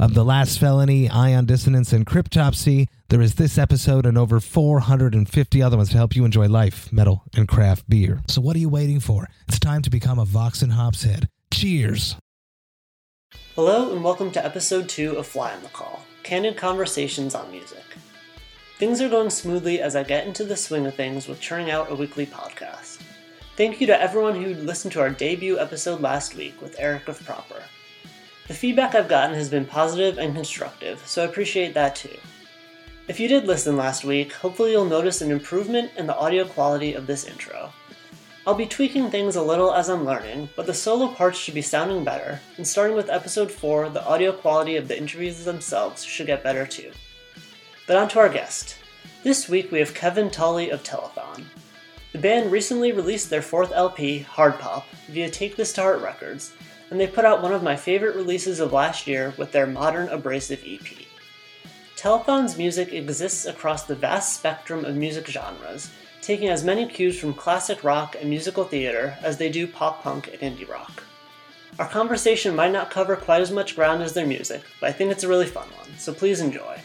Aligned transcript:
of 0.00 0.14
The 0.14 0.24
Last 0.24 0.58
Felony, 0.58 1.10
Ion 1.10 1.44
Dissonance, 1.44 1.92
and 1.92 2.06
Cryptopsy. 2.06 2.88
There 3.10 3.20
is 3.20 3.34
this 3.34 3.58
episode 3.58 4.06
and 4.06 4.16
over 4.16 4.40
450 4.40 5.62
other 5.62 5.76
ones 5.76 5.90
to 5.90 5.98
help 5.98 6.16
you 6.16 6.24
enjoy 6.24 6.48
life, 6.48 6.90
metal, 6.90 7.24
and 7.36 7.46
craft 7.46 7.86
beer. 7.86 8.22
So 8.26 8.40
what 8.40 8.56
are 8.56 8.60
you 8.60 8.70
waiting 8.70 8.98
for? 8.98 9.28
It's 9.46 9.58
time 9.58 9.82
to 9.82 9.90
become 9.90 10.18
a 10.18 10.24
Vox 10.24 10.62
and 10.62 10.72
Hops 10.72 11.02
head. 11.02 11.28
Cheers! 11.52 12.16
Hello, 13.54 13.92
and 13.92 14.02
welcome 14.02 14.30
to 14.30 14.42
episode 14.42 14.88
2 14.88 15.18
of 15.18 15.26
Fly 15.26 15.52
on 15.52 15.62
the 15.62 15.68
Call 15.68 16.00
Candid 16.22 16.56
Conversations 16.56 17.34
on 17.34 17.50
Music. 17.50 17.84
Things 18.78 19.02
are 19.02 19.10
going 19.10 19.28
smoothly 19.28 19.82
as 19.82 19.96
I 19.96 20.02
get 20.02 20.26
into 20.26 20.44
the 20.44 20.56
swing 20.56 20.86
of 20.86 20.94
things 20.94 21.28
with 21.28 21.40
churning 21.40 21.70
out 21.70 21.92
a 21.92 21.94
weekly 21.94 22.24
podcast. 22.24 23.02
Thank 23.58 23.82
you 23.82 23.86
to 23.88 24.00
everyone 24.00 24.42
who 24.42 24.54
listened 24.54 24.92
to 24.92 25.00
our 25.00 25.10
debut 25.10 25.58
episode 25.58 26.00
last 26.00 26.34
week 26.34 26.62
with 26.62 26.74
Eric 26.78 27.06
of 27.08 27.22
Proper. 27.26 27.62
The 28.50 28.56
feedback 28.56 28.96
I've 28.96 29.06
gotten 29.06 29.36
has 29.36 29.48
been 29.48 29.64
positive 29.64 30.18
and 30.18 30.34
constructive, 30.34 31.06
so 31.06 31.22
I 31.22 31.26
appreciate 31.26 31.72
that 31.74 31.94
too. 31.94 32.16
If 33.06 33.20
you 33.20 33.28
did 33.28 33.46
listen 33.46 33.76
last 33.76 34.02
week, 34.02 34.32
hopefully 34.32 34.72
you'll 34.72 34.86
notice 34.86 35.22
an 35.22 35.30
improvement 35.30 35.92
in 35.96 36.08
the 36.08 36.16
audio 36.16 36.44
quality 36.44 36.94
of 36.94 37.06
this 37.06 37.28
intro. 37.28 37.72
I'll 38.44 38.56
be 38.56 38.66
tweaking 38.66 39.08
things 39.08 39.36
a 39.36 39.42
little 39.42 39.72
as 39.72 39.88
I'm 39.88 40.04
learning, 40.04 40.48
but 40.56 40.66
the 40.66 40.74
solo 40.74 41.06
parts 41.06 41.38
should 41.38 41.54
be 41.54 41.62
sounding 41.62 42.02
better, 42.02 42.40
and 42.56 42.66
starting 42.66 42.96
with 42.96 43.08
episode 43.08 43.52
4, 43.52 43.90
the 43.90 44.04
audio 44.04 44.32
quality 44.32 44.74
of 44.74 44.88
the 44.88 44.98
interviews 44.98 45.44
themselves 45.44 46.02
should 46.02 46.26
get 46.26 46.42
better 46.42 46.66
too. 46.66 46.90
But 47.86 47.98
on 47.98 48.08
to 48.08 48.18
our 48.18 48.28
guest. 48.28 48.78
This 49.22 49.48
week 49.48 49.70
we 49.70 49.78
have 49.78 49.94
Kevin 49.94 50.28
Tully 50.28 50.70
of 50.70 50.82
Telethon. 50.82 51.44
The 52.10 52.18
band 52.18 52.50
recently 52.50 52.90
released 52.90 53.30
their 53.30 53.42
fourth 53.42 53.70
LP, 53.70 54.18
Hard 54.18 54.58
Pop, 54.58 54.88
via 55.06 55.30
Take 55.30 55.54
This 55.54 55.72
to 55.74 55.82
Heart 55.82 56.02
Records, 56.02 56.52
and 56.90 57.00
they 57.00 57.06
put 57.06 57.24
out 57.24 57.42
one 57.42 57.52
of 57.52 57.62
my 57.62 57.76
favorite 57.76 58.16
releases 58.16 58.60
of 58.60 58.72
last 58.72 59.06
year 59.06 59.32
with 59.38 59.52
their 59.52 59.66
Modern 59.66 60.08
Abrasive 60.08 60.62
EP. 60.66 61.06
Telethon's 61.96 62.58
music 62.58 62.92
exists 62.92 63.46
across 63.46 63.84
the 63.84 63.94
vast 63.94 64.34
spectrum 64.34 64.84
of 64.84 64.96
music 64.96 65.26
genres, 65.26 65.90
taking 66.22 66.48
as 66.48 66.64
many 66.64 66.86
cues 66.86 67.18
from 67.18 67.34
classic 67.34 67.84
rock 67.84 68.16
and 68.18 68.28
musical 68.28 68.64
theater 68.64 69.16
as 69.22 69.38
they 69.38 69.50
do 69.50 69.66
pop 69.66 70.02
punk 70.02 70.28
and 70.28 70.40
indie 70.40 70.68
rock. 70.68 71.02
Our 71.78 71.88
conversation 71.88 72.54
might 72.56 72.72
not 72.72 72.90
cover 72.90 73.16
quite 73.16 73.40
as 73.40 73.50
much 73.50 73.76
ground 73.76 74.02
as 74.02 74.12
their 74.12 74.26
music, 74.26 74.62
but 74.80 74.88
I 74.88 74.92
think 74.92 75.12
it's 75.12 75.24
a 75.24 75.28
really 75.28 75.46
fun 75.46 75.68
one, 75.78 75.96
so 75.98 76.12
please 76.12 76.40
enjoy. 76.40 76.80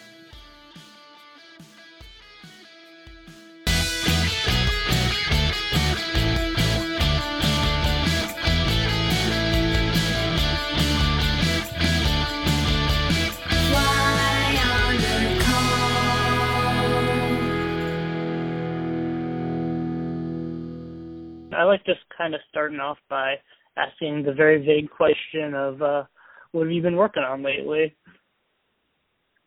Like 21.76 21.86
just 21.86 22.00
kind 22.18 22.34
of 22.34 22.42
starting 22.50 22.80
off 22.80 22.98
by 23.10 23.36
asking 23.78 24.24
the 24.24 24.34
very 24.34 24.66
vague 24.66 24.90
question 24.90 25.54
of 25.54 25.82
uh, 25.82 26.04
what 26.52 26.64
have 26.64 26.72
you 26.72 26.82
been 26.82 26.96
working 26.96 27.24
on 27.24 27.44
lately? 27.44 27.94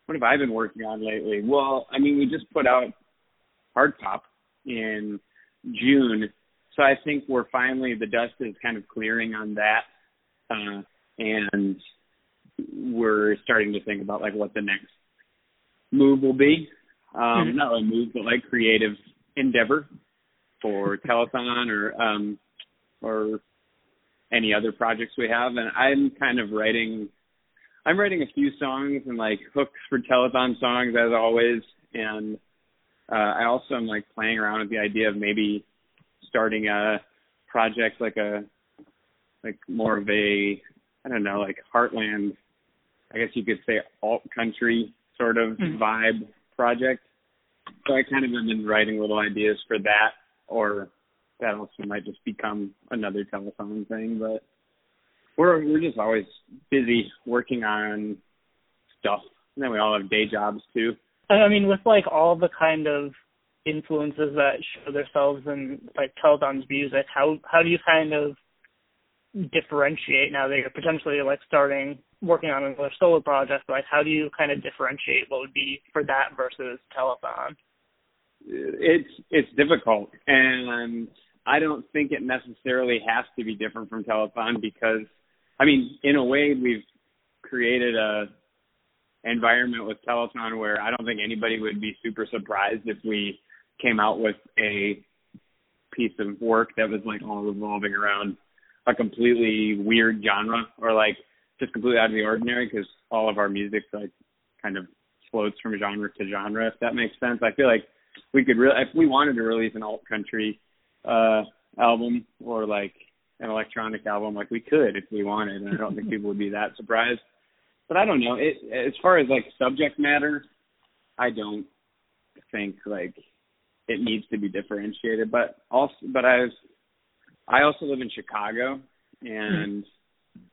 What 0.04 0.14
have 0.14 0.22
I 0.22 0.36
been 0.36 0.52
working 0.52 0.82
on 0.82 1.04
lately? 1.04 1.42
Well, 1.42 1.86
I 1.90 1.98
mean, 1.98 2.18
we 2.18 2.26
just 2.26 2.50
put 2.52 2.66
out 2.66 2.92
Hard 3.74 3.98
Pop 3.98 4.24
in 4.66 5.18
June, 5.72 6.30
so 6.76 6.82
I 6.82 6.94
think 7.02 7.24
we're 7.28 7.48
finally 7.50 7.94
the 7.94 8.06
dust 8.06 8.34
is 8.40 8.54
kind 8.62 8.76
of 8.76 8.86
clearing 8.88 9.34
on 9.34 9.54
that, 9.54 9.80
uh, 10.50 10.82
and 11.18 11.76
we're 12.74 13.36
starting 13.44 13.72
to 13.72 13.82
think 13.84 14.02
about 14.02 14.20
like 14.20 14.34
what 14.34 14.52
the 14.52 14.62
next 14.62 14.88
move 15.92 16.20
will 16.20 16.34
be. 16.34 16.68
Um, 17.14 17.22
mm-hmm. 17.22 17.56
Not 17.56 17.76
a 17.76 17.80
move, 17.80 18.10
but 18.12 18.24
like 18.24 18.48
creative 18.50 18.92
endeavor 19.36 19.86
for 20.60 20.96
telethon 20.98 21.68
or 21.70 22.00
um 22.00 22.38
or 23.00 23.40
any 24.32 24.52
other 24.52 24.72
projects 24.72 25.12
we 25.16 25.28
have. 25.28 25.52
And 25.56 25.70
i'm 25.76 26.10
kind 26.18 26.40
of 26.40 26.50
writing 26.50 27.08
i'm 27.86 27.98
writing 27.98 28.22
a 28.22 28.32
few 28.34 28.50
songs 28.58 29.02
and 29.06 29.16
like 29.16 29.40
hooks 29.54 29.78
for 29.88 29.98
telethon 29.98 30.58
songs 30.60 30.94
as 30.98 31.12
always. 31.14 31.62
And 31.94 32.38
uh 33.10 33.32
i 33.40 33.44
also 33.44 33.74
am 33.74 33.86
like 33.86 34.04
playing 34.14 34.38
around 34.38 34.60
with 34.60 34.70
the 34.70 34.78
idea 34.78 35.08
of 35.08 35.16
maybe 35.16 35.64
starting 36.28 36.68
a 36.68 36.98
project 37.46 38.00
like 38.00 38.16
a 38.16 38.44
like 39.42 39.58
more 39.68 39.96
of 39.96 40.08
a 40.08 40.60
i 41.04 41.08
don't 41.08 41.22
know 41.22 41.40
like 41.40 41.56
heartland 41.74 42.36
i 43.12 43.18
guess 43.18 43.28
you 43.34 43.44
could 43.44 43.60
say 43.66 43.78
alt 44.02 44.22
country 44.34 44.92
sort 45.16 45.36
of 45.36 45.56
mm-hmm. 45.56 45.82
vibe 45.82 46.28
project. 46.56 47.02
So 47.86 47.94
i 47.94 48.02
kind 48.02 48.24
of 48.24 48.30
have 48.32 48.46
been 48.46 48.66
writing 48.66 49.00
little 49.00 49.18
ideas 49.18 49.58
for 49.66 49.78
that 49.78 50.10
or 50.48 50.88
that 51.40 51.54
also 51.54 51.84
might 51.86 52.04
just 52.04 52.24
become 52.24 52.74
another 52.90 53.24
Telethon 53.24 53.86
thing. 53.88 54.18
But 54.18 54.42
we're 55.36 55.64
we're 55.64 55.80
just 55.80 55.98
always 55.98 56.26
busy 56.70 57.10
working 57.26 57.64
on 57.64 58.16
stuff. 59.00 59.20
And 59.56 59.62
then 59.62 59.70
we 59.70 59.78
all 59.78 59.98
have 59.98 60.10
day 60.10 60.24
jobs 60.30 60.60
too. 60.74 60.92
I 61.30 61.48
mean, 61.48 61.68
with 61.68 61.80
like 61.84 62.06
all 62.10 62.36
the 62.36 62.48
kind 62.58 62.86
of 62.86 63.12
influences 63.66 64.34
that 64.34 64.54
show 64.74 64.92
themselves 64.92 65.46
in 65.46 65.80
like 65.96 66.12
Telethon's 66.22 66.64
music, 66.68 67.06
how 67.12 67.38
how 67.44 67.62
do 67.62 67.68
you 67.68 67.78
kind 67.84 68.12
of 68.12 68.36
differentiate 69.52 70.32
now 70.32 70.48
that 70.48 70.56
you're 70.56 70.70
potentially 70.70 71.20
like 71.22 71.40
starting 71.46 71.98
working 72.20 72.50
on 72.50 72.64
another 72.64 72.90
solo 72.98 73.20
project? 73.20 73.64
Like, 73.68 73.84
how 73.90 74.02
do 74.02 74.10
you 74.10 74.30
kind 74.36 74.50
of 74.50 74.62
differentiate 74.62 75.26
what 75.28 75.40
would 75.40 75.54
be 75.54 75.80
for 75.92 76.02
that 76.04 76.36
versus 76.36 76.80
Telethon? 76.96 77.56
It's 78.46 79.08
it's 79.30 79.48
difficult, 79.56 80.10
and 80.26 81.08
I 81.46 81.58
don't 81.58 81.84
think 81.92 82.12
it 82.12 82.22
necessarily 82.22 83.00
has 83.06 83.24
to 83.38 83.44
be 83.44 83.54
different 83.54 83.88
from 83.88 84.04
telethon 84.04 84.60
because, 84.60 85.06
I 85.58 85.64
mean, 85.64 85.98
in 86.02 86.16
a 86.16 86.24
way, 86.24 86.54
we've 86.54 86.84
created 87.42 87.96
a 87.96 88.26
environment 89.24 89.86
with 89.86 89.98
telethon 90.06 90.58
where 90.58 90.80
I 90.80 90.90
don't 90.90 91.04
think 91.04 91.20
anybody 91.22 91.58
would 91.58 91.80
be 91.80 91.96
super 92.02 92.26
surprised 92.30 92.82
if 92.86 92.98
we 93.04 93.40
came 93.80 93.98
out 93.98 94.20
with 94.20 94.36
a 94.58 95.02
piece 95.92 96.12
of 96.18 96.40
work 96.40 96.70
that 96.76 96.88
was 96.88 97.00
like 97.04 97.22
all 97.22 97.42
revolving 97.42 97.94
around 97.94 98.36
a 98.86 98.94
completely 98.94 99.76
weird 99.82 100.22
genre 100.24 100.66
or 100.78 100.92
like 100.92 101.16
just 101.58 101.72
completely 101.72 101.98
out 101.98 102.06
of 102.06 102.12
the 102.12 102.22
ordinary 102.22 102.66
because 102.66 102.86
all 103.10 103.28
of 103.28 103.38
our 103.38 103.48
music 103.48 103.82
like 103.92 104.10
kind 104.62 104.76
of 104.76 104.86
floats 105.30 105.56
from 105.62 105.78
genre 105.78 106.10
to 106.12 106.28
genre 106.30 106.66
if 106.68 106.74
that 106.80 106.94
makes 106.94 107.18
sense. 107.20 107.40
I 107.42 107.52
feel 107.52 107.66
like 107.66 107.84
we 108.32 108.44
could 108.44 108.56
really 108.56 108.74
if 108.80 108.94
we 108.96 109.06
wanted 109.06 109.34
to 109.34 109.42
release 109.42 109.72
an 109.74 109.82
alt 109.82 110.02
country 110.08 110.60
uh 111.04 111.42
album 111.78 112.24
or 112.44 112.66
like 112.66 112.94
an 113.40 113.50
electronic 113.50 114.04
album 114.06 114.34
like 114.34 114.50
we 114.50 114.60
could 114.60 114.96
if 114.96 115.04
we 115.12 115.22
wanted 115.22 115.62
and 115.62 115.74
I 115.74 115.76
don't 115.76 115.94
think 115.94 116.10
people 116.10 116.28
would 116.28 116.38
be 116.38 116.50
that 116.50 116.76
surprised. 116.76 117.20
But 117.86 117.96
I 117.96 118.04
don't 118.04 118.20
know. 118.20 118.34
It 118.34 118.56
as 118.72 118.92
far 119.00 119.18
as 119.18 119.28
like 119.28 119.44
subject 119.58 119.98
matter, 119.98 120.44
I 121.18 121.30
don't 121.30 121.66
think 122.52 122.76
like 122.84 123.14
it 123.86 124.00
needs 124.00 124.26
to 124.28 124.38
be 124.38 124.48
differentiated. 124.48 125.30
But 125.30 125.56
also 125.70 125.94
but 126.12 126.24
I 126.24 126.38
was 126.38 126.52
I 127.46 127.62
also 127.62 127.86
live 127.86 128.00
in 128.00 128.10
Chicago 128.10 128.80
and 129.22 129.84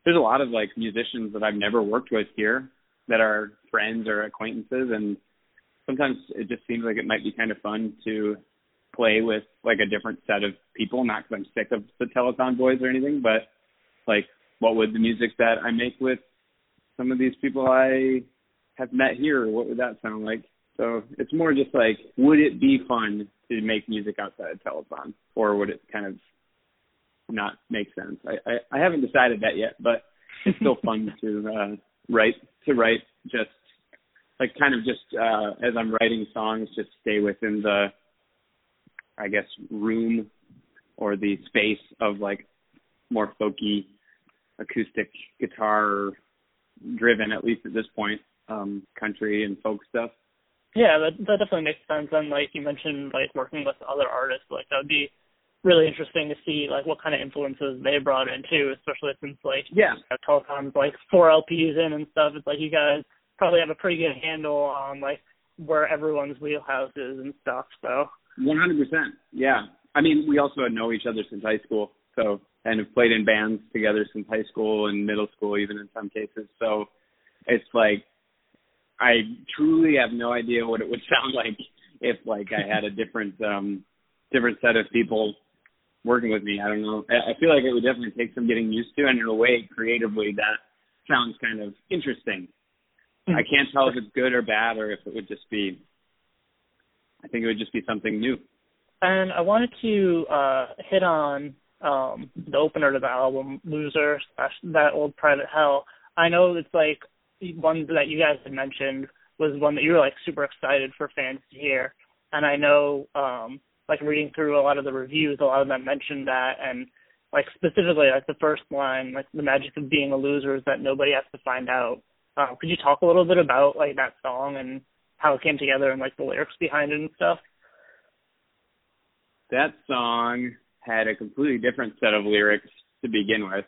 there's 0.03 0.17
a 0.17 0.19
lot 0.19 0.41
of 0.41 0.49
like 0.49 0.69
musicians 0.77 1.33
that 1.33 1.43
I've 1.43 1.55
never 1.55 1.81
worked 1.81 2.11
with 2.11 2.27
here 2.35 2.69
that 3.07 3.19
are 3.19 3.53
friends 3.69 4.07
or 4.07 4.23
acquaintances 4.23 4.89
and 4.91 5.17
sometimes 5.85 6.17
it 6.29 6.47
just 6.47 6.65
seems 6.67 6.83
like 6.83 6.97
it 6.97 7.05
might 7.05 7.23
be 7.23 7.31
kind 7.31 7.51
of 7.51 7.57
fun 7.59 7.93
to 8.05 8.37
play 8.95 9.21
with 9.21 9.43
like 9.63 9.79
a 9.79 9.89
different 9.89 10.19
set 10.25 10.43
of 10.43 10.51
people. 10.75 11.03
Not 11.03 11.23
because 11.23 11.45
I'm 11.45 11.51
sick 11.53 11.71
of 11.71 11.83
the 11.99 12.05
Telethon 12.15 12.57
boys 12.57 12.79
or 12.81 12.89
anything, 12.89 13.21
but 13.21 13.49
like 14.07 14.25
what 14.59 14.75
would 14.75 14.93
the 14.93 14.99
music 14.99 15.31
that 15.37 15.55
I 15.63 15.71
make 15.71 15.95
with 15.99 16.19
some 16.97 17.11
of 17.11 17.19
these 17.19 17.33
people 17.41 17.67
I 17.67 18.21
have 18.75 18.91
met 18.93 19.15
here, 19.17 19.47
what 19.47 19.67
would 19.67 19.77
that 19.77 19.97
sound 20.01 20.25
like? 20.25 20.43
So 20.77 21.03
it's 21.17 21.33
more 21.33 21.53
just 21.53 21.73
like, 21.73 21.97
would 22.17 22.39
it 22.39 22.59
be 22.59 22.79
fun 22.87 23.27
to 23.49 23.61
make 23.61 23.87
music 23.87 24.15
outside 24.19 24.51
of 24.51 24.63
Telethon, 24.63 25.13
or 25.35 25.55
would 25.55 25.69
it 25.69 25.81
kind 25.91 26.05
of 26.05 26.15
not 27.29 27.53
make 27.69 27.87
sense? 27.95 28.17
I 28.27 28.49
I, 28.49 28.79
I 28.79 28.83
haven't 28.83 29.01
decided 29.01 29.41
that 29.41 29.55
yet, 29.55 29.75
but 29.79 30.03
it's 30.45 30.57
still 30.57 30.77
fun 30.85 31.13
to 31.21 31.49
uh, 31.49 31.75
write 32.09 32.35
to 32.65 32.73
write 32.73 33.01
just 33.25 33.49
like 34.39 34.53
kind 34.59 34.73
of 34.73 34.81
just 34.83 35.05
uh 35.19 35.51
as 35.65 35.73
I'm 35.77 35.91
writing 35.91 36.25
songs, 36.33 36.69
just 36.75 36.89
stay 37.01 37.19
within 37.19 37.61
the 37.61 37.87
I 39.17 39.27
guess 39.27 39.45
room 39.71 40.29
or 40.97 41.15
the 41.15 41.37
space 41.47 41.79
of 42.01 42.19
like 42.19 42.45
more 43.09 43.33
folky 43.39 43.85
acoustic 44.59 45.09
guitar 45.39 46.11
driven 46.97 47.31
at 47.31 47.43
least 47.43 47.65
at 47.65 47.73
this 47.73 47.85
point 47.95 48.19
um 48.49 48.83
country 48.99 49.45
and 49.45 49.57
folk 49.61 49.79
stuff. 49.89 50.11
Yeah 50.75 50.97
that 50.99 51.17
that 51.25 51.39
definitely 51.39 51.63
makes 51.63 51.87
sense. 51.87 52.09
And 52.11 52.29
like 52.29 52.49
you 52.53 52.61
mentioned 52.61 53.11
like 53.13 53.33
working 53.35 53.63
with 53.65 53.75
other 53.87 54.07
artists 54.07 54.45
like 54.49 54.65
that 54.69 54.77
would 54.77 54.87
be 54.87 55.09
really 55.63 55.87
interesting 55.87 56.29
to 56.29 56.35
see 56.45 56.67
like 56.69 56.85
what 56.85 57.01
kind 57.01 57.15
of 57.15 57.21
influences 57.21 57.81
they 57.83 57.97
brought 57.97 58.27
in 58.27 58.43
too 58.49 58.73
especially 58.77 59.13
since 59.21 59.37
like 59.43 59.65
yeah. 59.71 59.93
Telethon's 60.27 60.75
like 60.75 60.93
four 61.09 61.29
lps 61.29 61.85
in 61.85 61.93
and 61.93 62.07
stuff. 62.11 62.33
It's 62.35 62.45
like 62.45 62.59
you 62.59 62.69
guys 62.69 63.03
probably 63.37 63.59
have 63.59 63.69
a 63.69 63.75
pretty 63.75 63.97
good 63.97 64.15
handle 64.21 64.57
on 64.57 64.99
like 64.99 65.19
where 65.57 65.87
everyone's 65.87 66.39
wheelhouse 66.39 66.91
is 66.95 67.19
and 67.19 67.33
stuff 67.41 67.65
so 67.81 68.05
one 68.39 68.57
hundred 68.57 68.77
percent 68.77 69.15
yeah 69.31 69.63
i 69.95 70.01
mean 70.01 70.25
we 70.27 70.37
also 70.37 70.67
know 70.71 70.91
each 70.91 71.05
other 71.09 71.21
since 71.29 71.43
high 71.43 71.59
school 71.65 71.91
so 72.15 72.41
and 72.65 72.79
have 72.79 72.93
played 72.93 73.11
in 73.11 73.23
bands 73.23 73.61
together 73.71 74.05
since 74.11 74.25
high 74.27 74.43
school 74.51 74.87
and 74.87 75.05
middle 75.05 75.27
school 75.37 75.57
even 75.57 75.77
in 75.77 75.87
some 75.93 76.09
cases. 76.09 76.49
So 76.59 76.85
it's 77.45 77.63
like 77.73 78.03
I 78.99 79.21
truly 79.55 79.95
have 80.01 80.11
no 80.11 80.33
idea 80.33 80.65
what 80.65 80.81
it 80.81 80.89
would 80.89 81.01
sound 81.09 81.33
like 81.33 81.57
if 82.01 82.17
like 82.25 82.47
I 82.51 82.67
had 82.67 82.83
a 82.83 82.89
different 82.89 83.39
um 83.41 83.83
different 84.31 84.57
set 84.61 84.75
of 84.75 84.87
people 84.91 85.35
working 86.03 86.31
with 86.31 86.43
me. 86.43 86.59
I 86.63 86.67
don't 86.67 86.81
know. 86.81 87.05
I 87.09 87.39
feel 87.39 87.49
like 87.49 87.63
it 87.63 87.73
would 87.73 87.83
definitely 87.83 88.13
take 88.17 88.35
some 88.35 88.47
getting 88.47 88.71
used 88.71 88.89
to 88.97 89.07
and 89.07 89.19
in 89.19 89.25
a 89.25 89.33
way 89.33 89.69
creatively 89.73 90.33
that 90.35 90.57
sounds 91.07 91.35
kind 91.41 91.61
of 91.61 91.73
interesting. 91.89 92.47
I 93.27 93.41
can't 93.49 93.69
tell 93.73 93.89
if 93.89 93.95
it's 93.97 94.13
good 94.13 94.33
or 94.33 94.41
bad 94.41 94.77
or 94.77 94.91
if 94.91 94.99
it 95.05 95.13
would 95.13 95.27
just 95.27 95.49
be 95.49 95.81
I 97.23 97.27
think 97.27 97.43
it 97.43 97.47
would 97.47 97.59
just 97.59 97.73
be 97.73 97.83
something 97.87 98.19
new. 98.19 98.37
And 99.01 99.33
I 99.33 99.41
wanted 99.41 99.71
to 99.81 100.25
uh 100.31 100.67
hit 100.89 101.03
on 101.03 101.55
um 101.81 102.29
the 102.35 102.57
opener 102.57 102.93
to 102.93 102.99
the 102.99 103.07
album 103.07 103.59
loser 103.65 104.19
that 104.63 104.93
old 104.93 105.15
private 105.15 105.47
hell. 105.53 105.85
I 106.15 106.29
know 106.29 106.55
it's 106.55 106.73
like 106.73 106.99
one 107.55 107.87
that 107.87 108.07
you 108.07 108.19
guys 108.19 108.37
had 108.43 108.53
mentioned 108.53 109.07
was 109.37 109.59
one 109.59 109.75
that 109.75 109.83
you 109.83 109.91
were 109.93 109.99
like 109.99 110.13
super 110.25 110.43
excited 110.43 110.91
for 110.97 111.09
fans 111.15 111.39
to 111.51 111.59
hear. 111.59 111.93
And 112.31 112.45
i 112.45 112.55
know 112.55 113.07
um 113.15 113.59
like 113.89 114.01
reading 114.01 114.31
through 114.33 114.59
a 114.59 114.63
lot 114.63 114.77
of 114.77 114.85
the 114.85 114.93
reviews 114.93 115.37
a 115.41 115.45
lot 115.45 115.61
of 115.61 115.67
them 115.67 115.83
mentioned 115.83 116.27
that. 116.27 116.53
And 116.61 116.87
like 117.33 117.45
specifically 117.55 118.09
like 118.13 118.27
the 118.27 118.39
first 118.39 118.63
line 118.71 119.13
like 119.13 119.27
the 119.33 119.43
magic 119.43 119.75
of 119.77 119.89
being 119.89 120.11
a 120.11 120.15
loser 120.15 120.55
is 120.55 120.63
that 120.65 120.79
nobody 120.79 121.11
has 121.11 121.25
to 121.31 121.43
find 121.43 121.69
out 121.69 122.01
uh, 122.37 122.47
could 122.59 122.69
you 122.69 122.77
talk 122.77 123.01
a 123.01 123.05
little 123.05 123.25
bit 123.25 123.37
about 123.37 123.75
like 123.77 123.95
that 123.95 124.13
song 124.21 124.57
and 124.57 124.81
how 125.17 125.33
it 125.33 125.41
came 125.41 125.57
together 125.57 125.91
and 125.91 126.01
like 126.01 126.15
the 126.17 126.23
lyrics 126.23 126.53
behind 126.59 126.91
it 126.91 126.99
and 126.99 127.09
stuff 127.15 127.39
that 129.51 129.73
song 129.87 130.51
had 130.79 131.07
a 131.07 131.15
completely 131.15 131.57
different 131.57 131.93
set 131.99 132.13
of 132.13 132.25
lyrics 132.25 132.67
to 133.01 133.09
begin 133.09 133.49
with 133.49 133.65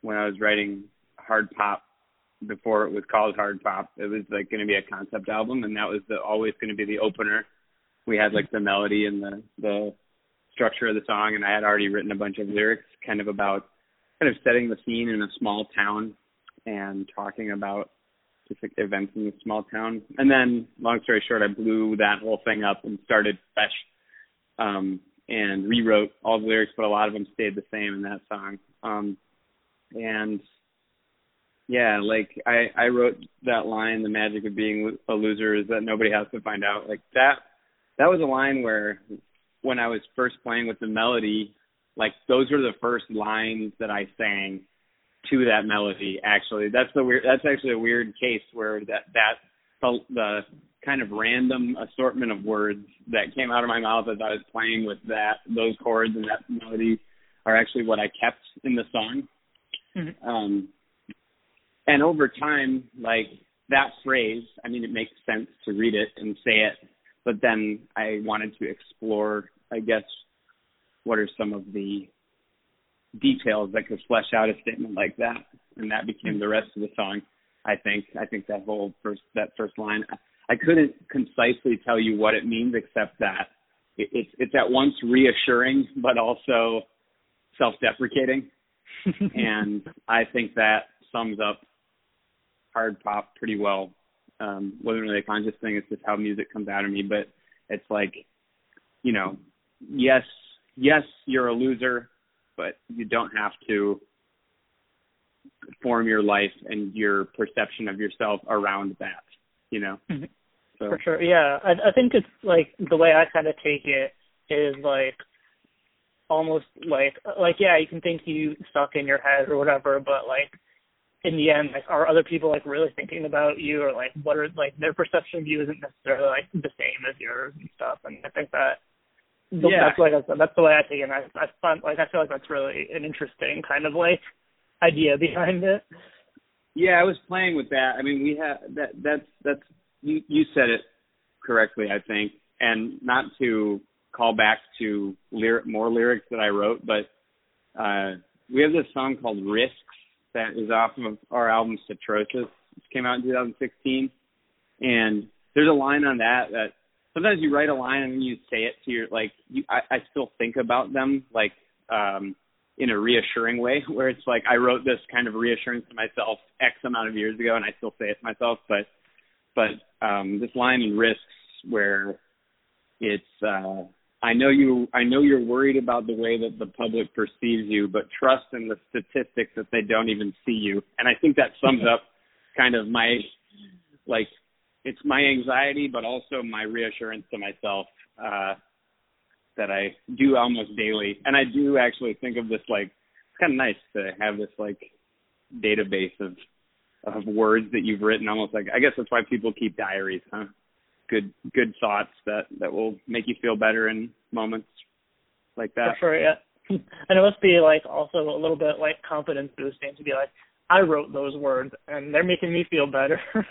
when 0.00 0.16
I 0.16 0.26
was 0.26 0.40
writing 0.40 0.84
hard 1.18 1.50
pop 1.50 1.82
before 2.46 2.84
it 2.86 2.92
was 2.92 3.04
called 3.10 3.36
hard 3.36 3.62
pop. 3.62 3.90
It 3.96 4.06
was 4.06 4.22
like 4.30 4.50
going 4.50 4.60
to 4.60 4.66
be 4.66 4.74
a 4.74 4.82
concept 4.82 5.28
album, 5.28 5.64
and 5.64 5.76
that 5.76 5.88
was 5.88 6.00
the, 6.08 6.16
always 6.16 6.54
going 6.60 6.68
to 6.68 6.76
be 6.76 6.84
the 6.84 6.98
opener. 6.98 7.46
We 8.06 8.16
had 8.16 8.32
like 8.32 8.50
the 8.50 8.60
melody 8.60 9.06
and 9.06 9.22
the 9.22 9.42
the 9.58 9.94
structure 10.52 10.88
of 10.88 10.94
the 10.94 11.00
song, 11.06 11.34
and 11.34 11.44
I 11.44 11.54
had 11.54 11.64
already 11.64 11.88
written 11.88 12.12
a 12.12 12.16
bunch 12.16 12.38
of 12.38 12.48
lyrics, 12.48 12.84
kind 13.04 13.20
of 13.20 13.28
about 13.28 13.68
kind 14.20 14.30
of 14.30 14.40
setting 14.44 14.68
the 14.68 14.76
scene 14.84 15.08
in 15.08 15.22
a 15.22 15.28
small 15.38 15.66
town 15.74 16.14
and 16.66 17.08
talking 17.14 17.50
about 17.50 17.90
just 18.48 18.62
like 18.62 18.72
events 18.76 19.12
in 19.16 19.24
the 19.24 19.32
small 19.42 19.62
town. 19.64 20.02
And 20.18 20.30
then, 20.30 20.68
long 20.80 21.00
story 21.02 21.22
short, 21.26 21.42
I 21.42 21.48
blew 21.48 21.96
that 21.96 22.18
whole 22.22 22.40
thing 22.44 22.62
up 22.64 22.84
and 22.84 22.98
started 23.04 23.38
fresh. 23.54 23.72
Um, 24.58 25.00
and 25.28 25.68
rewrote 25.68 26.12
all 26.22 26.40
the 26.40 26.46
lyrics, 26.46 26.72
but 26.76 26.84
a 26.84 26.88
lot 26.88 27.08
of 27.08 27.14
them 27.14 27.26
stayed 27.32 27.54
the 27.54 27.64
same 27.72 27.94
in 27.94 28.02
that 28.02 28.20
song. 28.28 28.58
Um, 28.82 29.16
and 29.92 30.40
yeah, 31.66 32.00
like 32.02 32.30
I 32.46 32.66
I 32.76 32.88
wrote 32.88 33.18
that 33.44 33.66
line, 33.66 34.02
"The 34.02 34.08
magic 34.08 34.44
of 34.44 34.54
being 34.54 34.98
a 35.08 35.14
loser 35.14 35.54
is 35.54 35.68
that 35.68 35.82
nobody 35.82 36.10
has 36.10 36.26
to 36.32 36.40
find 36.40 36.62
out." 36.62 36.88
Like 36.88 37.00
that, 37.14 37.38
that 37.96 38.10
was 38.10 38.20
a 38.20 38.26
line 38.26 38.62
where 38.62 39.00
when 39.62 39.78
I 39.78 39.88
was 39.88 40.00
first 40.14 40.36
playing 40.42 40.66
with 40.66 40.78
the 40.78 40.86
melody, 40.86 41.54
like 41.96 42.12
those 42.28 42.50
were 42.50 42.58
the 42.60 42.74
first 42.80 43.06
lines 43.10 43.72
that 43.78 43.90
I 43.90 44.08
sang 44.18 44.60
to 45.30 45.44
that 45.46 45.66
melody. 45.66 46.20
Actually, 46.24 46.68
that's 46.68 46.90
the 46.94 47.04
weird. 47.04 47.24
That's 47.24 47.44
actually 47.50 47.72
a 47.72 47.78
weird 47.78 48.14
case 48.20 48.42
where 48.52 48.80
that 48.80 49.06
that 49.14 49.34
the, 49.80 49.98
the 50.10 50.40
kind 50.84 51.02
of 51.02 51.10
random 51.10 51.76
assortment 51.76 52.30
of 52.30 52.44
words 52.44 52.84
that 53.08 53.34
came 53.34 53.50
out 53.50 53.64
of 53.64 53.68
my 53.68 53.80
mouth 53.80 54.06
as 54.10 54.18
I 54.22 54.30
was 54.30 54.42
playing 54.52 54.84
with 54.86 54.98
that 55.08 55.38
those 55.48 55.74
chords 55.82 56.14
and 56.14 56.24
that 56.24 56.44
melody 56.48 57.00
are 57.46 57.56
actually 57.56 57.86
what 57.86 57.98
I 57.98 58.04
kept 58.04 58.40
in 58.64 58.74
the 58.74 58.84
song. 58.92 59.22
Mm-hmm. 59.96 60.28
Um 60.28 60.68
and 61.86 62.02
over 62.02 62.28
time, 62.28 62.84
like 62.98 63.26
that 63.70 63.90
phrase, 64.04 64.44
I 64.64 64.68
mean 64.68 64.84
it 64.84 64.92
makes 64.92 65.12
sense 65.26 65.48
to 65.64 65.72
read 65.72 65.94
it 65.94 66.08
and 66.16 66.36
say 66.44 66.52
it, 66.52 66.88
but 67.24 67.36
then 67.40 67.80
I 67.96 68.20
wanted 68.22 68.56
to 68.58 68.68
explore, 68.68 69.50
I 69.72 69.80
guess, 69.80 70.04
what 71.04 71.18
are 71.18 71.28
some 71.38 71.52
of 71.52 71.72
the 71.72 72.08
details 73.20 73.70
that 73.72 73.86
could 73.86 74.00
flesh 74.06 74.32
out 74.34 74.48
a 74.48 74.54
statement 74.62 74.94
like 74.94 75.16
that. 75.16 75.36
And 75.76 75.90
that 75.90 76.06
became 76.06 76.38
the 76.38 76.48
rest 76.48 76.68
of 76.76 76.82
the 76.82 76.90
song. 76.94 77.22
I 77.64 77.76
think. 77.76 78.06
I 78.20 78.26
think 78.26 78.46
that 78.46 78.64
whole 78.64 78.92
first 79.02 79.22
that 79.34 79.50
first 79.56 79.78
line. 79.78 80.04
I 80.48 80.56
couldn't 80.56 80.94
concisely 81.10 81.80
tell 81.84 81.98
you 81.98 82.18
what 82.18 82.34
it 82.34 82.44
means, 82.46 82.74
except 82.74 83.18
that 83.20 83.48
it, 83.96 84.08
it's 84.12 84.30
it's 84.38 84.54
at 84.54 84.70
once 84.70 84.94
reassuring 85.02 85.88
but 85.96 86.18
also 86.18 86.82
self-deprecating, 87.56 88.48
and 89.34 89.82
I 90.08 90.24
think 90.30 90.54
that 90.54 90.80
sums 91.10 91.38
up 91.40 91.60
hard 92.74 93.00
pop 93.00 93.36
pretty 93.36 93.58
well. 93.58 93.90
Um, 94.40 94.74
wasn't 94.82 95.02
really 95.02 95.20
a 95.20 95.22
conscious 95.22 95.54
thing; 95.60 95.76
it's 95.76 95.88
just 95.88 96.02
how 96.04 96.16
music 96.16 96.52
comes 96.52 96.68
out 96.68 96.84
of 96.84 96.90
me. 96.90 97.02
But 97.02 97.32
it's 97.70 97.88
like, 97.88 98.14
you 99.02 99.12
know, 99.12 99.36
yes, 99.88 100.22
yes, 100.76 101.02
you're 101.24 101.48
a 101.48 101.54
loser, 101.54 102.10
but 102.56 102.78
you 102.94 103.04
don't 103.04 103.30
have 103.36 103.52
to 103.68 104.00
form 105.82 106.06
your 106.06 106.22
life 106.22 106.52
and 106.66 106.94
your 106.94 107.26
perception 107.26 107.88
of 107.88 107.98
yourself 107.98 108.40
around 108.48 108.96
that 108.98 109.24
you 109.74 109.80
know. 109.80 109.98
Mm-hmm. 110.10 110.24
So. 110.78 110.88
For 110.88 111.00
sure, 111.02 111.22
yeah. 111.22 111.58
I 111.62 111.72
I 111.72 111.92
think 111.94 112.14
it's 112.14 112.26
like 112.42 112.74
the 112.78 112.96
way 112.96 113.12
I 113.12 113.24
kind 113.32 113.46
of 113.46 113.54
take 113.56 113.84
it 113.84 114.12
is 114.48 114.74
like 114.82 115.16
almost 116.30 116.66
like 116.86 117.14
like 117.38 117.56
yeah, 117.58 117.76
you 117.78 117.86
can 117.86 118.00
think 118.00 118.22
you 118.24 118.56
stuck 118.70 118.90
in 118.94 119.06
your 119.06 119.18
head 119.18 119.48
or 119.48 119.56
whatever, 119.58 120.00
but 120.00 120.26
like 120.26 120.50
in 121.24 121.36
the 121.36 121.50
end, 121.50 121.70
like 121.72 121.84
are 121.88 122.08
other 122.08 122.22
people 122.22 122.50
like 122.50 122.66
really 122.66 122.90
thinking 122.96 123.24
about 123.24 123.58
you 123.58 123.82
or 123.82 123.92
like 123.92 124.12
what 124.22 124.36
are 124.36 124.48
like 124.56 124.76
their 124.78 124.94
perception 124.94 125.40
of 125.40 125.46
you 125.46 125.62
isn't 125.62 125.80
necessarily 125.80 126.28
like 126.28 126.50
the 126.52 126.70
same 126.78 127.02
as 127.08 127.14
yours 127.18 127.52
and 127.58 127.68
stuff. 127.76 127.98
And 128.04 128.18
I 128.24 128.28
think 128.30 128.50
that 128.50 128.78
yeah. 129.62 129.88
that's 129.88 129.98
like 129.98 130.12
I 130.12 130.26
said, 130.26 130.36
that's 130.38 130.54
the 130.56 130.62
way 130.62 130.72
I 130.72 130.86
think, 130.86 131.00
it. 131.00 131.04
And 131.04 131.12
I 131.12 131.24
I 131.34 131.46
find 131.60 131.82
like 131.82 131.98
I 131.98 132.10
feel 132.10 132.20
like 132.20 132.30
that's 132.30 132.50
really 132.50 132.88
an 132.94 133.04
interesting 133.04 133.62
kind 133.66 133.86
of 133.86 133.94
like 133.94 134.20
idea 134.82 135.16
behind 135.18 135.64
it. 135.64 135.82
Yeah, 136.74 137.00
I 137.00 137.04
was 137.04 137.16
playing 137.28 137.56
with 137.56 137.70
that. 137.70 137.92
I 137.98 138.02
mean, 138.02 138.22
we 138.22 138.36
have 138.40 138.74
that. 138.74 138.90
That's 139.02 139.26
that's 139.42 139.62
you. 140.02 140.22
You 140.28 140.44
said 140.54 140.70
it 140.70 140.80
correctly, 141.44 141.86
I 141.90 142.00
think, 142.06 142.32
and 142.60 142.98
not 143.02 143.26
to 143.40 143.80
call 144.14 144.34
back 144.34 144.58
to 144.78 145.16
lyric 145.30 145.66
more 145.66 145.90
lyrics 145.90 146.26
that 146.30 146.40
I 146.40 146.48
wrote, 146.48 146.84
but 146.84 147.10
uh, 147.80 148.16
we 148.52 148.62
have 148.62 148.72
this 148.72 148.86
song 148.92 149.16
called 149.20 149.44
Risks 149.44 149.74
that 150.34 150.50
is 150.56 150.70
off 150.70 150.92
of 150.98 151.18
our 151.30 151.50
album 151.50 151.78
Citrosis, 151.88 152.48
which 152.74 152.84
came 152.92 153.06
out 153.06 153.16
in 153.16 153.22
2016, 153.22 154.10
and 154.80 155.26
there's 155.54 155.68
a 155.68 155.72
line 155.72 156.04
on 156.04 156.18
that 156.18 156.50
that 156.50 156.72
sometimes 157.14 157.40
you 157.40 157.54
write 157.54 157.68
a 157.68 157.74
line 157.74 158.02
and 158.02 158.22
you 158.22 158.36
say 158.50 158.58
it 158.58 158.74
to 158.84 158.90
your 158.90 159.06
like 159.10 159.32
you. 159.48 159.64
I, 159.70 159.94
I 159.94 159.98
still 160.10 160.32
think 160.36 160.56
about 160.56 160.92
them 160.92 161.24
like 161.32 161.52
um 161.90 162.34
in 162.76 162.90
a 162.90 162.98
reassuring 162.98 163.58
way 163.58 163.84
where 163.88 164.08
it's 164.08 164.26
like 164.26 164.42
I 164.48 164.56
wrote 164.56 164.84
this 164.84 164.98
kind 165.10 165.26
of 165.28 165.34
reassurance 165.34 165.84
to 165.88 165.94
myself 165.94 166.38
X 166.60 166.74
amount 166.84 167.08
of 167.08 167.16
years 167.16 167.38
ago 167.38 167.56
and 167.56 167.64
I 167.64 167.68
still 167.78 167.94
say 167.98 168.06
it 168.06 168.18
to 168.20 168.24
myself, 168.24 168.58
but 168.68 168.86
but 169.54 170.06
um 170.06 170.40
this 170.40 170.50
line 170.54 170.82
in 170.82 170.98
risks 170.98 171.20
where 171.68 172.18
it's 173.00 173.24
uh 173.42 173.84
I 174.22 174.32
know 174.32 174.48
you 174.48 174.88
I 174.94 175.04
know 175.04 175.20
you're 175.20 175.44
worried 175.44 175.76
about 175.76 176.06
the 176.06 176.14
way 176.14 176.38
that 176.38 176.58
the 176.58 176.66
public 176.66 177.14
perceives 177.14 177.68
you, 177.68 177.88
but 177.88 178.04
trust 178.18 178.46
in 178.52 178.68
the 178.68 178.76
statistics 178.88 179.52
that 179.56 179.66
they 179.70 179.82
don't 179.82 180.08
even 180.08 180.32
see 180.46 180.52
you. 180.52 180.82
And 180.98 181.06
I 181.06 181.12
think 181.20 181.36
that 181.36 181.50
sums 181.62 181.82
up 181.92 182.02
kind 182.56 182.74
of 182.74 182.88
my 182.88 183.18
like 184.06 184.28
it's 184.84 184.98
my 185.04 185.20
anxiety 185.20 185.88
but 185.88 186.04
also 186.04 186.42
my 186.42 186.62
reassurance 186.62 187.24
to 187.30 187.38
myself. 187.38 187.86
Uh 188.22 188.54
that 189.56 189.70
I 189.70 189.94
do 190.16 190.36
almost 190.36 190.76
daily. 190.76 191.18
And 191.24 191.36
I 191.36 191.44
do 191.44 191.78
actually 191.78 192.14
think 192.14 192.36
of 192.36 192.48
this 192.48 192.60
like 192.68 192.86
it's 192.86 193.40
kind 193.40 193.52
of 193.52 193.58
nice 193.58 193.76
to 193.94 194.10
have 194.20 194.38
this 194.38 194.48
like 194.58 194.78
database 195.60 196.18
of 196.20 196.36
of 197.04 197.26
words 197.26 197.66
that 197.72 197.84
you've 197.84 198.02
written. 198.02 198.28
Almost 198.28 198.54
like 198.54 198.66
I 198.74 198.78
guess 198.78 198.92
that's 198.96 199.10
why 199.10 199.22
people 199.28 199.52
keep 199.52 199.76
diaries, 199.76 200.22
huh? 200.32 200.44
Good 201.08 201.32
good 201.54 201.74
thoughts 201.80 202.12
that 202.26 202.46
that 202.60 202.72
will 202.72 202.96
make 203.06 203.28
you 203.28 203.34
feel 203.40 203.56
better 203.56 203.88
in 203.88 204.10
moments 204.32 204.68
like 205.56 205.74
that. 205.74 205.96
For 206.00 206.06
sure, 206.06 206.20
yeah. 206.20 206.34
and 206.68 207.18
it 207.18 207.22
must 207.22 207.40
be 207.42 207.60
like 207.60 207.82
also 207.88 208.18
a 208.18 208.40
little 208.40 208.56
bit 208.56 208.78
like 208.80 209.02
confidence 209.06 209.50
boosting 209.56 209.94
to 209.96 210.02
be 210.02 210.12
like, 210.12 210.30
I 210.70 210.80
wrote 210.80 211.12
those 211.12 211.36
words 211.36 211.72
and 211.88 212.12
they're 212.12 212.24
making 212.24 212.52
me 212.52 212.64
feel 212.70 212.86
better. 212.86 213.20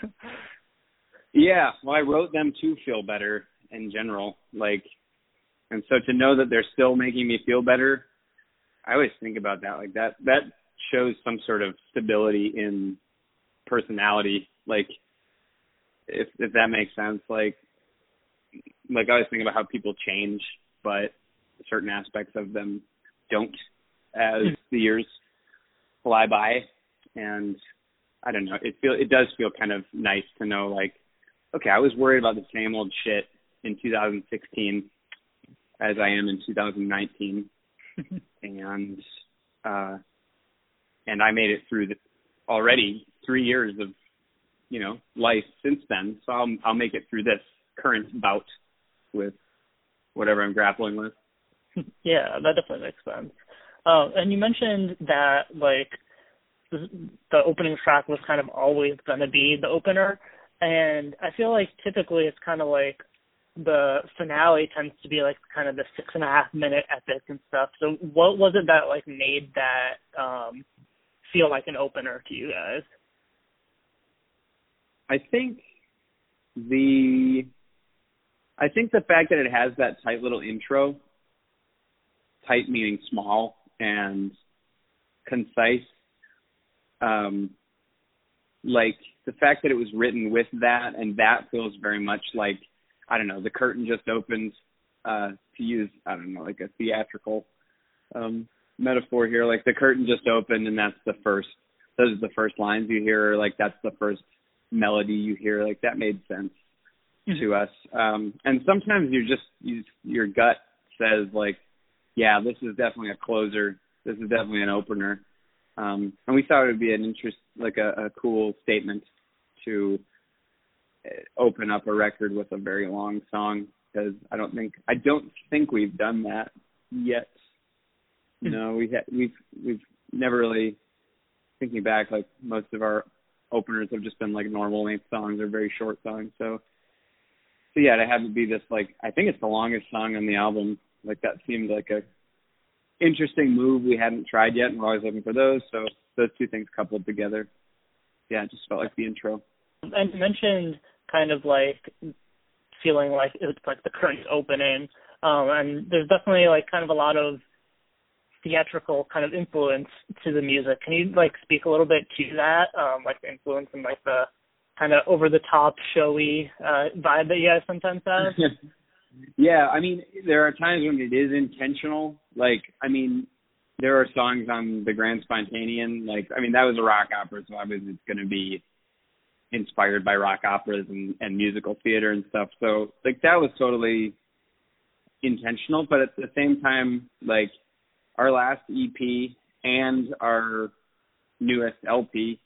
yeah, 1.34 1.70
well, 1.82 1.96
I 1.96 2.00
wrote 2.00 2.32
them 2.32 2.52
to 2.60 2.76
feel 2.84 3.02
better 3.02 3.44
in 3.70 3.90
general. 3.90 4.38
Like, 4.52 4.84
and 5.70 5.82
so 5.88 5.96
to 6.06 6.12
know 6.12 6.36
that 6.36 6.48
they're 6.48 6.64
still 6.72 6.96
making 6.96 7.28
me 7.28 7.40
feel 7.44 7.62
better, 7.62 8.06
I 8.86 8.94
always 8.94 9.10
think 9.20 9.36
about 9.36 9.62
that. 9.62 9.76
Like 9.76 9.94
that, 9.94 10.14
that 10.24 10.42
shows 10.92 11.14
some 11.24 11.40
sort 11.46 11.62
of 11.62 11.74
stability 11.90 12.52
in 12.56 12.96
personality. 13.66 14.48
Like, 14.66 14.88
if 16.06 16.28
if 16.38 16.52
that 16.52 16.68
makes 16.68 16.94
sense. 16.94 17.20
Like, 17.28 17.56
like 18.88 19.08
I 19.08 19.12
always 19.12 19.26
think 19.30 19.42
about 19.42 19.54
how 19.54 19.64
people 19.64 19.94
change, 20.06 20.42
but 20.82 21.12
certain 21.68 21.88
aspects 21.88 22.32
of 22.36 22.52
them 22.52 22.82
don't 23.30 23.54
as 24.14 24.42
hmm. 24.42 24.54
the 24.70 24.78
years 24.78 25.06
fly 26.02 26.26
by 26.26 26.60
and 27.16 27.56
I 28.22 28.32
don't 28.32 28.44
know, 28.44 28.56
it 28.62 28.76
feel 28.80 28.92
it 28.92 29.08
does 29.08 29.26
feel 29.36 29.50
kind 29.50 29.72
of 29.72 29.84
nice 29.92 30.24
to 30.38 30.46
know 30.46 30.68
like, 30.68 30.94
okay, 31.54 31.70
I 31.70 31.78
was 31.78 31.92
worried 31.96 32.18
about 32.18 32.34
the 32.36 32.46
same 32.54 32.74
old 32.74 32.92
shit 33.04 33.24
in 33.62 33.76
2016 33.82 34.90
as 35.80 35.96
I 36.00 36.08
am 36.08 36.28
in 36.28 36.40
2019, 36.46 37.50
and 38.42 38.98
uh, 39.64 39.98
and 41.06 41.22
I 41.22 41.30
made 41.30 41.50
it 41.50 41.62
through 41.68 41.88
the, 41.88 41.94
already 42.48 43.06
three 43.24 43.44
years 43.44 43.74
of 43.80 43.88
you 44.68 44.80
know 44.80 44.98
life 45.16 45.44
since 45.62 45.80
then, 45.88 46.18
so 46.24 46.32
I'll 46.32 46.56
I'll 46.64 46.74
make 46.74 46.94
it 46.94 47.04
through 47.10 47.24
this 47.24 47.40
current 47.78 48.20
bout 48.20 48.46
with 49.12 49.34
whatever 50.14 50.42
I'm 50.42 50.52
grappling 50.52 50.96
with. 50.96 51.12
Yeah, 52.04 52.38
that 52.40 52.54
definitely 52.54 52.86
makes 52.86 53.04
sense. 53.04 53.32
Uh, 53.84 54.10
and 54.14 54.30
you 54.30 54.38
mentioned 54.38 54.96
that 55.08 55.46
like 55.52 55.90
the 56.70 57.38
opening 57.44 57.76
track 57.82 58.08
was 58.08 58.18
kind 58.26 58.40
of 58.40 58.48
always 58.48 58.94
going 59.06 59.20
to 59.20 59.26
be 59.26 59.56
the 59.60 59.68
opener, 59.68 60.20
and 60.64 61.14
I 61.20 61.28
feel 61.36 61.50
like 61.50 61.68
typically 61.84 62.24
it's 62.24 62.38
kind 62.42 62.62
of 62.62 62.68
like 62.68 62.98
the 63.56 63.98
finale 64.16 64.68
tends 64.74 64.94
to 65.02 65.08
be 65.08 65.20
like 65.20 65.36
kind 65.54 65.68
of 65.68 65.76
the 65.76 65.84
six 65.94 66.08
and 66.14 66.24
a 66.24 66.26
half 66.26 66.52
minute 66.54 66.84
epic 66.90 67.22
and 67.28 67.38
stuff. 67.48 67.68
So 67.78 67.96
what 68.00 68.38
was 68.38 68.54
it 68.56 68.66
that 68.66 68.88
like 68.88 69.06
made 69.06 69.52
that 69.54 70.20
um 70.20 70.64
feel 71.32 71.50
like 71.50 71.64
an 71.66 71.76
opener 71.76 72.22
to 72.26 72.34
you 72.34 72.50
guys? 72.50 72.82
I 75.10 75.18
think 75.30 75.58
the 76.56 77.46
I 78.56 78.68
think 78.68 78.90
the 78.90 79.02
fact 79.06 79.30
that 79.30 79.38
it 79.38 79.52
has 79.52 79.72
that 79.76 80.02
tight 80.02 80.22
little 80.22 80.40
intro, 80.40 80.96
tight 82.48 82.70
meaning 82.70 82.98
small 83.10 83.56
and 83.80 84.30
concise 85.26 85.84
um, 87.02 87.50
like 88.64 88.98
the 89.26 89.32
fact 89.32 89.62
that 89.62 89.70
it 89.70 89.76
was 89.76 89.88
written 89.94 90.30
with 90.30 90.46
that 90.60 90.92
and 90.96 91.16
that 91.16 91.48
feels 91.50 91.72
very 91.80 92.00
much 92.00 92.22
like 92.34 92.58
I 93.08 93.18
don't 93.18 93.26
know 93.26 93.40
the 93.40 93.50
curtain 93.50 93.86
just 93.86 94.08
opened 94.08 94.52
uh, 95.04 95.30
to 95.56 95.62
use 95.62 95.90
I 96.06 96.12
don't 96.12 96.32
know 96.32 96.42
like 96.42 96.60
a 96.60 96.68
theatrical 96.78 97.46
um, 98.14 98.48
metaphor 98.78 99.26
here. 99.26 99.44
Like 99.44 99.64
the 99.64 99.74
curtain 99.74 100.06
just 100.06 100.28
opened 100.28 100.66
and 100.66 100.78
that's 100.78 100.94
the 101.06 101.14
first 101.22 101.48
those 101.96 102.12
are 102.12 102.20
the 102.20 102.34
first 102.34 102.58
lines 102.58 102.86
you 102.88 103.02
hear 103.02 103.36
like 103.36 103.54
that's 103.58 103.76
the 103.82 103.92
first 103.98 104.22
melody 104.72 105.14
you 105.14 105.36
hear. 105.36 105.66
Like 105.66 105.80
that 105.82 105.98
made 105.98 106.20
sense 106.28 106.52
mm-hmm. 107.28 107.40
to 107.40 107.54
us. 107.54 107.70
Um 107.92 108.34
and 108.44 108.60
sometimes 108.66 109.10
you 109.12 109.26
just 109.26 109.42
you 109.60 109.84
your 110.02 110.26
gut 110.26 110.56
says 110.98 111.28
like 111.32 111.56
yeah 112.16 112.40
this 112.42 112.56
is 112.62 112.76
definitely 112.76 113.10
a 113.10 113.16
closer 113.16 113.78
this 114.04 114.16
is 114.16 114.28
definitely 114.28 114.62
an 114.62 114.68
opener. 114.68 115.20
Um, 115.76 116.12
and 116.26 116.36
we 116.36 116.44
thought 116.46 116.64
it 116.64 116.66
would 116.68 116.80
be 116.80 116.94
an 116.94 117.04
interest, 117.04 117.36
like 117.58 117.76
a, 117.76 118.06
a 118.06 118.10
cool 118.10 118.54
statement 118.62 119.02
to 119.64 119.98
open 121.36 121.70
up 121.70 121.86
a 121.86 121.92
record 121.92 122.32
with 122.32 122.50
a 122.52 122.56
very 122.56 122.86
long 122.86 123.20
song 123.30 123.66
because 123.92 124.14
I 124.30 124.36
don't 124.36 124.54
think 124.54 124.74
I 124.88 124.94
don't 124.94 125.30
think 125.50 125.70
we've 125.70 125.96
done 125.96 126.24
that 126.24 126.50
yet. 126.90 127.28
Hmm. 128.42 128.50
No, 128.50 128.72
we 128.74 128.88
ha- 128.88 129.10
we've 129.12 129.34
we've 129.64 129.82
never 130.12 130.36
really 130.36 130.76
thinking 131.58 131.82
back 131.82 132.10
like 132.10 132.26
most 132.42 132.66
of 132.72 132.82
our 132.82 133.04
openers 133.52 133.88
have 133.92 134.02
just 134.02 134.18
been 134.18 134.32
like 134.32 134.46
normal 134.46 134.84
length 134.84 135.04
songs 135.10 135.40
or 135.40 135.46
very 135.46 135.72
short 135.78 135.98
songs. 136.02 136.30
So 136.38 136.60
so 137.74 137.80
yeah, 137.80 137.96
to 137.96 138.06
have 138.06 138.22
it 138.22 138.34
be 138.34 138.46
this 138.46 138.62
like 138.70 138.94
I 139.02 139.10
think 139.10 139.28
it's 139.28 139.40
the 139.40 139.46
longest 139.46 139.86
song 139.90 140.16
on 140.16 140.26
the 140.26 140.36
album. 140.36 140.78
Like 141.04 141.20
that 141.20 141.36
seemed 141.46 141.70
like 141.70 141.90
a 141.90 142.02
interesting 143.04 143.50
move 143.50 143.82
we 143.82 143.96
hadn't 143.96 144.26
tried 144.26 144.56
yet, 144.56 144.70
and 144.70 144.78
we're 144.78 144.86
always 144.86 145.02
looking 145.02 145.22
for 145.22 145.32
those. 145.32 145.60
So 145.70 145.86
those 146.16 146.30
two 146.38 146.46
things 146.46 146.66
coupled 146.74 147.06
together, 147.06 147.48
yeah, 148.30 148.44
it 148.44 148.50
just 148.50 148.62
felt 148.68 148.80
like 148.80 148.94
the 148.96 149.06
intro. 149.06 149.42
And 149.82 150.12
you 150.12 150.18
mentioned 150.18 150.80
kind 151.10 151.30
of 151.30 151.44
like 151.44 151.80
feeling 152.82 153.12
like 153.12 153.32
it's 153.40 153.58
like 153.66 153.82
the 153.82 153.90
current 153.90 154.20
opening, 154.30 154.88
um, 155.22 155.48
and 155.50 155.86
there's 155.90 156.08
definitely 156.08 156.46
like 156.48 156.70
kind 156.70 156.84
of 156.84 156.90
a 156.90 156.94
lot 156.94 157.16
of 157.16 157.40
theatrical 158.42 159.08
kind 159.12 159.24
of 159.24 159.32
influence 159.32 159.88
to 160.22 160.32
the 160.32 160.42
music. 160.42 160.80
Can 160.82 160.92
you 160.92 161.12
like 161.16 161.32
speak 161.42 161.64
a 161.64 161.70
little 161.70 161.86
bit 161.86 162.06
to 162.16 162.36
that, 162.36 162.66
um, 162.78 163.02
like 163.04 163.20
the 163.22 163.30
influence 163.30 163.68
and 163.72 163.82
like 163.82 164.02
the 164.04 164.24
kind 164.78 164.92
of 164.92 165.00
over 165.06 165.28
the 165.28 165.40
top 165.50 165.74
showy 165.94 166.50
uh, 166.60 166.88
vibe 166.98 167.28
that 167.28 167.38
you 167.38 167.48
guys 167.48 167.62
sometimes 167.66 168.02
have? 168.06 168.32
Yeah, 169.36 169.68
I 169.68 169.80
mean, 169.80 170.02
there 170.26 170.44
are 170.44 170.52
times 170.52 170.84
when 170.84 171.00
it 171.00 171.14
is 171.14 171.32
intentional. 171.32 172.16
Like, 172.34 172.62
I 172.82 172.88
mean, 172.88 173.28
there 173.78 174.00
are 174.00 174.06
songs 174.14 174.48
on 174.50 174.84
the 174.84 174.92
Grand 174.92 175.24
Spontanean. 175.28 176.06
Like, 176.06 176.28
I 176.36 176.40
mean, 176.40 176.52
that 176.52 176.62
was 176.62 176.76
a 176.78 176.82
rock 176.82 177.08
opera, 177.18 177.42
so 177.48 177.56
obviously 177.56 177.90
it's 177.90 177.98
going 178.06 178.18
to 178.18 178.26
be 178.26 178.62
inspired 179.52 180.04
by 180.04 180.16
rock 180.16 180.40
operas 180.44 180.86
and, 180.88 181.14
and 181.20 181.36
musical 181.36 181.76
theater 181.82 182.12
and 182.12 182.24
stuff. 182.28 182.48
So, 182.60 182.92
like, 183.04 183.20
that 183.22 183.36
was 183.36 183.50
totally 183.58 184.14
intentional. 185.22 185.86
But 185.88 186.00
at 186.00 186.16
the 186.16 186.30
same 186.34 186.60
time, 186.60 187.08
like, 187.24 187.50
our 188.16 188.30
last 188.30 188.62
EP 188.70 189.30
and 189.64 190.14
our 190.20 190.70
newest 191.40 191.76
LP, 191.88 192.40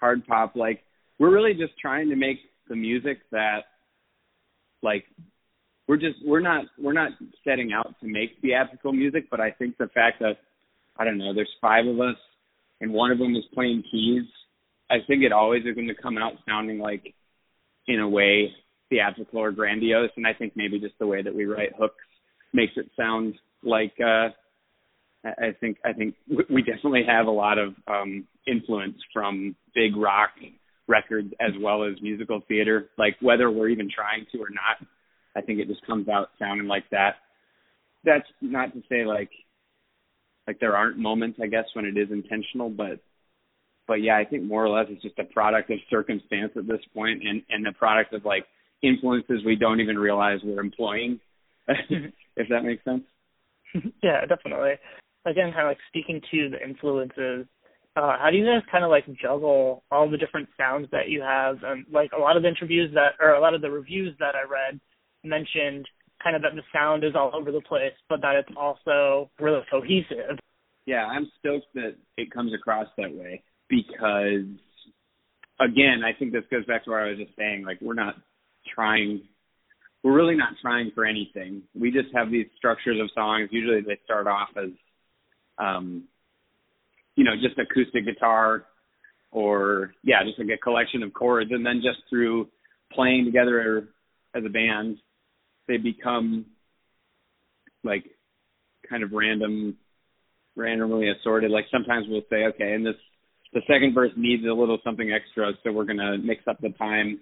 Hard 0.00 0.26
Pop, 0.26 0.54
like, 0.54 0.82
we're 1.18 1.32
really 1.32 1.54
just 1.54 1.78
trying 1.80 2.10
to 2.10 2.16
make 2.16 2.38
the 2.68 2.76
music 2.76 3.18
that, 3.30 3.64
like, 4.82 5.04
we're 5.86 5.96
just 5.96 6.16
we're 6.24 6.40
not 6.40 6.64
we're 6.78 6.94
not 6.94 7.12
setting 7.46 7.72
out 7.72 7.94
to 8.00 8.06
make 8.06 8.38
theatrical 8.40 8.92
music, 8.92 9.28
but 9.30 9.40
I 9.40 9.50
think 9.50 9.76
the 9.76 9.88
fact 9.88 10.20
that 10.20 10.38
I 10.98 11.04
don't 11.04 11.18
know, 11.18 11.34
there's 11.34 11.50
five 11.60 11.86
of 11.86 12.00
us 12.00 12.16
and 12.80 12.92
one 12.92 13.10
of 13.10 13.18
them 13.18 13.34
is 13.36 13.44
playing 13.54 13.84
keys, 13.90 14.24
I 14.90 14.96
think 15.06 15.22
it 15.22 15.32
always 15.32 15.64
is 15.64 15.74
going 15.74 15.88
to 15.88 15.94
come 15.94 16.18
out 16.18 16.34
sounding 16.46 16.78
like 16.78 17.14
in 17.86 18.00
a 18.00 18.08
way 18.08 18.52
theatrical 18.90 19.40
or 19.40 19.50
grandiose 19.50 20.10
and 20.16 20.26
I 20.26 20.34
think 20.34 20.52
maybe 20.56 20.78
just 20.78 20.98
the 20.98 21.06
way 21.06 21.22
that 21.22 21.34
we 21.34 21.46
write 21.46 21.72
hooks 21.78 21.94
makes 22.52 22.72
it 22.76 22.90
sound 22.96 23.34
like 23.62 23.94
uh 24.00 24.28
I 25.24 25.56
think 25.58 25.78
I 25.84 25.94
think 25.94 26.16
we 26.28 26.62
definitely 26.62 27.04
have 27.08 27.26
a 27.26 27.30
lot 27.30 27.58
of 27.58 27.74
um 27.88 28.26
influence 28.46 28.96
from 29.12 29.56
big 29.74 29.96
rock 29.96 30.30
records 30.86 31.32
as 31.40 31.52
well 31.60 31.84
as 31.84 31.94
musical 32.02 32.42
theater 32.46 32.90
like 32.98 33.16
whether 33.20 33.50
we're 33.50 33.68
even 33.68 33.88
trying 33.90 34.26
to 34.32 34.38
or 34.38 34.50
not 34.50 34.86
I 35.36 35.40
think 35.40 35.58
it 35.58 35.68
just 35.68 35.84
comes 35.86 36.08
out 36.08 36.28
sounding 36.38 36.68
like 36.68 36.88
that. 36.90 37.16
That's 38.04 38.26
not 38.40 38.72
to 38.74 38.82
say 38.88 39.04
like 39.04 39.30
like 40.46 40.60
there 40.60 40.76
aren't 40.76 40.98
moments 40.98 41.38
I 41.42 41.46
guess 41.46 41.64
when 41.74 41.84
it 41.84 41.96
is 41.96 42.10
intentional, 42.10 42.70
but 42.70 43.00
but 43.86 43.94
yeah, 43.94 44.16
I 44.16 44.24
think 44.24 44.44
more 44.44 44.64
or 44.64 44.68
less 44.68 44.86
it's 44.88 45.02
just 45.02 45.18
a 45.18 45.24
product 45.24 45.70
of 45.70 45.78
circumstance 45.90 46.52
at 46.56 46.66
this 46.66 46.80
point 46.94 47.22
and 47.26 47.42
and 47.48 47.64
the 47.64 47.72
product 47.72 48.12
of 48.14 48.24
like 48.24 48.46
influences 48.82 49.44
we 49.44 49.56
don't 49.56 49.80
even 49.80 49.98
realize 49.98 50.40
we're 50.42 50.60
employing. 50.60 51.20
if 51.68 52.48
that 52.50 52.62
makes 52.62 52.84
sense. 52.84 53.02
yeah, 54.02 54.26
definitely. 54.26 54.72
Again, 55.26 55.52
kind 55.52 55.66
of 55.66 55.70
like 55.70 55.78
speaking 55.88 56.20
to 56.30 56.50
the 56.50 56.62
influences 56.62 57.46
uh, 57.96 58.16
how 58.18 58.28
do 58.30 58.36
you 58.36 58.44
guys 58.44 58.62
kind 58.70 58.84
of 58.84 58.90
like 58.90 59.04
juggle 59.20 59.84
all 59.90 60.10
the 60.10 60.16
different 60.16 60.48
sounds 60.58 60.88
that 60.90 61.08
you 61.08 61.20
have 61.20 61.58
and 61.62 61.86
like 61.92 62.10
a 62.16 62.20
lot 62.20 62.36
of 62.36 62.42
the 62.42 62.48
interviews 62.48 62.90
that 62.94 63.12
or 63.20 63.34
a 63.34 63.40
lot 63.40 63.54
of 63.54 63.60
the 63.60 63.70
reviews 63.70 64.14
that 64.18 64.34
I 64.34 64.42
read 64.42 64.80
mentioned 65.22 65.86
kind 66.24 66.34
of 66.34 66.42
that 66.42 66.54
the 66.54 66.62
sound 66.72 67.04
is 67.04 67.12
all 67.14 67.30
over 67.34 67.52
the 67.52 67.60
place, 67.60 67.92
but 68.08 68.22
that 68.22 68.34
it's 68.34 68.56
also 68.56 69.30
really 69.38 69.60
cohesive. 69.70 70.38
Yeah, 70.86 71.04
I'm 71.04 71.30
stoked 71.38 71.72
that 71.74 71.96
it 72.16 72.30
comes 72.32 72.52
across 72.54 72.88
that 72.96 73.14
way 73.14 73.42
because, 73.68 74.48
again, 75.60 76.02
I 76.04 76.18
think 76.18 76.32
this 76.32 76.44
goes 76.50 76.64
back 76.66 76.84
to 76.84 76.90
what 76.90 77.02
I 77.02 77.10
was 77.10 77.18
just 77.18 77.36
saying. 77.36 77.64
Like, 77.64 77.80
we're 77.80 77.94
not 77.94 78.16
trying, 78.74 79.22
we're 80.02 80.16
really 80.16 80.36
not 80.36 80.54
trying 80.60 80.90
for 80.94 81.04
anything. 81.04 81.62
We 81.78 81.90
just 81.90 82.08
have 82.14 82.30
these 82.30 82.46
structures 82.56 82.98
of 83.00 83.10
songs. 83.14 83.50
Usually 83.52 83.82
they 83.82 83.98
start 84.04 84.26
off 84.26 84.48
as, 84.56 84.70
um, 85.58 86.04
you 87.16 87.24
know, 87.24 87.32
just 87.40 87.58
acoustic 87.58 88.06
guitar 88.06 88.64
or 89.30 89.92
yeah, 90.02 90.22
just 90.24 90.38
like 90.38 90.48
a 90.48 90.62
collection 90.62 91.02
of 91.02 91.12
chords, 91.12 91.50
and 91.52 91.66
then 91.66 91.82
just 91.82 91.98
through 92.08 92.48
playing 92.92 93.24
together 93.24 93.88
as 94.34 94.44
a 94.44 94.48
band, 94.48 94.96
they 95.68 95.76
become 95.76 96.46
like 97.82 98.04
kind 98.88 99.02
of 99.02 99.12
random, 99.12 99.76
randomly 100.56 101.10
assorted. 101.10 101.50
Like 101.50 101.66
sometimes 101.70 102.06
we'll 102.08 102.22
say, 102.30 102.44
okay, 102.54 102.72
and 102.72 102.84
this 102.84 102.94
the 103.52 103.62
second 103.68 103.94
verse 103.94 104.10
needs 104.16 104.42
a 104.44 104.52
little 104.52 104.78
something 104.84 105.12
extra, 105.12 105.52
so 105.62 105.72
we're 105.72 105.84
gonna 105.84 106.18
mix 106.18 106.42
up 106.48 106.60
the 106.60 106.70
time 106.70 107.20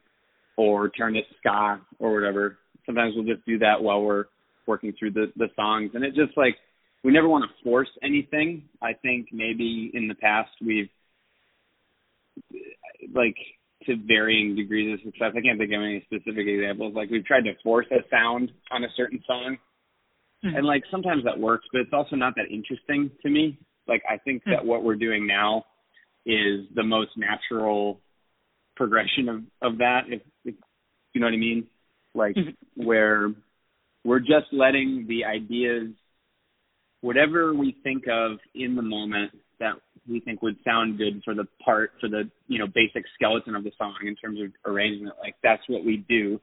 or 0.57 0.89
turn 0.89 1.17
it 1.17 1.25
ska 1.39 1.81
or 1.99 2.15
whatever. 2.15 2.59
Sometimes 2.87 3.15
we'll 3.15 3.27
just 3.27 3.47
do 3.47 3.59
that 3.59 3.83
while 3.83 4.03
we're 4.03 4.25
working 4.67 4.93
through 4.99 5.13
the 5.13 5.33
the 5.37 5.49
songs, 5.57 5.91
and 5.95 6.05
it 6.05 6.15
just 6.15 6.37
like 6.37 6.57
we 7.05 7.13
never 7.13 7.29
want 7.29 7.45
to 7.45 7.65
force 7.65 7.89
anything. 8.03 8.65
I 8.81 8.93
think 8.95 9.29
maybe 9.33 9.91
in 9.95 10.09
the 10.09 10.15
past 10.15 10.51
we've 10.65 10.89
like 13.15 13.37
to 13.87 13.97
varying 14.07 14.57
degrees 14.57 14.95
of 14.95 15.01
success. 15.05 15.33
I 15.37 15.41
can't 15.41 15.59
think 15.59 15.73
of 15.73 15.83
any 15.83 16.05
specific 16.05 16.47
examples. 16.47 16.95
Like 16.95 17.11
we've 17.11 17.25
tried 17.25 17.45
to 17.45 17.53
force 17.63 17.87
a 17.91 18.03
sound 18.11 18.51
on 18.71 18.85
a 18.85 18.89
certain 18.97 19.23
song, 19.27 19.59
mm-hmm. 20.45 20.57
and 20.57 20.67
like 20.67 20.83
sometimes 20.91 21.25
that 21.25 21.39
works, 21.39 21.67
but 21.73 21.81
it's 21.81 21.93
also 21.93 22.17
not 22.17 22.35
that 22.37 22.51
interesting 22.51 23.11
to 23.23 23.29
me. 23.29 23.59
Like 23.89 24.03
I 24.09 24.19
think 24.19 24.43
mm-hmm. 24.43 24.53
that 24.53 24.65
what 24.65 24.85
we're 24.85 24.97
doing 24.97 25.27
now 25.27 25.65
is 26.25 26.67
the 26.75 26.85
most 26.85 27.11
natural 27.17 28.01
progression 28.77 29.29
of 29.29 29.73
of 29.73 29.79
that. 29.79 30.03
If, 30.09 30.23
if 30.45 30.55
you 31.13 31.21
know 31.21 31.27
what 31.27 31.35
I 31.35 31.39
mean, 31.39 31.67
like 32.15 32.37
mm-hmm. 32.37 32.87
where 32.87 33.33
we're 34.05 34.21
just 34.21 34.47
letting 34.53 35.07
the 35.09 35.25
ideas, 35.25 35.89
whatever 37.01 37.55
we 37.55 37.77
think 37.83 38.05
of 38.11 38.39
in 38.55 38.75
the 38.77 38.83
moment 38.83 39.33
that 39.61 39.75
we 40.09 40.21
think 40.21 40.43
would 40.43 40.57
sound 40.65 40.99
good 40.99 41.23
for 41.25 41.35
the 41.35 41.47
part 41.65 41.93
for 42.01 42.09
the 42.09 42.31
you 42.49 42.59
know 42.59 42.67
basic 42.67 43.05
skeleton 43.15 43.55
of 43.55 43.65
the 43.65 43.73
song 43.79 43.97
in 44.07 44.17
terms 44.17 44.41
of 44.41 44.51
arrangement. 44.65 45.15
Like 45.21 45.37
that's 45.43 45.63
what 45.69 45.85
we 45.85 46.05
do 46.09 46.41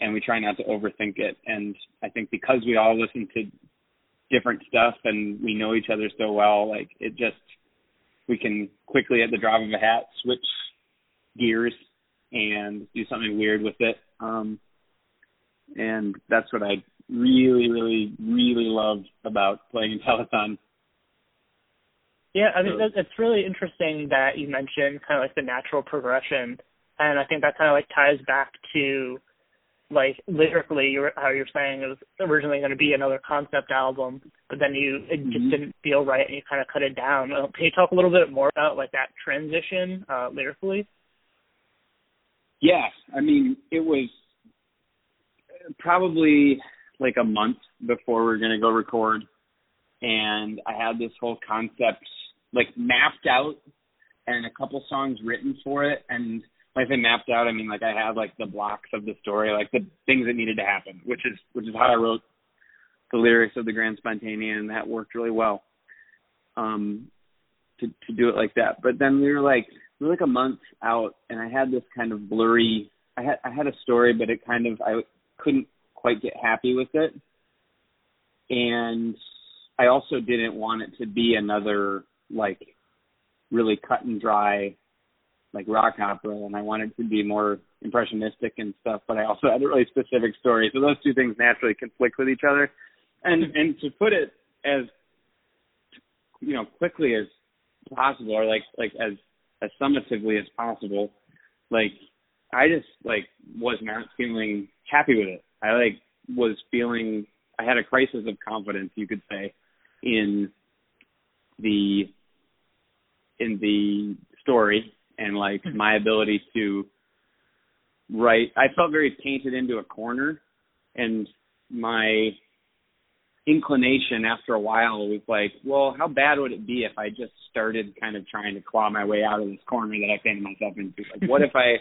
and 0.00 0.12
we 0.14 0.20
try 0.20 0.38
not 0.38 0.56
to 0.56 0.64
overthink 0.64 1.18
it. 1.18 1.36
And 1.46 1.76
i 2.02 2.08
think 2.08 2.30
because 2.30 2.60
we 2.66 2.76
all 2.76 2.98
listen 2.98 3.28
to 3.34 3.44
different 4.30 4.62
stuff 4.68 4.94
and 5.04 5.40
we 5.42 5.54
know 5.54 5.74
each 5.74 5.90
other 5.92 6.08
so 6.18 6.32
well 6.32 6.68
like 6.68 6.88
it 7.00 7.10
just 7.16 7.36
we 8.28 8.38
can 8.38 8.68
quickly 8.86 9.22
at 9.22 9.30
the 9.30 9.36
drop 9.36 9.60
of 9.60 9.68
a 9.68 9.78
hat 9.78 10.04
switch 10.22 10.38
gears 11.38 11.74
and 12.32 12.86
do 12.94 13.04
something 13.06 13.36
weird 13.38 13.60
with 13.60 13.74
it. 13.80 13.96
Um 14.20 14.58
and 15.76 16.16
that's 16.28 16.52
what 16.52 16.62
i 16.62 16.82
really 17.08 17.70
really 17.70 18.12
really 18.20 18.66
love 18.66 19.02
about 19.24 19.70
playing 19.70 19.92
in 19.92 19.98
telethon 20.06 20.58
yeah, 22.34 22.50
I 22.54 22.62
mean, 22.62 22.78
so, 22.78 23.00
it's 23.00 23.18
really 23.18 23.44
interesting 23.44 24.08
that 24.10 24.38
you 24.38 24.48
mentioned 24.48 25.00
kind 25.06 25.18
of 25.18 25.24
like 25.24 25.34
the 25.34 25.42
natural 25.42 25.82
progression, 25.82 26.58
and 26.98 27.18
I 27.18 27.24
think 27.24 27.42
that 27.42 27.58
kind 27.58 27.70
of 27.70 27.74
like 27.74 27.88
ties 27.94 28.24
back 28.26 28.52
to 28.74 29.18
like 29.90 30.22
lyrically 30.28 30.90
you're, 30.90 31.10
how 31.16 31.30
you're 31.30 31.50
saying 31.52 31.82
it 31.82 31.86
was 31.86 31.98
originally 32.20 32.58
going 32.58 32.70
to 32.70 32.76
be 32.76 32.92
another 32.92 33.20
concept 33.26 33.72
album, 33.72 34.20
but 34.48 34.60
then 34.60 34.74
you 34.74 35.00
it 35.10 35.16
just 35.24 35.38
mm-hmm. 35.38 35.50
didn't 35.50 35.74
feel 35.82 36.04
right 36.04 36.26
and 36.26 36.36
you 36.36 36.42
kind 36.48 36.62
of 36.62 36.68
cut 36.72 36.82
it 36.82 36.94
down. 36.94 37.32
Uh, 37.32 37.48
can 37.52 37.64
you 37.64 37.72
talk 37.72 37.90
a 37.90 37.94
little 37.94 38.10
bit 38.10 38.30
more 38.30 38.50
about 38.56 38.76
like 38.76 38.92
that 38.92 39.08
transition 39.24 40.04
uh, 40.08 40.28
lyrically? 40.32 40.86
Yeah, 42.60 42.86
I 43.16 43.20
mean, 43.20 43.56
it 43.72 43.80
was 43.80 44.08
probably 45.80 46.60
like 47.00 47.16
a 47.20 47.24
month 47.24 47.56
before 47.84 48.20
we 48.20 48.26
were 48.26 48.38
going 48.38 48.52
to 48.52 48.60
go 48.60 48.70
record 48.70 49.24
and 50.02 50.60
I 50.66 50.72
had 50.72 50.98
this 50.98 51.12
whole 51.20 51.38
concept 51.46 52.04
like 52.52 52.68
mapped 52.76 53.26
out 53.28 53.54
and 54.26 54.46
a 54.46 54.50
couple 54.50 54.84
songs 54.88 55.18
written 55.24 55.56
for 55.64 55.84
it 55.84 56.04
and 56.08 56.42
when 56.72 56.86
I 56.86 56.88
say 56.88 56.96
mapped 56.96 57.28
out, 57.30 57.48
I 57.48 57.52
mean 57.52 57.68
like 57.68 57.82
I 57.82 57.92
had 57.92 58.16
like 58.16 58.36
the 58.38 58.46
blocks 58.46 58.88
of 58.92 59.04
the 59.04 59.16
story, 59.20 59.50
like 59.52 59.70
the 59.72 59.86
things 60.06 60.26
that 60.26 60.36
needed 60.36 60.56
to 60.58 60.64
happen, 60.64 61.00
which 61.04 61.20
is 61.24 61.38
which 61.52 61.66
is 61.66 61.74
how 61.74 61.92
I 61.92 61.96
wrote 61.96 62.20
the 63.10 63.18
lyrics 63.18 63.56
of 63.56 63.64
the 63.64 63.72
Grand 63.72 63.98
Spontanean, 64.04 64.58
and 64.58 64.70
that 64.70 64.86
worked 64.86 65.14
really 65.14 65.30
well. 65.30 65.62
Um, 66.56 67.08
to 67.80 67.86
to 68.06 68.12
do 68.12 68.28
it 68.28 68.36
like 68.36 68.54
that. 68.54 68.82
But 68.82 68.98
then 68.98 69.20
we 69.20 69.32
were 69.32 69.40
like 69.40 69.66
we 69.98 70.06
were 70.06 70.12
like 70.12 70.20
a 70.20 70.26
month 70.26 70.60
out, 70.82 71.16
and 71.28 71.40
I 71.40 71.48
had 71.48 71.70
this 71.70 71.82
kind 71.96 72.12
of 72.12 72.28
blurry. 72.28 72.90
I 73.16 73.22
had 73.22 73.38
I 73.44 73.50
had 73.50 73.66
a 73.66 73.76
story, 73.82 74.12
but 74.12 74.30
it 74.30 74.44
kind 74.46 74.66
of 74.66 74.80
I 74.80 75.00
couldn't 75.38 75.66
quite 75.94 76.22
get 76.22 76.34
happy 76.40 76.74
with 76.74 76.88
it, 76.94 77.14
and 78.48 79.16
I 79.78 79.86
also 79.86 80.20
didn't 80.20 80.54
want 80.54 80.82
it 80.82 80.90
to 80.98 81.06
be 81.06 81.34
another 81.36 82.04
like 82.32 82.60
really 83.50 83.76
cut 83.76 84.04
and 84.04 84.20
dry 84.20 84.74
like 85.52 85.66
rock 85.66 85.94
opera 86.00 86.34
and 86.34 86.54
I 86.54 86.62
wanted 86.62 86.96
to 86.96 87.08
be 87.08 87.24
more 87.24 87.58
impressionistic 87.82 88.54
and 88.58 88.72
stuff, 88.80 89.02
but 89.08 89.16
I 89.16 89.24
also 89.24 89.50
had 89.50 89.62
a 89.62 89.66
really 89.66 89.86
specific 89.90 90.36
story. 90.38 90.70
So 90.72 90.80
those 90.80 91.02
two 91.02 91.12
things 91.12 91.34
naturally 91.38 91.74
conflict 91.74 92.16
with 92.18 92.28
each 92.28 92.42
other. 92.48 92.70
And 93.24 93.44
mm-hmm. 93.44 93.56
and 93.56 93.80
to 93.80 93.90
put 93.90 94.12
it 94.12 94.32
as 94.64 94.84
you 96.40 96.54
know, 96.54 96.64
quickly 96.78 97.14
as 97.14 97.26
possible 97.94 98.32
or 98.32 98.44
like 98.44 98.62
like 98.78 98.92
as 98.94 99.12
as 99.62 99.70
summatively 99.80 100.40
as 100.40 100.46
possible, 100.56 101.10
like 101.70 101.92
I 102.52 102.68
just 102.68 102.88
like 103.04 103.28
was 103.58 103.78
not 103.82 104.06
feeling 104.16 104.68
happy 104.90 105.16
with 105.16 105.28
it. 105.28 105.44
I 105.62 105.72
like 105.72 106.00
was 106.28 106.56
feeling 106.70 107.26
I 107.58 107.64
had 107.64 107.76
a 107.76 107.84
crisis 107.84 108.24
of 108.26 108.36
confidence, 108.46 108.90
you 108.94 109.06
could 109.06 109.22
say, 109.30 109.52
in 110.02 110.50
the 111.58 112.04
in 113.40 113.58
the 113.60 114.16
story 114.42 114.92
and 115.18 115.36
like 115.36 115.62
hmm. 115.64 115.76
my 115.76 115.96
ability 115.96 116.40
to 116.54 116.86
write 118.12 118.52
I 118.56 118.66
felt 118.74 118.90
very 118.92 119.16
painted 119.22 119.54
into 119.54 119.78
a 119.78 119.84
corner 119.84 120.40
and 120.94 121.28
my 121.70 122.30
inclination 123.46 124.24
after 124.24 124.54
a 124.54 124.60
while 124.60 125.08
was 125.08 125.22
like, 125.26 125.52
well, 125.64 125.94
how 125.98 126.06
bad 126.06 126.38
would 126.38 126.52
it 126.52 126.66
be 126.66 126.84
if 126.84 126.96
I 126.98 127.08
just 127.08 127.32
started 127.50 127.94
kind 127.98 128.16
of 128.16 128.28
trying 128.28 128.54
to 128.54 128.60
claw 128.60 128.90
my 128.90 129.04
way 129.04 129.22
out 129.24 129.40
of 129.40 129.48
this 129.48 129.58
corner 129.68 129.96
that 129.98 130.12
I 130.12 130.20
painted 130.22 130.42
myself 130.42 130.74
into? 130.76 131.02
Like 131.12 131.28
what 131.28 131.42
if 131.42 131.50
I 131.54 131.76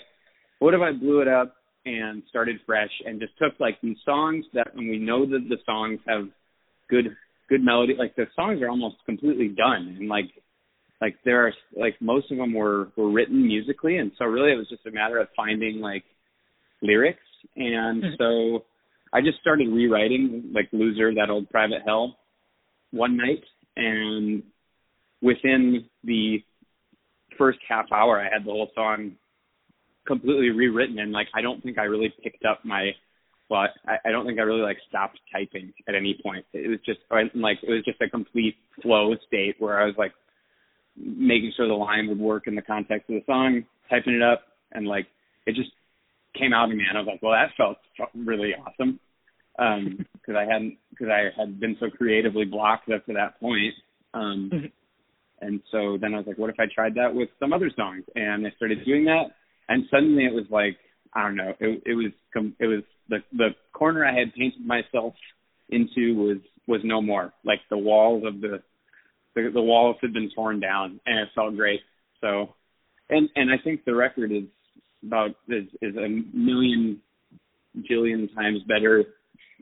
what 0.59 0.73
if 0.73 0.81
I 0.81 0.91
blew 0.91 1.21
it 1.21 1.27
up 1.27 1.55
and 1.85 2.23
started 2.29 2.57
fresh 2.65 2.91
and 3.05 3.19
just 3.19 3.33
took 3.37 3.59
like 3.59 3.79
these 3.81 3.97
songs 4.05 4.45
that 4.53 4.67
and 4.75 4.89
we 4.89 4.97
know 4.97 5.25
that 5.25 5.45
the 5.49 5.57
songs 5.65 5.99
have 6.07 6.27
good 6.89 7.15
good 7.49 7.63
melody. 7.63 7.95
Like 7.97 8.15
the 8.15 8.25
songs 8.35 8.61
are 8.61 8.69
almost 8.69 8.97
completely 9.05 9.49
done, 9.49 9.95
and 9.99 10.07
like 10.07 10.29
like 11.01 11.15
there 11.23 11.45
are 11.47 11.53
like 11.75 11.95
most 12.01 12.31
of 12.31 12.37
them 12.37 12.53
were 12.53 12.89
were 12.95 13.11
written 13.11 13.45
musically, 13.45 13.97
and 13.97 14.11
so 14.17 14.25
really 14.25 14.51
it 14.51 14.57
was 14.57 14.69
just 14.69 14.85
a 14.85 14.91
matter 14.91 15.17
of 15.19 15.27
finding 15.35 15.79
like 15.79 16.03
lyrics, 16.81 17.19
and 17.55 18.03
mm-hmm. 18.03 18.15
so 18.17 18.65
I 19.13 19.21
just 19.21 19.39
started 19.39 19.69
rewriting 19.69 20.51
like 20.53 20.69
"Loser," 20.71 21.13
that 21.15 21.29
old 21.29 21.49
private 21.49 21.81
hell, 21.85 22.17
one 22.91 23.17
night, 23.17 23.43
and 23.75 24.43
within 25.21 25.85
the 26.03 26.43
first 27.37 27.59
half 27.67 27.85
hour, 27.93 28.19
I 28.19 28.25
had 28.25 28.43
the 28.45 28.51
whole 28.51 28.69
song 28.75 29.13
completely 30.05 30.49
rewritten, 30.49 30.99
and 30.99 31.11
like 31.11 31.27
I 31.33 31.41
don't 31.41 31.63
think 31.63 31.77
I 31.77 31.83
really 31.83 32.13
picked 32.23 32.43
up 32.45 32.65
my 32.65 32.91
but 33.49 33.71
I, 33.87 33.95
I 34.05 34.11
don't 34.11 34.27
think 34.27 34.39
I 34.39 34.43
really 34.43 34.61
like 34.61 34.77
stopped 34.87 35.19
typing 35.31 35.73
at 35.87 35.95
any 35.95 36.19
point. 36.23 36.45
It 36.53 36.69
was 36.69 36.79
just 36.85 36.99
like 37.09 37.57
it 37.63 37.69
was 37.69 37.83
just 37.83 37.99
a 38.01 38.09
complete 38.09 38.55
flow 38.81 39.15
state 39.27 39.55
where 39.57 39.81
I 39.81 39.85
was 39.85 39.95
like 39.97 40.13
making 40.95 41.53
sure 41.55 41.67
the 41.67 41.73
line 41.73 42.07
would 42.07 42.19
work 42.19 42.47
in 42.47 42.55
the 42.55 42.61
context 42.61 43.09
of 43.09 43.15
the 43.15 43.23
song, 43.25 43.63
typing 43.89 44.13
it 44.13 44.21
up, 44.21 44.41
and 44.71 44.87
like 44.87 45.07
it 45.45 45.55
just 45.55 45.71
came 46.37 46.53
out 46.53 46.69
of 46.69 46.77
me, 46.77 46.83
and 46.87 46.97
I 46.97 47.01
was 47.01 47.07
like, 47.07 47.21
well, 47.21 47.33
that 47.33 47.51
felt, 47.57 47.77
really 48.15 48.53
awesome 48.53 48.99
because 49.59 50.29
um, 50.29 50.35
I 50.37 50.45
hadn't 50.45 50.77
because 50.91 51.07
I 51.09 51.29
had 51.37 51.59
been 51.59 51.75
so 51.79 51.89
creatively 51.89 52.45
blocked 52.45 52.89
up 52.89 53.05
to 53.05 53.13
that 53.13 53.39
point. 53.39 53.73
Um, 54.13 54.49
mm-hmm. 54.51 54.65
and 55.45 55.61
so 55.71 55.97
then 55.99 56.13
I 56.13 56.17
was 56.17 56.27
like, 56.27 56.37
what 56.37 56.49
if 56.49 56.59
I 56.59 56.65
tried 56.73 56.95
that 56.95 57.13
with 57.13 57.29
some 57.39 57.53
other 57.53 57.69
songs? 57.75 58.03
And 58.15 58.47
I 58.47 58.51
started 58.55 58.85
doing 58.85 59.05
that, 59.05 59.25
and 59.67 59.83
suddenly 59.91 60.25
it 60.25 60.33
was 60.33 60.45
like 60.49 60.77
I 61.13 61.23
don't 61.23 61.35
know, 61.35 61.53
it 61.59 61.83
it 61.85 61.93
was 61.93 62.11
it 62.59 62.67
was 62.67 62.83
the 63.09 63.17
the 63.33 63.49
corner 63.73 64.05
I 64.05 64.17
had 64.17 64.33
painted 64.33 64.65
myself 64.65 65.13
into 65.69 66.15
was 66.15 66.37
was 66.67 66.81
no 66.83 67.01
more. 67.01 67.33
Like 67.43 67.59
the 67.69 67.77
walls 67.77 68.23
of 68.25 68.41
the 68.41 68.61
the, 69.35 69.49
the 69.53 69.61
walls 69.61 69.97
had 70.01 70.13
been 70.13 70.29
torn 70.35 70.59
down, 70.59 70.99
and 71.05 71.19
it 71.19 71.29
felt 71.35 71.55
great. 71.55 71.81
So, 72.21 72.53
and 73.09 73.29
and 73.35 73.51
I 73.51 73.55
think 73.63 73.85
the 73.85 73.95
record 73.95 74.31
is 74.31 74.43
about 75.05 75.31
is 75.47 75.65
is 75.81 75.95
a 75.95 76.07
million 76.35 77.01
jillion 77.89 78.33
times 78.35 78.59
better 78.67 79.05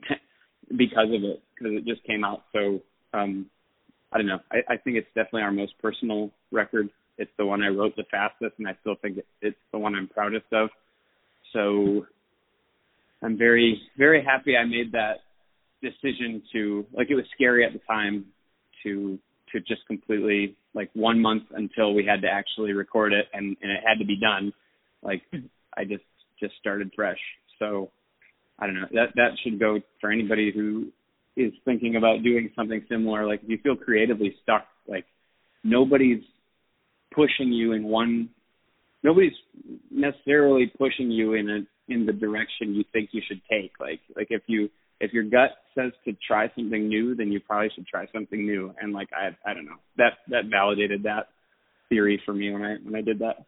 because 0.76 1.08
of 1.14 1.22
it 1.22 1.42
because 1.54 1.74
it 1.74 1.84
just 1.86 2.02
came 2.04 2.24
out 2.24 2.44
so 2.52 2.80
um 3.12 3.48
I 4.12 4.18
don't 4.18 4.26
know. 4.26 4.40
I, 4.50 4.74
I 4.74 4.76
think 4.76 4.96
it's 4.96 5.08
definitely 5.08 5.42
our 5.42 5.52
most 5.52 5.72
personal 5.80 6.30
record. 6.50 6.88
It's 7.18 7.30
the 7.36 7.44
one 7.44 7.62
I 7.62 7.68
wrote 7.68 7.94
the 7.96 8.04
fastest, 8.10 8.54
and 8.58 8.66
I 8.66 8.76
still 8.80 8.94
think 9.02 9.18
it's 9.42 9.56
the 9.72 9.78
one 9.78 9.94
I'm 9.94 10.08
proudest 10.08 10.46
of. 10.52 10.70
So 11.52 12.06
I'm 13.22 13.36
very 13.36 13.80
very 13.96 14.22
happy 14.24 14.56
I 14.56 14.64
made 14.64 14.92
that 14.92 15.18
decision 15.82 16.42
to 16.52 16.86
like 16.92 17.10
it 17.10 17.14
was 17.14 17.24
scary 17.34 17.64
at 17.64 17.72
the 17.72 17.80
time 17.80 18.26
to 18.84 19.18
to 19.52 19.60
just 19.60 19.86
completely 19.86 20.56
like 20.74 20.90
one 20.94 21.20
month 21.20 21.44
until 21.52 21.94
we 21.94 22.04
had 22.04 22.22
to 22.22 22.28
actually 22.28 22.72
record 22.72 23.12
it 23.12 23.26
and, 23.32 23.56
and 23.62 23.70
it 23.70 23.80
had 23.86 23.98
to 23.98 24.04
be 24.04 24.16
done. 24.16 24.52
Like 25.02 25.22
I 25.76 25.84
just 25.84 26.04
just 26.40 26.54
started 26.60 26.90
fresh. 26.94 27.18
So 27.58 27.90
I 28.58 28.66
don't 28.66 28.76
know. 28.76 28.88
That 28.92 29.08
that 29.16 29.30
should 29.42 29.58
go 29.58 29.80
for 30.00 30.10
anybody 30.10 30.52
who 30.54 30.88
is 31.36 31.52
thinking 31.64 31.96
about 31.96 32.22
doing 32.22 32.50
something 32.56 32.84
similar. 32.88 33.26
Like 33.26 33.42
if 33.42 33.48
you 33.48 33.58
feel 33.62 33.76
creatively 33.76 34.34
stuck, 34.42 34.66
like 34.88 35.04
nobody's 35.64 36.22
pushing 37.14 37.52
you 37.52 37.72
in 37.72 37.84
one 37.84 38.30
nobody's 39.02 39.32
necessarily 39.90 40.70
pushing 40.78 41.10
you 41.10 41.34
in 41.34 41.48
a 41.48 41.92
in 41.92 42.04
the 42.04 42.12
direction 42.12 42.74
you 42.74 42.84
think 42.92 43.10
you 43.12 43.22
should 43.26 43.40
take. 43.50 43.72
Like 43.80 44.00
like 44.16 44.28
if 44.30 44.42
you 44.46 44.68
if 45.00 45.12
your 45.12 45.24
gut 45.24 45.50
says 45.74 45.92
to 46.04 46.12
try 46.26 46.50
something 46.56 46.88
new, 46.88 47.14
then 47.14 47.30
you 47.30 47.40
probably 47.40 47.70
should 47.74 47.86
try 47.86 48.06
something 48.12 48.44
new. 48.44 48.74
And 48.80 48.92
like 48.92 49.08
I 49.12 49.36
I 49.48 49.54
don't 49.54 49.66
know 49.66 49.80
that 49.96 50.18
that 50.28 50.46
validated 50.50 51.02
that 51.04 51.28
theory 51.88 52.20
for 52.24 52.34
me 52.34 52.50
when 52.50 52.62
I 52.62 52.76
when 52.82 52.94
I 52.94 53.02
did 53.02 53.18
that. 53.20 53.44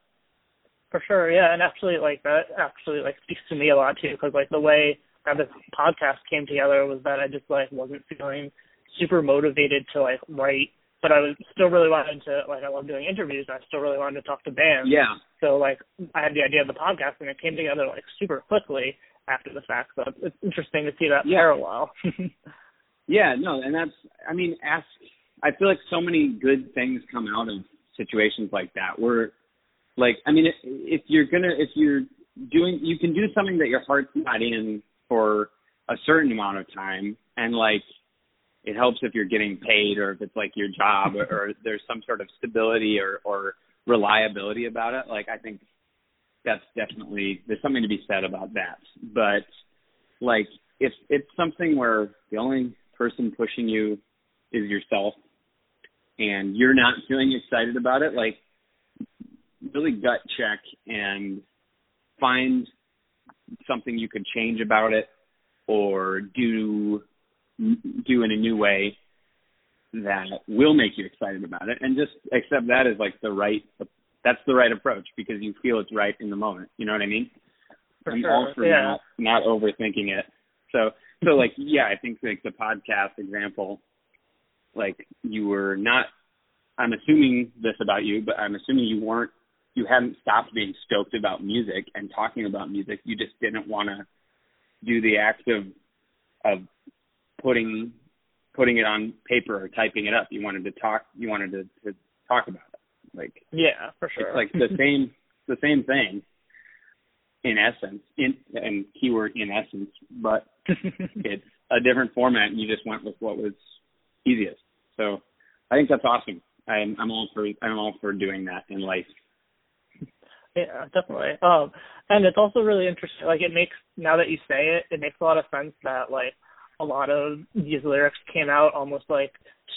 For 0.90 1.02
sure, 1.06 1.30
yeah, 1.30 1.52
and 1.52 1.62
actually 1.62 1.98
like 1.98 2.22
that 2.24 2.50
actually 2.58 3.00
like 3.00 3.16
speaks 3.22 3.40
to 3.48 3.56
me 3.56 3.70
a 3.70 3.76
lot 3.76 3.96
too 4.00 4.10
because 4.12 4.34
like 4.34 4.48
the 4.50 4.60
way 4.60 4.98
that 5.26 5.36
this 5.36 5.48
podcast 5.78 6.18
came 6.30 6.46
together 6.46 6.86
was 6.86 7.00
that 7.04 7.20
I 7.20 7.28
just 7.28 7.48
like 7.48 7.70
wasn't 7.70 8.02
feeling 8.08 8.50
super 8.98 9.22
motivated 9.22 9.86
to 9.92 10.02
like 10.02 10.20
write 10.28 10.70
but 11.02 11.12
I 11.12 11.20
was 11.20 11.36
still 11.52 11.68
really 11.68 11.88
wanted 11.88 12.22
to 12.24 12.42
like 12.48 12.62
I 12.62 12.68
love 12.68 12.86
doing 12.86 13.06
interviews. 13.08 13.46
and 13.48 13.56
I 13.56 13.66
still 13.66 13.80
really 13.80 13.98
wanted 13.98 14.20
to 14.20 14.26
talk 14.26 14.44
to 14.44 14.50
bands. 14.50 14.90
Yeah. 14.90 15.16
So 15.40 15.56
like 15.56 15.80
I 16.14 16.22
had 16.22 16.34
the 16.34 16.42
idea 16.44 16.60
of 16.60 16.66
the 16.66 16.76
podcast 16.76 17.20
and 17.20 17.28
it 17.28 17.40
came 17.40 17.56
together 17.56 17.86
like 17.86 18.04
super 18.18 18.44
quickly 18.48 18.96
after 19.28 19.50
the 19.52 19.62
fact. 19.62 19.90
So 19.96 20.04
it's 20.22 20.36
interesting 20.42 20.84
to 20.84 20.92
see 20.98 21.08
that 21.08 21.26
yeah. 21.26 21.38
parallel. 21.38 21.90
yeah, 23.06 23.34
no, 23.38 23.62
and 23.62 23.74
that's 23.74 23.90
I 24.28 24.34
mean, 24.34 24.56
ask 24.64 24.86
I 25.42 25.50
feel 25.58 25.68
like 25.68 25.78
so 25.90 26.00
many 26.00 26.38
good 26.40 26.74
things 26.74 27.02
come 27.12 27.26
out 27.34 27.48
of 27.48 27.64
situations 27.96 28.50
like 28.52 28.72
that 28.74 28.98
where 28.98 29.32
like 29.96 30.16
I 30.26 30.32
mean 30.32 30.46
if 30.64 31.02
you're 31.06 31.26
gonna 31.26 31.52
if 31.58 31.70
you're 31.74 32.02
doing 32.50 32.80
you 32.82 32.98
can 32.98 33.14
do 33.14 33.26
something 33.34 33.58
that 33.58 33.68
your 33.68 33.82
heart's 33.86 34.10
not 34.14 34.42
in 34.42 34.82
for 35.08 35.50
a 35.88 35.94
certain 36.06 36.32
amount 36.32 36.58
of 36.58 36.66
time 36.72 37.16
and 37.36 37.54
like 37.54 37.82
it 38.64 38.76
helps 38.76 38.98
if 39.02 39.14
you're 39.14 39.24
getting 39.24 39.58
paid 39.58 39.98
or 39.98 40.12
if 40.12 40.22
it's 40.22 40.36
like 40.36 40.52
your 40.54 40.68
job 40.68 41.14
or, 41.16 41.24
or 41.24 41.52
there's 41.64 41.82
some 41.86 42.02
sort 42.06 42.20
of 42.20 42.28
stability 42.38 42.98
or 42.98 43.20
or 43.24 43.54
reliability 43.86 44.66
about 44.66 44.94
it 44.94 45.06
like 45.08 45.28
i 45.28 45.36
think 45.36 45.60
that's 46.44 46.62
definitely 46.76 47.42
there's 47.46 47.60
something 47.62 47.82
to 47.82 47.88
be 47.88 48.04
said 48.08 48.24
about 48.24 48.54
that. 48.54 48.78
But 49.14 49.44
like 50.20 50.48
if 50.78 50.92
it's 51.08 51.28
something 51.36 51.76
where 51.76 52.10
the 52.30 52.38
only 52.38 52.74
person 52.96 53.32
pushing 53.36 53.68
you 53.68 53.98
is 54.52 54.68
yourself 54.68 55.14
and 56.18 56.56
you're 56.56 56.74
not 56.74 56.94
feeling 57.08 57.32
excited 57.32 57.76
about 57.76 58.02
it 58.02 58.14
like 58.14 58.36
really 59.74 59.92
gut 59.92 60.20
check 60.38 60.58
and 60.86 61.40
find 62.18 62.66
something 63.66 63.98
you 63.98 64.08
could 64.08 64.24
change 64.34 64.60
about 64.60 64.92
it 64.92 65.08
or 65.66 66.20
do 66.20 67.02
do 67.58 68.22
in 68.22 68.32
a 68.32 68.36
new 68.36 68.56
way 68.56 68.96
that 69.92 70.26
will 70.48 70.74
make 70.74 70.92
you 70.96 71.04
excited 71.04 71.44
about 71.44 71.68
it. 71.68 71.78
And 71.80 71.96
just 71.96 72.12
accept 72.32 72.68
that 72.68 72.86
as 72.86 72.98
like 72.98 73.20
the 73.22 73.30
right 73.30 73.62
that's 74.24 74.38
the 74.46 74.54
right 74.54 74.72
approach 74.72 75.06
because 75.16 75.36
you 75.40 75.54
feel 75.62 75.78
it's 75.78 75.90
right 75.94 76.14
in 76.20 76.30
the 76.30 76.36
moment 76.36 76.68
you 76.76 76.86
know 76.86 76.92
what 76.92 77.02
i 77.02 77.06
mean 77.06 77.30
for 78.04 78.12
i'm 78.12 78.20
sure. 78.20 78.30
all 78.30 78.52
for 78.54 78.66
yeah. 78.66 78.96
not, 79.18 79.42
not 79.42 79.42
overthinking 79.42 80.08
it 80.08 80.24
so 80.72 80.90
so 81.24 81.30
like 81.30 81.52
yeah 81.56 81.84
i 81.84 81.96
think 82.00 82.18
like 82.22 82.42
the 82.42 82.50
podcast 82.50 83.18
example 83.18 83.80
like 84.74 85.06
you 85.22 85.48
were 85.48 85.76
not 85.76 86.06
i'm 86.78 86.92
assuming 86.92 87.50
this 87.62 87.74
about 87.80 88.04
you 88.04 88.22
but 88.24 88.38
i'm 88.38 88.54
assuming 88.54 88.84
you 88.84 89.00
weren't 89.00 89.30
you 89.74 89.86
hadn't 89.88 90.16
stopped 90.20 90.52
being 90.52 90.74
stoked 90.84 91.14
about 91.14 91.42
music 91.42 91.86
and 91.94 92.10
talking 92.14 92.46
about 92.46 92.70
music 92.70 93.00
you 93.04 93.16
just 93.16 93.32
didn't 93.40 93.68
want 93.68 93.88
to 93.88 94.06
do 94.84 95.00
the 95.00 95.18
act 95.18 95.46
of 95.48 95.64
of 96.44 96.66
putting 97.42 97.92
putting 98.54 98.78
it 98.78 98.84
on 98.84 99.14
paper 99.26 99.62
or 99.62 99.68
typing 99.68 100.06
it 100.06 100.14
up. 100.14 100.28
You 100.30 100.42
wanted 100.42 100.64
to 100.64 100.72
talk. 100.72 101.06
You 101.16 101.28
wanted 101.28 101.52
to, 101.52 101.62
to 101.84 101.96
talk 102.28 102.48
about 102.48 102.62
it. 102.69 102.69
Like 103.14 103.42
yeah, 103.52 103.90
for 103.98 104.10
sure. 104.14 104.28
It's 104.28 104.36
like 104.36 104.52
the 104.52 104.74
same 104.78 105.12
the 105.48 105.56
same 105.60 105.84
thing 105.84 106.22
in 107.44 107.56
essence. 107.58 108.02
In 108.16 108.36
and 108.54 108.84
keyword 109.00 109.32
in 109.34 109.50
essence, 109.50 109.90
but 110.10 110.46
it's 110.66 111.44
a 111.70 111.80
different 111.80 112.12
format, 112.14 112.50
and 112.50 112.60
you 112.60 112.68
just 112.68 112.86
went 112.86 113.04
with 113.04 113.16
what 113.20 113.36
was 113.36 113.52
easiest. 114.26 114.60
So 114.96 115.22
I 115.70 115.76
think 115.76 115.88
that's 115.88 116.04
awesome. 116.04 116.42
I'm 116.68 116.96
I'm 116.98 117.10
all 117.10 117.28
for 117.34 117.46
I'm 117.62 117.78
all 117.78 117.94
for 118.00 118.12
doing 118.12 118.44
that 118.46 118.64
in 118.68 118.80
life. 118.80 119.06
Yeah, 120.56 120.86
definitely. 120.92 121.38
Um, 121.42 121.70
and 122.08 122.24
it's 122.26 122.36
also 122.36 122.60
really 122.60 122.88
interesting. 122.88 123.26
Like 123.26 123.40
it 123.40 123.54
makes 123.54 123.76
now 123.96 124.16
that 124.16 124.28
you 124.28 124.38
say 124.48 124.78
it, 124.78 124.84
it 124.90 125.00
makes 125.00 125.16
a 125.20 125.24
lot 125.24 125.38
of 125.38 125.44
sense 125.50 125.72
that 125.84 126.10
like 126.10 126.34
a 126.80 126.84
lot 126.84 127.10
of 127.10 127.38
these 127.54 127.84
lyrics 127.84 128.16
came 128.32 128.48
out 128.48 128.72
almost 128.74 129.04
like 129.08 129.32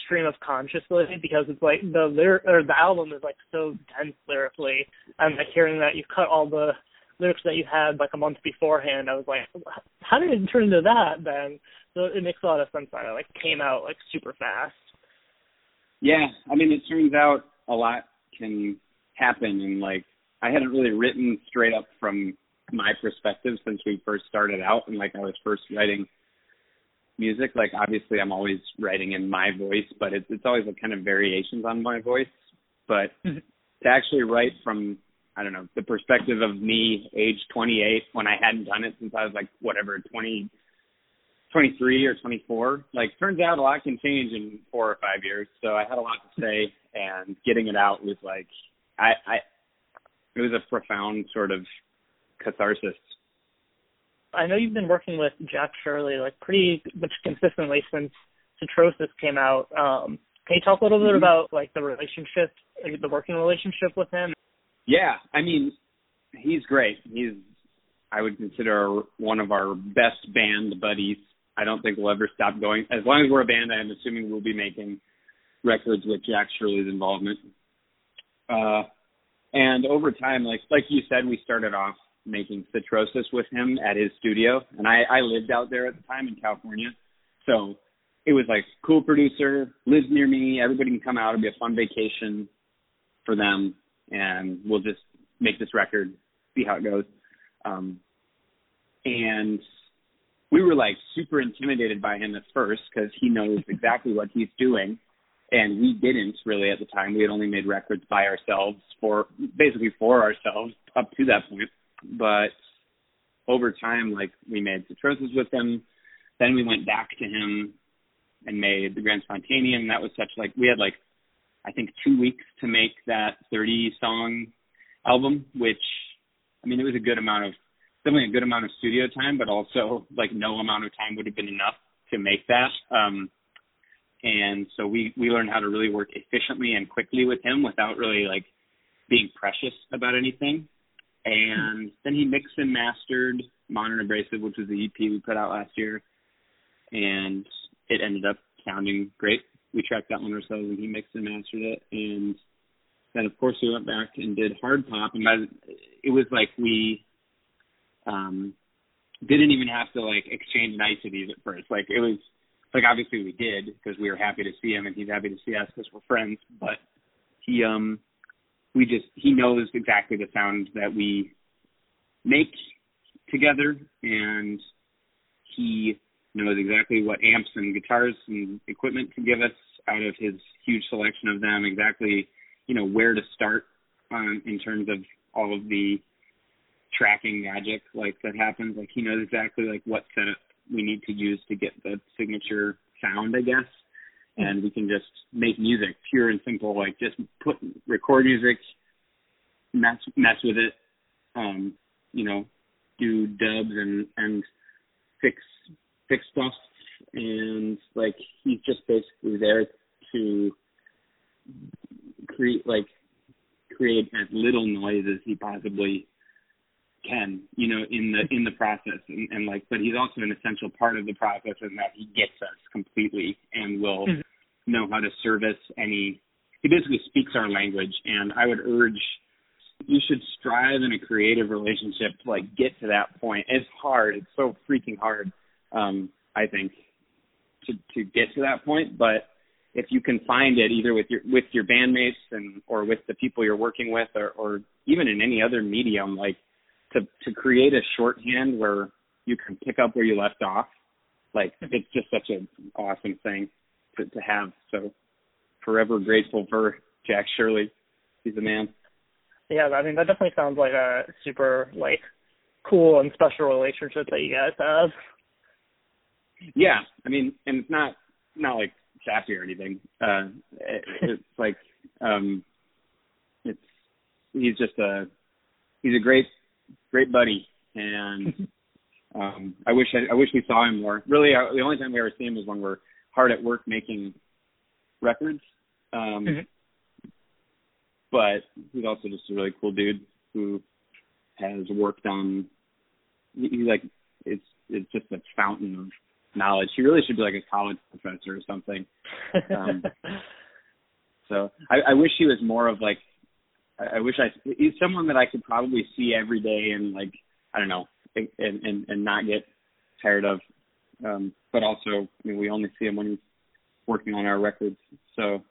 stream 0.06 0.26
of 0.26 0.34
consciously 0.40 1.06
because 1.22 1.46
it's 1.50 1.62
like 1.62 1.82
the 1.82 2.06
lyric 2.06 2.44
or 2.48 2.64
the 2.64 2.78
album 2.78 3.12
is 3.14 3.22
like 3.22 3.36
so 3.52 3.76
dense 3.98 4.16
lyrically. 4.28 4.88
And 5.20 5.36
like 5.36 5.48
hearing 5.54 5.80
that 5.80 5.96
you 5.96 6.04
cut 6.14 6.28
all 6.28 6.50
the 6.50 6.72
lyrics 7.20 7.42
that 7.44 7.56
you 7.56 7.66
had 7.70 8.00
like 8.00 8.10
a 8.16 8.18
month 8.18 8.38
beforehand 8.44 9.08
i 9.08 9.16
was 9.16 9.24
like 9.28 9.48
how 10.02 10.20
did 10.20 10.32
it 10.32 10.46
turn 10.48 10.64
into 10.64 10.82
that 10.82 11.24
then? 11.24 11.60
So 11.94 12.06
it 12.06 12.24
makes 12.24 12.40
a 12.44 12.48
lot 12.48 12.60
of 12.60 12.68
sense 12.72 12.88
that 12.92 13.06
it 13.06 13.14
like 13.14 13.28
came 13.42 13.62
out 13.62 13.84
like 13.84 13.98
super 14.12 14.34
fast. 14.40 14.74
Yeah. 16.02 16.26
I 16.52 16.56
mean 16.56 16.72
it 16.72 16.82
turns 16.90 17.14
out 17.14 17.44
a 17.68 17.74
lot 17.74 18.06
can 18.38 18.78
happen. 19.14 19.62
And 19.62 19.80
like 19.80 20.06
i 20.42 20.50
hadn't 20.50 20.70
really 20.70 20.92
written 20.92 21.38
straight 21.48 21.74
up 21.74 21.86
from 22.00 22.36
my 22.72 22.94
perspective 23.02 23.58
since 23.66 23.82
we 23.86 24.02
first 24.06 24.24
started 24.28 24.62
out 24.62 24.84
and 24.88 24.98
like 24.98 25.12
i 25.16 25.20
was 25.20 25.36
first 25.44 25.64
writing 25.76 26.08
music. 27.18 27.52
Like 27.56 27.72
obviously 27.80 28.20
I'm 28.20 28.32
always 28.32 28.60
writing 28.80 29.14
in 29.14 29.30
my 29.30 29.52
voice, 29.58 29.88
but 30.00 30.14
it's 30.14 30.26
it's 30.30 30.46
always 30.46 30.66
like 30.66 30.80
kind 30.80 30.94
of 30.94 31.02
variations 31.02 31.66
on 31.66 31.82
my 31.84 32.02
voice. 32.02 32.28
But 32.88 33.12
Mm-hmm. 33.26 33.40
to 33.84 33.90
actually 33.90 34.24
write 34.24 34.54
from 34.64 34.98
I 35.36 35.44
don't 35.44 35.54
know, 35.54 35.68
the 35.76 35.82
perspective 35.82 36.42
of 36.42 36.62
me 36.62 37.10
age 37.16 37.40
28 37.54 38.04
when 38.14 38.28
I 38.28 38.36
hadn't 38.40 38.66
done 38.66 38.84
it 38.84 38.96
since 39.00 39.14
I 39.18 39.26
was 39.26 39.34
like 39.34 39.50
whatever 39.62 40.00
20 40.00 40.50
23 41.52 42.06
or 42.06 42.16
24. 42.16 42.86
Like 42.94 43.12
turns 43.20 43.40
out 43.40 43.58
a 43.58 43.62
lot 43.62 43.84
can 43.84 44.00
change 44.04 44.34
in 44.34 44.60
4 44.72 44.90
or 44.92 44.98
5 45.02 45.24
years. 45.24 45.48
So 45.64 45.76
I 45.76 45.86
had 45.88 45.98
a 45.98 46.02
lot 46.02 46.18
to 46.36 46.42
say 46.42 46.74
and 46.94 47.36
getting 47.46 47.68
it 47.68 47.76
out 47.76 48.04
was 48.04 48.18
like 48.22 48.48
I 49.00 49.14
I 49.26 49.36
it 50.36 50.42
was 50.42 50.52
a 50.52 50.68
profound 50.70 51.26
sort 51.34 51.52
of 51.52 51.66
catharsis 52.44 52.96
I 54.34 54.48
know 54.48 54.56
you've 54.56 54.74
been 54.74 54.88
working 54.88 55.18
with 55.18 55.34
Jack 55.52 55.72
Shirley 55.84 56.16
like 56.16 56.40
pretty 56.40 56.84
much 56.96 57.12
consistently 57.24 57.84
since 57.94 58.12
Citrosis 58.62 59.10
came 59.20 59.38
out. 59.38 59.68
Um, 59.78 60.20
can 60.48 60.56
you 60.56 60.62
talk 60.62 60.82
a 60.82 60.86
little 60.86 61.00
bit 61.00 61.10
mm-hmm. 61.10 61.18
about 61.18 61.54
like 61.54 61.74
the 61.74 61.82
relationship, 61.82 62.52
the 63.02 63.10
working 63.10 63.36
relationship 63.36 63.96
with 63.96 64.10
him? 64.12 64.34
Yeah, 64.86 65.16
I 65.34 65.42
mean, 65.42 65.72
he's 66.34 66.64
great. 66.64 66.98
He's 67.04 67.34
I 68.12 68.22
would 68.22 68.38
consider 68.38 69.02
one 69.18 69.40
of 69.40 69.52
our 69.52 69.74
best 69.74 70.32
band 70.34 70.80
buddies. 70.80 71.18
I 71.58 71.64
don't 71.64 71.82
think 71.82 71.98
we'll 71.98 72.14
ever 72.14 72.30
stop 72.34 72.60
going. 72.60 72.86
As 72.92 73.06
long 73.06 73.24
as 73.26 73.32
we're 73.32 73.42
a 73.42 73.46
band, 73.46 73.72
I'm 73.72 73.90
assuming 73.92 74.30
we'll 74.30 74.42
be 74.42 74.54
making 74.54 75.00
records 75.64 76.04
with 76.06 76.22
Jack 76.26 76.48
Shirley's 76.60 76.88
involvement. 76.88 77.40
Uh, 78.50 78.84
and 79.54 79.86
over 79.86 80.12
time, 80.12 80.44
like 80.44 80.62
like 80.70 80.84
you 80.90 81.02
said, 81.10 81.26
we 81.26 81.40
started 81.44 81.74
off 81.74 81.96
making 82.26 82.66
Citrosis 82.74 83.26
with 83.32 83.46
him 83.52 83.78
at 83.80 83.98
his 83.98 84.12
studio, 84.20 84.62
and 84.78 84.88
I, 84.88 85.02
I 85.10 85.20
lived 85.20 85.52
out 85.52 85.70
there 85.70 85.88
at 85.88 85.96
the 85.96 86.04
time 86.04 86.28
in 86.28 86.36
California, 86.36 86.90
so 87.46 87.76
it 88.26 88.34
was 88.34 88.46
like 88.48 88.64
cool 88.86 89.02
producer 89.02 89.74
lives 89.86 90.08
near 90.10 90.28
me. 90.28 90.62
Everybody 90.62 90.92
can 90.92 91.00
come 91.02 91.18
out. 91.18 91.34
It'll 91.34 91.42
be 91.42 91.48
a 91.50 91.60
fun 91.60 91.76
vacation 91.76 92.48
for 93.26 93.36
them, 93.36 93.76
and 94.12 94.60
we'll 94.66 94.82
just 94.82 95.02
make 95.40 95.60
this 95.60 95.74
record, 95.74 96.14
see 96.56 96.64
how 96.66 96.76
it 96.76 96.84
goes. 96.84 97.06
Um, 97.66 98.00
and 99.04 99.60
we 100.52 100.62
were 100.62 100.76
like 100.76 100.96
super 101.16 101.42
intimidated 101.42 102.02
by 102.02 102.18
him 102.18 102.36
at 102.36 102.44
first 102.54 102.82
because 102.94 103.12
he 103.20 103.28
knows 103.28 103.60
exactly 103.68 104.14
what 104.14 104.30
he's 104.34 104.50
doing 104.58 104.98
and 105.54 105.80
we 105.80 105.94
didn't 105.94 106.36
really 106.46 106.72
at 106.72 106.80
the 106.80 106.86
time. 106.86 107.14
We 107.14 107.22
had 107.22 107.30
only 107.30 107.48
made 107.48 107.68
records 107.68 108.04
by 108.10 108.26
ourselves 108.26 108.80
for 109.00 109.28
basically 109.56 109.94
for 110.00 110.24
ourselves 110.24 110.74
up 110.96 111.12
to 111.12 111.26
that 111.26 111.48
point. 111.50 111.70
But 112.04 112.52
over 113.48 113.72
time, 113.72 114.12
like 114.12 114.32
we 114.50 114.62
made 114.62 114.86
Citrosis 114.88 115.36
with 115.36 115.54
him, 115.54 115.84
then 116.40 116.56
we 116.56 116.64
went 116.64 116.86
back 116.86 117.10
to 117.20 117.26
him 117.26 117.74
and 118.46 118.60
made 118.60 118.96
the 118.96 119.02
Grand 119.02 119.24
Spontanean. 119.30 119.88
That 119.88 120.02
was 120.02 120.12
such 120.18 120.32
like 120.38 120.54
we 120.58 120.68
had 120.68 120.80
like 120.80 120.96
I 121.66 121.72
think 121.72 121.92
two 122.06 122.20
weeks 122.20 122.44
to 122.60 122.68
make 122.68 122.92
that 123.08 123.38
30 123.52 123.94
song 124.00 124.48
album, 125.06 125.46
which 125.56 125.78
I 126.64 126.68
mean 126.68 126.80
it 126.80 126.84
was 126.84 126.96
a 126.96 127.00
good 127.00 127.18
amount 127.18 127.46
of 127.46 127.54
definitely 128.04 128.30
a 128.30 128.34
good 128.34 128.44
amount 128.44 128.66
of 128.66 128.72
studio 128.80 129.06
time, 129.08 129.38
but 129.38 129.50
also 129.50 130.06
like 130.16 130.32
no 130.34 130.56
amount 130.56 130.86
of 130.86 130.92
time 130.98 131.16
would 131.16 131.26
have 131.26 131.36
been 131.36 131.48
enough 131.48 131.76
to 132.12 132.20
make 132.20 132.46
that. 132.48 132.70
Um, 132.92 133.30
and 134.24 134.68
so 134.78 134.88
we 134.88 135.14
we 135.18 135.30
learned 135.30 135.50
how 135.50 135.60
to 135.60 135.68
really 135.68 135.90
work 135.90 136.10
efficiently 136.14 136.74
and 136.74 136.90
quickly 136.90 137.26
with 137.26 137.44
him 137.44 137.64
without 137.64 137.98
really 137.98 138.26
like 138.28 138.46
being 139.10 139.30
precious 139.36 139.74
about 139.92 140.16
anything. 140.16 140.68
And 141.26 141.92
then 142.04 142.14
he 142.14 142.26
mixed 142.26 142.58
and 142.58 142.74
mastered 142.74 143.44
Modern 143.70 144.02
Abrasive, 144.02 144.42
which 144.42 144.56
was 144.58 144.68
the 144.68 144.86
EP 144.86 145.00
we 145.00 145.22
put 145.26 145.38
out 145.38 145.52
last 145.52 145.72
year, 145.78 146.02
and 146.92 147.46
it 147.90 148.02
ended 148.04 148.26
up 148.26 148.38
sounding 148.66 149.12
great. 149.18 149.42
We 149.74 149.84
tracked 149.88 150.10
that 150.10 150.22
one 150.22 150.34
ourselves, 150.34 150.70
and 150.70 150.78
he 150.78 150.88
mixed 150.88 151.16
and 151.16 151.24
mastered 151.24 151.62
it. 151.62 151.82
And 151.92 152.36
then, 153.14 153.26
of 153.26 153.38
course, 153.40 153.56
we 153.62 153.72
went 153.72 153.86
back 153.86 154.10
and 154.18 154.36
did 154.36 154.58
Hard 154.62 154.88
Pop, 154.88 155.12
and 155.16 155.24
by 155.24 155.38
the, 155.38 155.48
it 156.04 156.12
was 156.12 156.26
like 156.32 156.50
we 156.58 157.06
um 158.06 158.54
didn't 159.26 159.52
even 159.52 159.68
have 159.68 159.92
to 159.94 160.02
like 160.02 160.26
exchange 160.30 160.76
niceties 160.78 161.30
at 161.32 161.44
first. 161.44 161.66
Like 161.70 161.86
it 161.90 162.00
was 162.00 162.18
like 162.74 162.84
obviously 162.90 163.24
we 163.24 163.32
did 163.32 163.66
because 163.66 164.00
we 164.00 164.10
were 164.10 164.18
happy 164.18 164.44
to 164.44 164.52
see 164.62 164.74
him 164.74 164.86
and 164.86 164.96
he's 164.96 165.10
happy 165.10 165.30
to 165.30 165.38
see 165.46 165.56
us 165.56 165.68
because 165.74 165.90
we're 165.94 166.02
friends. 166.08 166.40
But 166.60 166.78
he 167.40 167.64
um 167.64 168.00
we 168.76 168.86
just 168.86 169.06
he 169.16 169.32
knows 169.32 169.68
exactly 169.74 170.18
the 170.18 170.28
sound 170.34 170.70
that 170.76 170.94
we 170.94 171.32
make 172.26 172.54
together 173.30 173.78
and 174.02 174.60
he 175.56 176.00
knows 176.34 176.58
exactly 176.58 177.04
what 177.04 177.24
amps 177.24 177.50
and 177.56 177.74
guitars 177.74 178.16
and 178.28 178.60
equipment 178.68 179.10
to 179.16 179.22
give 179.22 179.42
us 179.42 179.52
out 179.88 180.02
of 180.02 180.16
his 180.18 180.34
huge 180.66 180.84
selection 180.90 181.30
of 181.30 181.42
them 181.42 181.66
exactly 181.66 182.28
you 182.68 182.76
know 182.76 182.86
where 182.86 183.14
to 183.14 183.22
start 183.36 183.66
um 184.12 184.42
in 184.46 184.58
terms 184.60 184.88
of 184.90 184.98
all 185.34 185.54
of 185.56 185.68
the 185.70 186.00
tracking 186.98 187.42
magic 187.42 187.82
like 187.94 188.16
that 188.24 188.36
happens. 188.36 188.78
Like 188.78 188.90
he 188.94 189.02
knows 189.02 189.24
exactly 189.24 189.66
like 189.66 189.82
what 189.86 190.06
setup 190.16 190.38
we 190.72 190.84
need 190.84 191.02
to 191.04 191.12
use 191.12 191.40
to 191.48 191.56
get 191.56 191.72
the 191.84 192.00
signature 192.18 192.78
sound 193.02 193.36
i 193.36 193.42
guess 193.42 193.66
and 194.38 194.64
we 194.64 194.70
can 194.70 194.88
just 194.88 195.06
make 195.32 195.60
music 195.60 195.96
pure 196.10 196.30
and 196.30 196.40
simple 196.46 196.78
like 196.78 196.98
just 197.00 197.16
put 197.44 197.56
record 197.88 198.26
music 198.26 198.58
mess 199.74 199.98
mess 200.16 200.38
with 200.44 200.58
it 200.58 200.74
um 201.36 201.74
you 202.14 202.24
know 202.24 202.46
do 203.00 203.28
dubs 203.28 203.72
and 203.72 204.08
and 204.18 204.44
fix 205.22 205.38
fix 206.08 206.24
stuff. 206.32 206.54
And 207.14 207.78
like 207.96 208.16
he's 208.44 208.60
just 208.66 208.86
basically 208.88 209.38
there 209.40 209.66
to 210.14 210.52
create 212.30 212.66
like 212.66 212.86
create 213.76 214.10
as 214.14 214.28
little 214.32 214.66
noise 214.66 215.06
as 215.12 215.20
he 215.26 215.36
possibly 215.36 216.08
can, 217.08 217.42
you 217.56 217.68
know, 217.68 217.84
in 217.90 218.12
the 218.12 218.36
in 218.36 218.44
the 218.44 218.52
process, 218.52 219.00
and, 219.10 219.28
and 219.32 219.46
like, 219.46 219.64
but 219.70 219.80
he's 219.80 219.96
also 219.98 220.22
an 220.22 220.32
essential 220.32 220.70
part 220.78 220.98
of 220.98 221.06
the 221.06 221.14
process 221.14 221.56
in 221.62 221.76
that 221.76 221.92
he 221.96 222.06
gets 222.16 222.36
us 222.42 222.58
completely 222.72 223.38
and 223.54 223.82
will 223.82 224.08
mm-hmm. 224.08 224.22
know 224.72 224.88
how 224.90 225.00
to 225.00 225.10
service 225.22 225.60
any. 225.78 226.22
He 226.62 226.70
basically 226.70 227.02
speaks 227.08 227.34
our 227.36 227.50
language, 227.50 227.94
and 228.06 228.32
I 228.34 228.48
would 228.48 228.60
urge 228.60 229.00
you 229.86 230.00
should 230.08 230.22
strive 230.40 230.82
in 230.82 230.94
a 230.94 231.06
creative 231.06 231.50
relationship 231.50 232.12
to 232.24 232.30
like 232.30 232.56
get 232.56 232.80
to 232.80 232.88
that 232.88 233.20
point. 233.20 233.46
It's 233.50 233.66
hard. 233.82 234.16
It's 234.16 234.28
so 234.36 234.56
freaking 234.70 234.98
hard. 234.98 235.32
Um, 235.72 236.10
I 236.36 236.48
think 236.48 236.72
to 237.66 237.74
to 237.96 238.04
get 238.04 238.34
to 238.36 238.42
that 238.42 238.66
point, 238.66 238.98
but 238.98 239.28
if 239.74 239.88
you 239.90 240.02
can 240.02 240.20
find 240.26 240.58
it 240.60 240.72
either 240.72 240.94
with 240.94 241.08
your 241.10 241.22
with 241.26 241.46
your 241.52 241.64
bandmates 241.64 242.22
and 242.32 242.62
or 242.68 242.86
with 242.86 243.00
the 243.08 243.14
people 243.16 243.44
you're 243.44 243.56
working 243.56 243.92
with 243.92 244.10
or, 244.16 244.30
or 244.30 244.62
even 244.86 245.08
in 245.08 245.22
any 245.22 245.42
other 245.42 245.62
medium 245.62 246.16
like 246.16 246.38
to 246.94 247.02
to 247.24 247.34
create 247.34 247.74
a 247.74 247.82
shorthand 247.98 248.58
where 248.58 248.90
you 249.26 249.38
can 249.38 249.58
pick 249.58 249.80
up 249.80 249.96
where 249.96 250.06
you 250.06 250.20
left 250.20 250.42
off. 250.44 250.68
Like 251.34 251.54
it's 251.62 251.88
just 251.94 252.10
such 252.12 252.30
an 252.30 252.48
awesome 252.76 253.20
thing 253.24 253.50
to, 253.98 254.06
to 254.06 254.20
have. 254.20 254.52
So 254.72 254.92
forever 255.64 256.00
grateful 256.00 256.46
for 256.50 256.78
jack 257.06 257.26
shirley. 257.38 257.72
He's 258.24 258.38
a 258.38 258.42
man. 258.42 258.70
Yeah 259.50 259.70
i 259.70 259.84
mean 259.84 259.96
that 259.96 260.08
definitely 260.08 260.34
sounds 260.36 260.58
like 260.58 260.72
a 260.72 261.04
super 261.24 261.72
like 261.76 262.00
cool 262.68 263.00
and 263.02 263.12
special 263.14 263.48
relationship 263.48 264.08
that 264.10 264.22
you 264.22 264.34
guys 264.34 264.54
have. 264.60 264.90
Yeah 266.56 266.80
i 267.06 267.10
mean 267.10 267.34
and 267.46 267.60
it's 267.60 267.70
not 267.70 267.94
not 268.36 268.56
like 268.56 268.74
sassy 269.06 269.36
or 269.36 269.44
anything. 269.44 269.80
Uh 270.02 270.30
it, 270.60 270.86
it's 271.02 271.24
like 271.38 271.58
um 272.02 272.44
it's 273.44 273.60
he's 274.34 274.58
just 274.58 274.78
a 274.80 275.06
he's 275.82 275.96
a 275.96 276.04
great 276.04 276.26
great 276.92 277.12
buddy, 277.12 277.48
and 277.76 278.48
um, 279.16 279.56
I 279.68 279.74
wish 279.74 279.88
I, 279.94 280.12
I 280.12 280.16
wish 280.16 280.30
we 280.34 280.44
saw 280.48 280.68
him 280.68 280.82
more. 280.82 281.04
Really, 281.08 281.36
I, 281.36 281.54
the 281.54 281.62
only 281.62 281.78
time 281.78 281.94
we 281.94 282.00
ever 282.00 282.12
see 282.18 282.26
him 282.26 282.38
is 282.38 282.46
when 282.46 282.62
we're 282.62 282.78
hard 283.12 283.32
at 283.32 283.44
work 283.44 283.62
making 283.68 284.14
records. 285.02 285.42
Um, 285.92 286.26
mm-hmm. 286.26 287.10
But 288.12 288.44
he's 288.72 288.86
also 288.86 289.08
just 289.10 289.30
a 289.32 289.34
really 289.34 289.54
cool 289.60 289.72
dude 289.72 290.02
who 290.34 290.62
has 291.36 291.66
worked 291.70 292.06
on. 292.06 292.46
He, 293.36 293.50
he 293.50 293.58
like 293.64 293.84
it's 294.26 294.44
it's 294.70 294.92
just 294.92 295.06
a 295.12 295.22
fountain 295.36 295.76
of 295.76 295.88
knowledge. 296.36 296.70
He 296.76 296.82
really 296.82 297.02
should 297.06 297.16
be 297.16 297.22
like 297.22 297.34
a 297.34 297.50
college 297.50 297.78
professor 297.90 298.36
or 298.36 298.42
something. 298.48 298.86
Um, 299.56 299.84
so 301.28 301.52
I, 301.72 301.92
I 301.92 301.94
wish 301.94 302.12
he 302.20 302.26
was 302.26 302.38
more 302.44 302.68
of 302.68 302.82
like 302.82 303.00
I, 303.80 303.98
I 303.98 304.00
wish 304.00 304.16
I 304.20 304.28
he's 304.44 304.74
someone 304.82 305.08
that 305.08 305.18
I 305.18 305.26
could 305.26 305.44
probably 305.44 305.86
see 305.96 306.14
every 306.20 306.40
day 306.40 306.72
and 306.76 306.94
like 306.94 307.14
I 307.54 307.60
don't 307.60 307.70
know 307.70 307.86
and 308.16 308.28
and 308.38 308.86
and 308.88 309.04
not 309.04 309.26
get 309.26 309.46
tired 310.02 310.26
of. 310.26 310.40
Um, 311.04 311.34
but 311.52 311.64
also, 311.64 312.08
I 312.24 312.28
mean, 312.28 312.38
we 312.38 312.50
only 312.50 312.70
see 312.80 312.86
him 312.86 312.96
when 312.96 313.10
he's 313.10 313.20
working 313.88 314.14
on 314.14 314.26
our 314.26 314.40
records, 314.40 314.78
so 315.16 315.42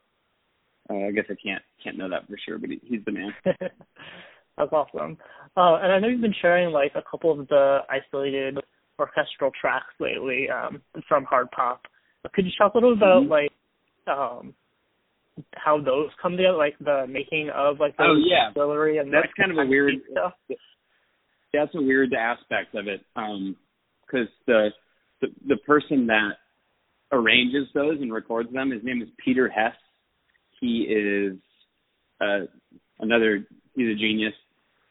uh, 0.89 1.07
I 1.07 1.11
guess 1.11 1.25
I 1.29 1.35
can't 1.43 1.61
can't 1.83 1.97
know 1.97 2.09
that 2.09 2.27
for 2.27 2.37
sure. 2.45 2.57
But 2.57 2.71
he, 2.71 2.81
he's 2.83 3.05
the 3.05 3.11
man. 3.11 3.33
That's 3.45 4.71
awesome. 4.71 5.17
Uh, 5.57 5.79
and 5.81 5.91
I 5.91 5.99
know 5.99 6.07
you've 6.07 6.21
been 6.21 6.35
sharing 6.41 6.71
like 6.71 6.91
a 6.95 7.03
couple 7.09 7.31
of 7.31 7.47
the 7.47 7.79
isolated 7.89 8.59
orchestral 8.99 9.51
tracks 9.59 9.93
lately 9.99 10.47
um, 10.49 10.81
from 11.07 11.23
Hard 11.25 11.49
Pop. 11.51 11.81
Could 12.33 12.45
you 12.45 12.51
talk 12.57 12.73
a 12.73 12.77
little 12.77 12.93
about 12.93 13.23
mm-hmm. 13.23 13.31
like 13.31 13.51
um, 14.07 14.53
how 15.55 15.79
those 15.81 16.09
come 16.21 16.33
together, 16.33 16.57
like 16.57 16.77
the 16.79 17.05
making 17.09 17.49
of 17.55 17.79
like 17.79 17.97
the 17.97 18.03
oh 18.03 18.15
yeah, 18.15 18.49
auxiliary 18.49 18.97
and 18.97 19.11
that's 19.11 19.33
kind 19.39 19.51
of 19.51 19.57
a 19.57 19.67
weird 19.67 19.95
stuff. 20.11 20.33
That's 21.53 21.73
a 21.75 21.81
weird 21.81 22.13
aspect 22.13 22.75
of 22.75 22.87
it, 22.87 23.01
because 23.15 24.27
um, 24.27 24.37
the, 24.47 24.69
the 25.21 25.27
the 25.47 25.57
person 25.65 26.07
that 26.07 26.31
arranges 27.11 27.67
those 27.73 28.01
and 28.01 28.13
records 28.13 28.51
them, 28.53 28.71
his 28.71 28.83
name 28.83 29.01
is 29.01 29.09
Peter 29.23 29.49
Hess. 29.49 29.75
He 30.59 30.87
is 30.89 31.37
uh, 32.21 32.45
another. 32.99 33.45
He's 33.75 33.89
a 33.89 33.99
genius. 33.99 34.33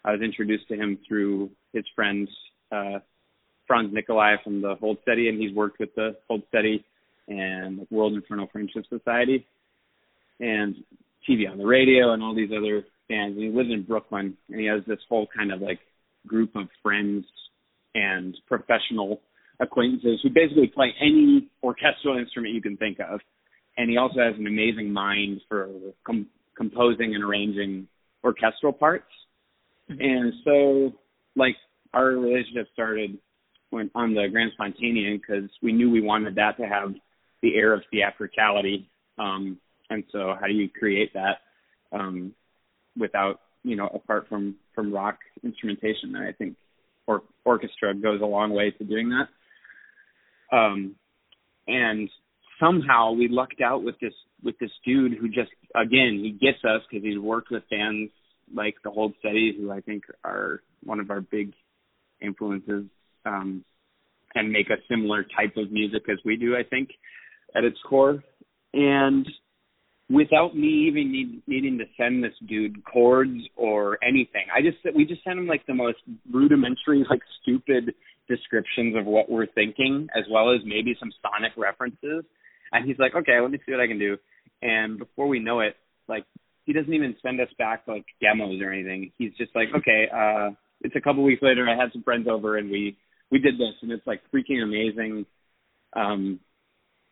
I 0.05 0.12
was 0.12 0.20
introduced 0.22 0.66
to 0.68 0.74
him 0.74 0.98
through 1.07 1.50
his 1.72 1.85
friend 1.94 2.28
uh, 2.72 2.98
Franz 3.66 3.92
Nicolay 3.92 4.35
from 4.42 4.61
the 4.61 4.74
Hold 4.81 4.98
Steady, 5.02 5.28
and 5.28 5.40
he's 5.40 5.55
worked 5.55 5.78
with 5.78 5.94
the 5.94 6.16
Hold 6.28 6.42
Steady 6.48 6.85
and 7.28 7.87
World/Inferno 7.90 8.48
Friendship 8.52 8.85
Society 8.88 9.46
and 10.42 10.74
TV 11.28 11.50
on 11.50 11.57
the 11.57 11.64
radio 11.64 12.12
and 12.12 12.22
all 12.22 12.35
these 12.35 12.50
other 12.50 12.85
bands. 13.09 13.37
And 13.37 13.44
he 13.44 13.50
lives 13.50 13.70
in 13.72 13.85
Brooklyn, 13.85 14.37
and 14.50 14.61
he 14.61 14.66
has 14.66 14.83
this 14.87 14.98
whole 15.09 15.28
kind 15.35 15.52
of 15.52 15.61
like 15.61 15.78
group 16.26 16.55
of 16.57 16.68
friends 16.83 17.24
and 17.94 18.37
professional 18.46 19.20
acquaintances 19.61 20.20
who 20.22 20.31
basically 20.31 20.66
play 20.66 20.92
any 21.00 21.48
orchestral 21.62 22.18
instrument 22.18 22.55
you 22.55 22.62
can 22.62 22.76
think 22.76 22.98
of. 22.98 23.20
And 23.76 23.88
he 23.88 23.96
also 23.96 24.20
has 24.20 24.35
an 24.38 24.46
amazing 24.46 24.92
mind 24.92 25.40
for 25.48 25.68
com- 26.05 26.28
composing 26.57 27.14
and 27.14 27.24
arranging 27.24 27.87
orchestral 28.24 28.72
parts. 28.72 29.07
Mm-hmm. 29.90 30.00
And 30.00 30.33
so, 30.44 30.98
like, 31.37 31.57
our 31.94 32.07
relationship 32.09 32.66
started 32.72 33.18
when 33.70 33.90
on 33.94 34.14
the 34.14 34.26
Grand 34.31 34.52
Spontanean 34.59 35.20
because 35.20 35.48
we 35.62 35.72
knew 35.72 35.90
we 35.90 36.02
wanted 36.02 36.35
that 36.35 36.57
to 36.59 36.64
have 36.64 36.92
the 37.42 37.57
air 37.57 37.72
of 37.72 37.83
theatricality 37.90 38.90
um, 39.18 39.59
and 39.92 40.05
so 40.12 40.35
how 40.38 40.46
do 40.46 40.52
you 40.52 40.68
create 40.68 41.12
that 41.14 41.38
um, 41.92 42.33
without 42.98 43.40
you 43.62 43.76
know 43.76 43.88
apart 43.88 44.26
from 44.28 44.57
from 44.74 44.92
rock 44.92 45.18
instrumentation? 45.42 46.14
And 46.16 46.24
i 46.24 46.33
think 46.33 46.57
or 47.07 47.22
orchestra 47.44 47.94
goes 47.94 48.20
a 48.20 48.26
long 48.26 48.52
way 48.52 48.70
to 48.70 48.85
doing 48.85 49.11
that. 49.11 50.57
Um 50.57 50.96
and 51.66 52.09
somehow 52.61 53.12
we 53.12 53.28
lucked 53.28 53.61
out 53.61 53.83
with 53.83 53.98
this 54.00 54.14
with 54.42 54.59
this 54.59 54.70
dude 54.85 55.14
who 55.18 55.28
just 55.28 55.50
again 55.74 56.20
he 56.22 56.31
gets 56.31 56.64
us 56.64 56.83
because 56.90 57.05
he's 57.05 57.18
worked 57.18 57.50
with 57.50 57.62
bands 57.70 58.11
like 58.55 58.74
the 58.83 58.90
hold 58.90 59.14
steady 59.20 59.57
who 59.57 59.70
i 59.70 59.81
think 59.81 60.02
are 60.24 60.61
one 60.83 60.98
of 60.98 61.11
our 61.11 61.20
big 61.20 61.52
influences 62.20 62.85
um 63.24 63.64
and 64.35 64.50
make 64.50 64.68
a 64.68 64.83
similar 64.90 65.22
type 65.22 65.57
of 65.57 65.70
music 65.70 66.02
as 66.11 66.18
we 66.24 66.37
do 66.37 66.57
i 66.57 66.62
think 66.68 66.90
at 67.55 67.64
its 67.64 67.78
core. 67.88 68.22
And 68.74 69.26
without 70.11 70.57
me 70.57 70.88
even 70.88 71.12
need, 71.12 71.43
needing 71.47 71.79
to 71.79 71.85
send 71.97 72.23
this 72.23 72.35
dude 72.47 72.85
chords 72.85 73.41
or 73.57 73.99
anything. 74.03 74.47
I 74.55 74.61
just 74.61 74.79
we 74.95 75.05
just 75.05 75.25
sent 75.25 75.38
him 75.38 75.47
like 75.47 75.67
the 75.67 75.75
most 75.75 75.99
rudimentary, 76.31 77.05
like 77.09 77.21
stupid 77.43 77.95
descriptions 78.29 78.97
of 78.97 79.07
what 79.07 79.31
we're 79.31 79.47
thinking, 79.47 80.09
as 80.17 80.25
well 80.31 80.53
as 80.55 80.61
maybe 80.65 80.97
some 80.99 81.12
sonic 81.23 81.53
references. 81.57 82.25
And 82.73 82.87
he's 82.87 82.99
like, 82.99 83.15
okay, 83.15 83.41
let 83.41 83.51
me 83.51 83.59
see 83.65 83.73
what 83.73 83.81
I 83.81 83.87
can 83.87 83.99
do. 83.99 84.17
And 84.62 84.99
before 84.99 85.29
we 85.29 85.38
know 85.38 85.61
it, 85.61 85.77
like 86.09 86.25
he 86.65 86.73
doesn't 86.73 86.93
even 86.93 87.17
send 87.23 87.41
us 87.41 87.49
back 87.59 87.83
like 87.87 88.05
demos 88.21 88.61
or 88.62 88.71
anything. 88.71 89.12
He's 89.19 89.33
just 89.37 89.55
like, 89.55 89.69
okay, 89.77 90.07
uh, 90.15 90.51
it's 90.83 90.97
a 90.97 91.01
couple 91.01 91.23
weeks 91.23 91.43
later. 91.43 91.69
I 91.69 91.77
had 91.77 91.93
some 91.93 92.03
friends 92.03 92.27
over 92.29 92.59
and 92.59 92.71
we 92.71 92.97
we 93.31 93.38
did 93.38 93.55
this, 93.55 93.75
and 93.81 93.91
it's 93.91 94.07
like 94.07 94.21
freaking 94.33 94.62
amazing. 94.62 95.27
Um, 95.95 96.41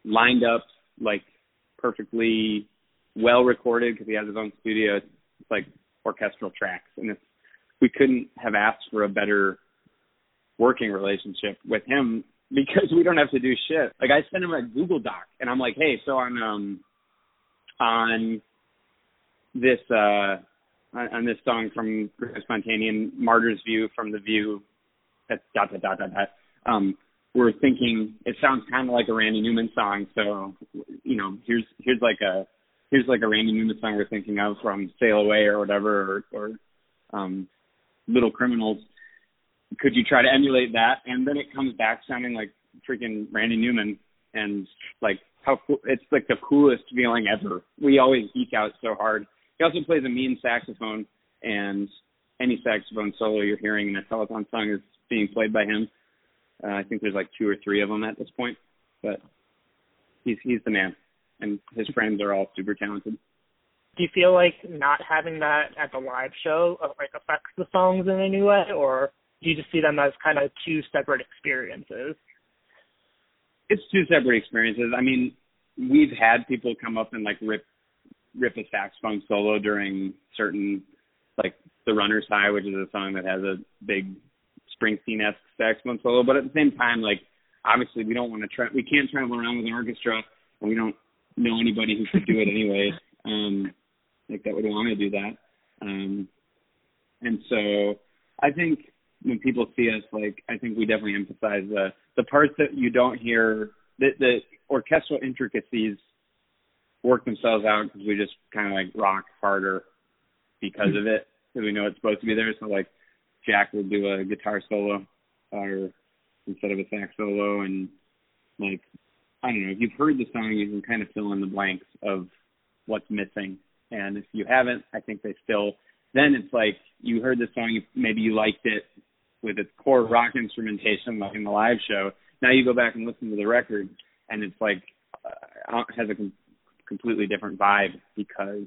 lined 0.05 0.45
up 0.45 0.65
like 1.01 1.23
perfectly 1.79 2.69
well 3.17 3.43
recorded 3.43 3.95
because 3.95 4.07
he 4.07 4.15
has 4.15 4.27
his 4.27 4.37
own 4.37 4.53
studio. 4.61 4.97
It's 4.97 5.51
like 5.51 5.67
orchestral 6.05 6.51
tracks, 6.57 6.91
and 6.97 7.11
it's 7.11 7.21
we 7.81 7.89
couldn't 7.89 8.29
have 8.37 8.55
asked 8.55 8.85
for 8.91 9.05
a 9.05 9.09
better 9.09 9.59
working 10.59 10.91
relationship 10.91 11.59
with 11.67 11.83
him 11.87 12.25
because 12.51 12.93
we 12.95 13.03
don't 13.03 13.17
have 13.17 13.31
to 13.31 13.39
do 13.39 13.53
shit. 13.69 13.93
Like 14.01 14.11
I 14.11 14.21
send 14.31 14.45
him 14.45 14.53
a 14.53 14.63
Google 14.63 14.99
Doc, 14.99 15.27
and 15.41 15.49
I'm 15.49 15.59
like, 15.59 15.75
hey, 15.77 16.01
so 16.05 16.13
on 16.13 16.43
um 16.43 16.81
on 17.81 18.43
this 19.55 19.79
uh 19.91 20.37
on, 20.93 21.25
this 21.25 21.37
song 21.45 21.71
from 21.75 22.11
Spontaneous, 22.43 23.13
Martyr's 23.17 23.61
View 23.65 23.89
from 23.95 24.11
the 24.11 24.19
View, 24.19 24.61
that's 25.29 25.43
dot 25.55 25.71
dot 25.71 25.81
dot 25.83 25.99
dot 25.99 26.11
dot. 26.13 26.29
Um, 26.67 26.99
we're 27.33 27.53
thinking 27.53 28.15
it 28.27 28.35
sounds 28.43 28.65
kind 28.71 28.89
of 28.89 28.93
like 28.93 29.07
a 29.09 29.15
Randy 29.15 29.41
Newman 29.41 29.71
song, 29.75 30.07
so 30.15 30.55
you 31.05 31.17
know, 31.17 31.39
here's 31.47 31.65
here's 31.79 32.01
like 32.01 32.19
a 32.21 32.47
here's 32.91 33.07
like 33.07 33.23
a 33.23 33.29
Randy 33.29 33.53
Newman 33.53 33.79
song 33.81 33.97
we're 33.97 34.09
thinking 34.09 34.39
of 34.39 34.57
from 34.63 34.93
Sail 35.01 35.19
Away 35.19 35.45
or 35.45 35.59
whatever, 35.59 36.25
or, 36.33 36.39
or 36.41 37.19
um, 37.19 37.49
Little 38.09 38.31
Criminals. 38.31 38.79
Could 39.79 39.95
you 39.95 40.03
try 40.05 40.23
to 40.23 40.29
emulate 40.33 40.73
that? 40.73 40.97
And 41.07 41.27
then 41.27 41.37
it 41.37 41.55
comes 41.55 41.75
back 41.77 42.03
sounding 42.09 42.35
like 42.35 42.51
freaking 42.89 43.27
Randy 43.33 43.57
Newman, 43.57 43.99
and 44.35 44.67
like 45.01 45.21
how 45.43 45.61
cool, 45.67 45.79
it's 45.85 46.03
like 46.11 46.27
the 46.29 46.37
coolest 46.37 46.85
feeling 46.95 47.27
ever. 47.29 47.63
We 47.81 47.99
always 47.99 48.25
geek 48.35 48.53
out 48.55 48.73
so 48.83 48.95
hard. 48.95 49.27
He 49.59 49.65
also 49.65 49.79
plays 49.87 50.03
a 50.05 50.09
mean 50.09 50.39
saxophone, 50.43 51.07
and 51.43 51.89
any 52.41 52.61
saxophone 52.65 53.13
solo 53.19 53.43
you're 53.43 53.59
hearing 53.59 53.89
in 53.89 53.97
a 53.97 54.03
telethon 54.03 54.51
song 54.51 54.71
is 54.71 54.81
being 55.09 55.29
played 55.33 55.53
by 55.53 55.65
him. 55.65 55.89
Uh, 56.63 56.73
I 56.73 56.83
think 56.83 57.01
there's 57.01 57.15
like 57.15 57.29
two 57.39 57.49
or 57.49 57.57
three 57.63 57.83
of 57.83 57.89
them 57.89 58.05
at 58.05 58.19
this 58.19 58.29
point, 58.37 58.57
but 59.03 59.21
he's 60.25 60.39
he's 60.43 60.61
the 60.65 60.71
man, 60.71 60.95
and 61.41 61.59
his 61.75 61.89
friends 61.89 62.21
are 62.21 62.33
all 62.33 62.51
super 62.57 62.75
talented. 62.75 63.17
Do 63.97 64.03
you 64.03 64.09
feel 64.15 64.33
like 64.33 64.55
not 64.69 65.01
having 65.07 65.41
that 65.41 65.71
at 65.79 65.93
the 65.93 65.99
live 65.99 66.31
show 66.45 66.79
uh, 66.83 66.89
like 66.99 67.11
affects 67.15 67.51
the 67.57 67.67
songs 67.73 68.07
in 68.07 68.21
a 68.21 68.29
new 68.29 68.47
way, 68.47 68.65
or 68.75 69.13
do 69.43 69.51
you 69.51 69.57
just 69.57 69.71
see 69.73 69.81
them 69.81 69.99
as 69.99 70.13
kind 70.23 70.39
of 70.39 70.51
two 70.65 70.81
separate 70.93 71.21
experiences? 71.21 72.15
It's 73.69 73.83
two 73.93 74.05
separate 74.07 74.37
experiences. 74.37 74.93
I 74.97 75.01
mean, 75.01 75.33
we've 75.79 76.13
had 76.19 76.47
people 76.49 76.75
come 76.81 76.99
up 76.99 77.13
and 77.13 77.25
like 77.25 77.39
rip 77.41 77.65
rip 78.39 78.57
a 78.57 78.69
saxophone 78.71 79.23
solo 79.27 79.59
during 79.59 80.15
certain 80.37 80.83
like 81.43 81.55
the 81.87 81.93
runner's 81.93 82.27
high 82.29 82.51
which 82.51 82.65
is 82.65 82.75
a 82.75 82.87
song 82.93 83.15
that 83.15 83.25
has 83.25 83.43
a 83.43 83.57
big 83.85 84.15
Springsteen 84.81 85.27
esque 85.27 85.39
saxophone 85.59 85.99
solo, 86.03 86.23
but 86.23 86.37
at 86.37 86.45
the 86.45 86.53
same 86.55 86.73
time, 86.73 87.01
like 87.01 87.21
obviously 87.65 88.05
we 88.05 88.15
don't 88.15 88.31
want 88.31 88.43
to 88.43 88.49
try 88.49 88.67
we 88.73 88.83
can't 88.83 89.11
travel 89.11 89.37
around 89.37 89.59
with 89.59 89.67
an 89.67 89.73
orchestra 89.73 90.23
and 90.61 90.71
we 90.71 90.77
don't 90.77 90.97
know 91.43 91.61
anybody 91.61 91.97
who 91.97 92.07
could 92.11 92.27
do 92.27 92.39
it 92.39 92.49
anyway. 92.49 92.93
Um 93.25 93.73
like 94.29 94.43
that 94.45 94.55
would 94.55 94.65
want 94.65 94.89
to 94.89 94.95
do 94.95 95.11
that. 95.11 95.37
Um 95.83 96.29
and 97.23 97.39
so 97.49 97.99
I 98.43 98.51
think 98.51 98.91
when 99.23 99.39
people 99.39 99.67
see 99.77 99.89
us 99.91 100.03
like 100.13 100.43
I 100.49 100.57
think 100.57 100.77
we 100.77 100.87
definitely 100.87 101.15
emphasize 101.15 101.65
the 101.69 101.93
the 102.17 102.25
parts 102.25 102.55
that 102.59 102.75
you 102.75 102.91
don't 102.91 103.19
hear 103.19 103.71
the 103.99 104.11
the 104.19 104.39
orchestral 104.69 105.19
intricacies 105.23 105.97
work 107.03 107.25
themselves 107.25 107.65
out 107.65 107.85
because 107.85 108.07
we 108.07 108.17
just 108.17 108.35
kind 108.53 108.69
of 108.69 108.73
like 108.73 108.93
rock 108.95 109.25
harder 109.41 109.85
because 110.61 110.95
of 110.97 111.07
it 111.07 111.27
because 111.53 111.65
we 111.65 111.73
know 111.73 111.87
it's 111.87 111.97
supposed 111.97 112.21
to 112.21 112.27
be 112.27 112.35
there. 112.35 112.53
So 112.61 112.67
like 112.67 112.87
Jack 113.47 113.73
will 113.73 113.83
do 113.83 114.13
a 114.13 114.25
guitar 114.25 114.63
solo 114.69 115.07
or 115.51 115.91
instead 116.47 116.71
of 116.71 116.79
a 116.79 116.89
sax 116.91 117.13
solo 117.17 117.63
and 117.63 117.89
like 118.59 118.81
I 119.43 119.49
don't 119.49 119.67
know, 119.67 119.73
if 119.73 119.81
you've 119.81 119.93
heard 119.97 120.19
the 120.19 120.27
song 120.33 120.53
you 120.53 120.69
can 120.69 120.83
kind 120.83 121.03
of 121.03 121.09
fill 121.15 121.33
in 121.33 121.41
the 121.41 121.47
blanks 121.47 121.87
of 122.03 122.29
what's 122.87 123.09
missing. 123.09 123.59
And 123.91 124.17
if 124.17 124.25
you 124.33 124.45
haven't, 124.49 124.85
I 124.93 125.01
think 125.01 125.23
they 125.23 125.35
still 125.45 125.73
then 126.13 126.35
it's 126.35 126.53
like 126.53 126.77
you 127.01 127.23
heard 127.23 127.39
the 127.39 127.47
song, 127.55 127.81
maybe 127.95 128.21
you 128.21 128.35
liked 128.35 128.65
it 128.65 128.85
with 129.43 129.59
its 129.59 129.71
core 129.79 130.05
rock 130.05 130.33
instrumentation 130.35 131.19
like 131.19 131.35
in 131.35 131.45
the 131.45 131.51
live 131.51 131.77
show. 131.89 132.11
Now 132.43 132.51
you 132.51 132.65
go 132.65 132.75
back 132.75 132.95
and 132.95 133.07
listen 133.07 133.31
to 133.31 133.37
the 133.37 133.47
record 133.47 133.89
and 134.29 134.43
it's 134.43 134.61
like 134.61 134.83
uh, 135.25 135.83
has 135.97 136.11
a 136.11 136.15
com- 136.15 136.33
completely 136.87 137.27
different 137.27 137.59
vibe 137.59 138.01
because 138.17 138.65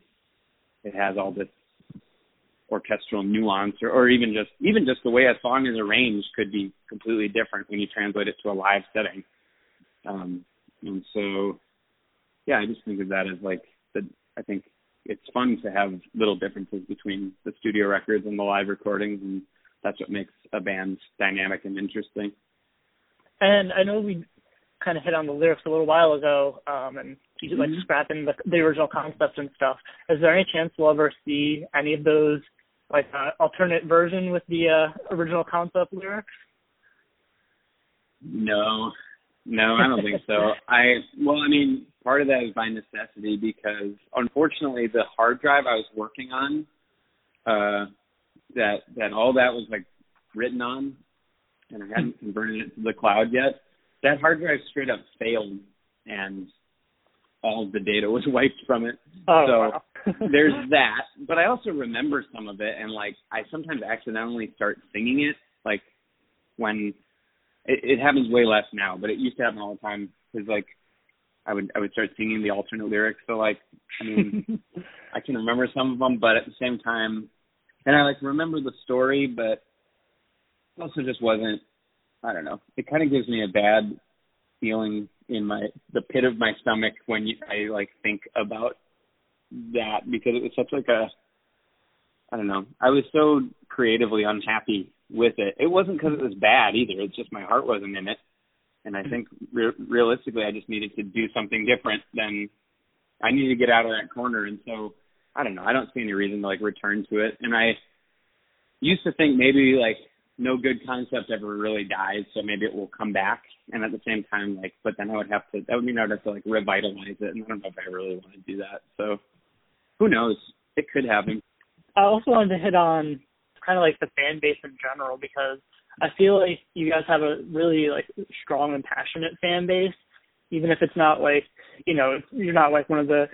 it 0.83 0.95
has 0.95 1.17
all 1.17 1.31
this 1.31 1.47
orchestral 2.71 3.23
nuance 3.23 3.75
or, 3.81 3.89
or 3.89 4.09
even 4.09 4.33
just 4.33 4.49
even 4.59 4.85
just 4.85 5.03
the 5.03 5.09
way 5.09 5.25
a 5.25 5.33
song 5.41 5.67
is 5.67 5.77
arranged 5.77 6.27
could 6.35 6.51
be 6.51 6.71
completely 6.89 7.27
different 7.27 7.69
when 7.69 7.79
you 7.79 7.87
translate 7.93 8.27
it 8.27 8.35
to 8.41 8.49
a 8.49 8.53
live 8.53 8.81
setting. 8.93 9.23
Um, 10.07 10.45
and 10.83 11.03
so, 11.13 11.59
yeah, 12.45 12.59
I 12.59 12.65
just 12.65 12.83
think 12.85 13.01
of 13.01 13.09
that 13.09 13.25
as 13.31 13.41
like 13.41 13.61
the. 13.93 14.07
I 14.37 14.41
think 14.41 14.63
it's 15.05 15.21
fun 15.33 15.59
to 15.63 15.71
have 15.71 15.93
little 16.15 16.35
differences 16.35 16.81
between 16.87 17.33
the 17.45 17.53
studio 17.59 17.87
records 17.87 18.25
and 18.25 18.37
the 18.37 18.43
live 18.43 18.67
recordings, 18.67 19.21
and 19.21 19.41
that's 19.83 19.99
what 19.99 20.09
makes 20.09 20.33
a 20.53 20.61
band 20.61 20.97
dynamic 21.19 21.65
and 21.65 21.77
interesting. 21.77 22.31
And 23.41 23.73
I 23.73 23.83
know 23.83 23.99
we 23.99 24.25
kind 24.83 24.97
of 24.97 25.03
hit 25.03 25.13
on 25.13 25.27
the 25.27 25.33
lyrics 25.33 25.61
a 25.65 25.69
little 25.69 25.85
while 25.85 26.13
ago, 26.13 26.61
um, 26.67 26.97
and 26.97 27.17
you 27.41 27.51
mm-hmm. 27.51 27.59
like 27.59 27.69
scrapping 27.81 28.25
the, 28.25 28.33
the 28.45 28.57
original 28.57 28.87
concept 28.87 29.37
and 29.37 29.49
stuff. 29.55 29.77
Is 30.09 30.19
there 30.21 30.33
any 30.33 30.45
chance 30.53 30.71
we'll 30.77 30.91
ever 30.91 31.11
see 31.25 31.65
any 31.75 31.93
of 31.93 32.03
those 32.03 32.41
like 32.91 33.07
uh, 33.13 33.31
alternate 33.39 33.85
version 33.85 34.31
with 34.31 34.43
the 34.47 34.69
uh, 34.69 35.15
original 35.15 35.43
concept 35.43 35.93
lyrics? 35.93 36.31
No, 38.21 38.91
no, 39.45 39.75
I 39.75 39.87
don't 39.87 40.03
think 40.03 40.21
so. 40.25 40.33
I 40.67 40.95
well, 41.19 41.37
I 41.37 41.47
mean, 41.49 41.85
part 42.03 42.21
of 42.21 42.27
that 42.27 42.43
is 42.43 42.53
by 42.53 42.69
necessity 42.69 43.37
because 43.37 43.93
unfortunately, 44.15 44.87
the 44.87 45.03
hard 45.15 45.41
drive 45.41 45.65
I 45.67 45.75
was 45.75 45.85
working 45.95 46.31
on, 46.31 46.65
uh, 47.45 47.85
that 48.55 48.77
that 48.97 49.13
all 49.13 49.33
that 49.33 49.53
was 49.53 49.67
like 49.69 49.85
written 50.35 50.61
on, 50.61 50.95
and 51.71 51.83
I 51.83 51.87
hadn't 51.87 52.19
converted 52.19 52.61
it 52.61 52.75
to 52.75 52.81
the 52.81 52.93
cloud 52.93 53.31
yet. 53.31 53.61
That 54.03 54.19
hard 54.19 54.39
drive 54.39 54.59
straight 54.69 54.89
up 54.89 54.99
failed, 55.19 55.59
and 56.05 56.47
all 57.43 57.65
of 57.65 57.71
the 57.71 57.79
data 57.79 58.09
was 58.09 58.23
wiped 58.27 58.65
from 58.65 58.85
it. 58.85 58.95
Oh, 59.27 59.45
so 59.47 59.59
wow. 59.59 59.83
there's 60.31 60.69
that. 60.69 61.01
But 61.27 61.37
I 61.37 61.47
also 61.47 61.69
remember 61.69 62.25
some 62.33 62.47
of 62.47 62.61
it, 62.61 62.75
and 62.79 62.91
like 62.91 63.15
I 63.31 63.39
sometimes 63.51 63.81
accidentally 63.83 64.51
start 64.55 64.79
singing 64.93 65.21
it, 65.21 65.35
like 65.65 65.81
when 66.57 66.93
it, 67.65 67.79
it 67.83 67.99
happens 67.99 68.31
way 68.31 68.45
less 68.45 68.65
now, 68.73 68.97
but 68.99 69.09
it 69.09 69.19
used 69.19 69.37
to 69.37 69.43
happen 69.43 69.59
all 69.59 69.73
the 69.73 69.79
time. 69.79 70.09
Because 70.31 70.47
like 70.47 70.65
I 71.45 71.53
would 71.53 71.71
I 71.75 71.79
would 71.79 71.91
start 71.91 72.09
singing 72.17 72.41
the 72.41 72.51
alternate 72.51 72.87
lyrics. 72.89 73.19
So 73.27 73.33
like 73.33 73.59
I 74.01 74.05
mean 74.05 74.61
I 75.13 75.19
can 75.19 75.35
remember 75.35 75.67
some 75.73 75.93
of 75.93 75.99
them, 75.99 76.17
but 76.19 76.37
at 76.37 76.45
the 76.45 76.53
same 76.59 76.79
time, 76.79 77.29
and 77.85 77.95
I 77.95 78.03
like 78.03 78.17
remember 78.21 78.59
the 78.59 78.73
story, 78.83 79.27
but 79.27 79.63
it 80.77 80.81
also 80.81 81.01
just 81.01 81.21
wasn't. 81.21 81.61
I 82.23 82.31
don't 82.31 82.45
know. 82.45 82.61
It 82.77 82.89
kind 82.89 83.03
of 83.03 83.11
gives 83.11 83.27
me 83.27 83.43
a 83.43 83.51
bad 83.51 83.99
feeling 84.61 85.09
in 85.27 85.45
my 85.45 85.67
the 85.91 86.01
pit 86.01 86.23
of 86.23 86.37
my 86.37 86.53
stomach 86.61 86.93
when 87.05 87.27
you, 87.27 87.35
I 87.49 87.71
like 87.71 87.89
think 88.01 88.21
about 88.35 88.77
that 89.73 90.09
because 90.09 90.33
it 90.35 90.41
was 90.41 90.51
such 90.55 90.69
like 90.71 90.87
a 90.87 91.07
I 92.31 92.37
don't 92.37 92.47
know. 92.47 92.65
I 92.81 92.89
was 92.89 93.03
so 93.11 93.41
creatively 93.69 94.23
unhappy 94.23 94.91
with 95.09 95.33
it. 95.37 95.55
It 95.59 95.67
wasn't 95.67 95.97
because 95.97 96.13
it 96.13 96.23
was 96.23 96.33
bad 96.33 96.75
either. 96.75 97.01
It's 97.01 97.15
just 97.15 97.31
my 97.31 97.43
heart 97.43 97.67
wasn't 97.67 97.97
in 97.97 98.07
it, 98.07 98.17
and 98.85 98.95
I 98.95 99.01
mm-hmm. 99.01 99.09
think 99.09 99.27
re- 99.51 99.71
realistically, 99.87 100.43
I 100.43 100.51
just 100.51 100.69
needed 100.69 100.95
to 100.95 101.03
do 101.03 101.27
something 101.33 101.65
different 101.65 102.03
than 102.13 102.49
I 103.21 103.31
needed 103.31 103.49
to 103.49 103.55
get 103.55 103.69
out 103.69 103.85
of 103.85 103.91
that 103.91 104.13
corner. 104.13 104.45
And 104.45 104.59
so 104.65 104.93
I 105.35 105.43
don't 105.43 105.55
know. 105.55 105.63
I 105.63 105.73
don't 105.73 105.89
see 105.93 106.01
any 106.01 106.13
reason 106.13 106.41
to 106.41 106.47
like 106.47 106.61
return 106.61 107.05
to 107.09 107.19
it. 107.19 107.37
And 107.41 107.55
I 107.55 107.71
used 108.81 109.03
to 109.03 109.13
think 109.13 109.37
maybe 109.37 109.77
like 109.79 109.97
no 110.37 110.57
good 110.57 110.85
concept 110.85 111.31
ever 111.31 111.55
really 111.55 111.83
dies, 111.83 112.25
so 112.33 112.41
maybe 112.41 112.65
it 112.65 112.73
will 112.73 112.87
come 112.95 113.13
back. 113.13 113.43
And 113.71 113.83
at 113.83 113.91
the 113.91 114.01
same 114.05 114.25
time, 114.29 114.57
like, 114.57 114.73
but 114.83 114.95
then 114.97 115.09
I 115.09 115.15
would 115.15 115.29
have 115.31 115.43
to. 115.53 115.61
That 115.67 115.75
would 115.75 115.85
mean 115.85 115.97
I 115.97 116.01
would 116.01 116.11
have 116.11 116.23
to 116.23 116.31
like 116.31 116.43
revitalize 116.45 117.15
it, 117.19 117.35
and 117.35 117.43
I 117.43 117.47
don't 117.47 117.63
know 117.63 117.69
if 117.69 117.75
I 117.77 117.89
really 117.89 118.15
want 118.15 118.33
to 118.33 118.41
do 118.51 118.57
that. 118.57 118.81
So 118.97 119.19
who 119.99 120.09
knows? 120.09 120.35
It 120.75 120.85
could 120.91 121.05
happen. 121.05 121.41
I 121.95 122.01
also 122.01 122.31
wanted 122.31 122.57
to 122.57 122.63
hit 122.63 122.75
on 122.75 123.21
kind 123.65 123.77
of 123.77 123.81
like 123.81 123.99
the 123.99 124.09
fan 124.15 124.39
base 124.41 124.57
in 124.63 124.75
general 124.81 125.17
because 125.17 125.59
I 126.01 126.07
feel 126.17 126.39
like 126.39 126.59
you 126.73 126.89
guys 126.89 127.03
have 127.07 127.21
a 127.21 127.37
really 127.51 127.89
like 127.89 128.07
strong 128.43 128.73
and 128.73 128.83
passionate 128.83 129.33
fan 129.41 129.67
base, 129.67 129.93
even 130.51 130.71
if 130.71 130.79
it's 130.81 130.95
not 130.95 131.21
like 131.21 131.43
you 131.85 131.93
know 131.93 132.19
you're 132.31 132.53
not 132.53 132.71
like 132.71 132.89
one 132.89 132.99
of 132.99 133.07
the 133.07 133.25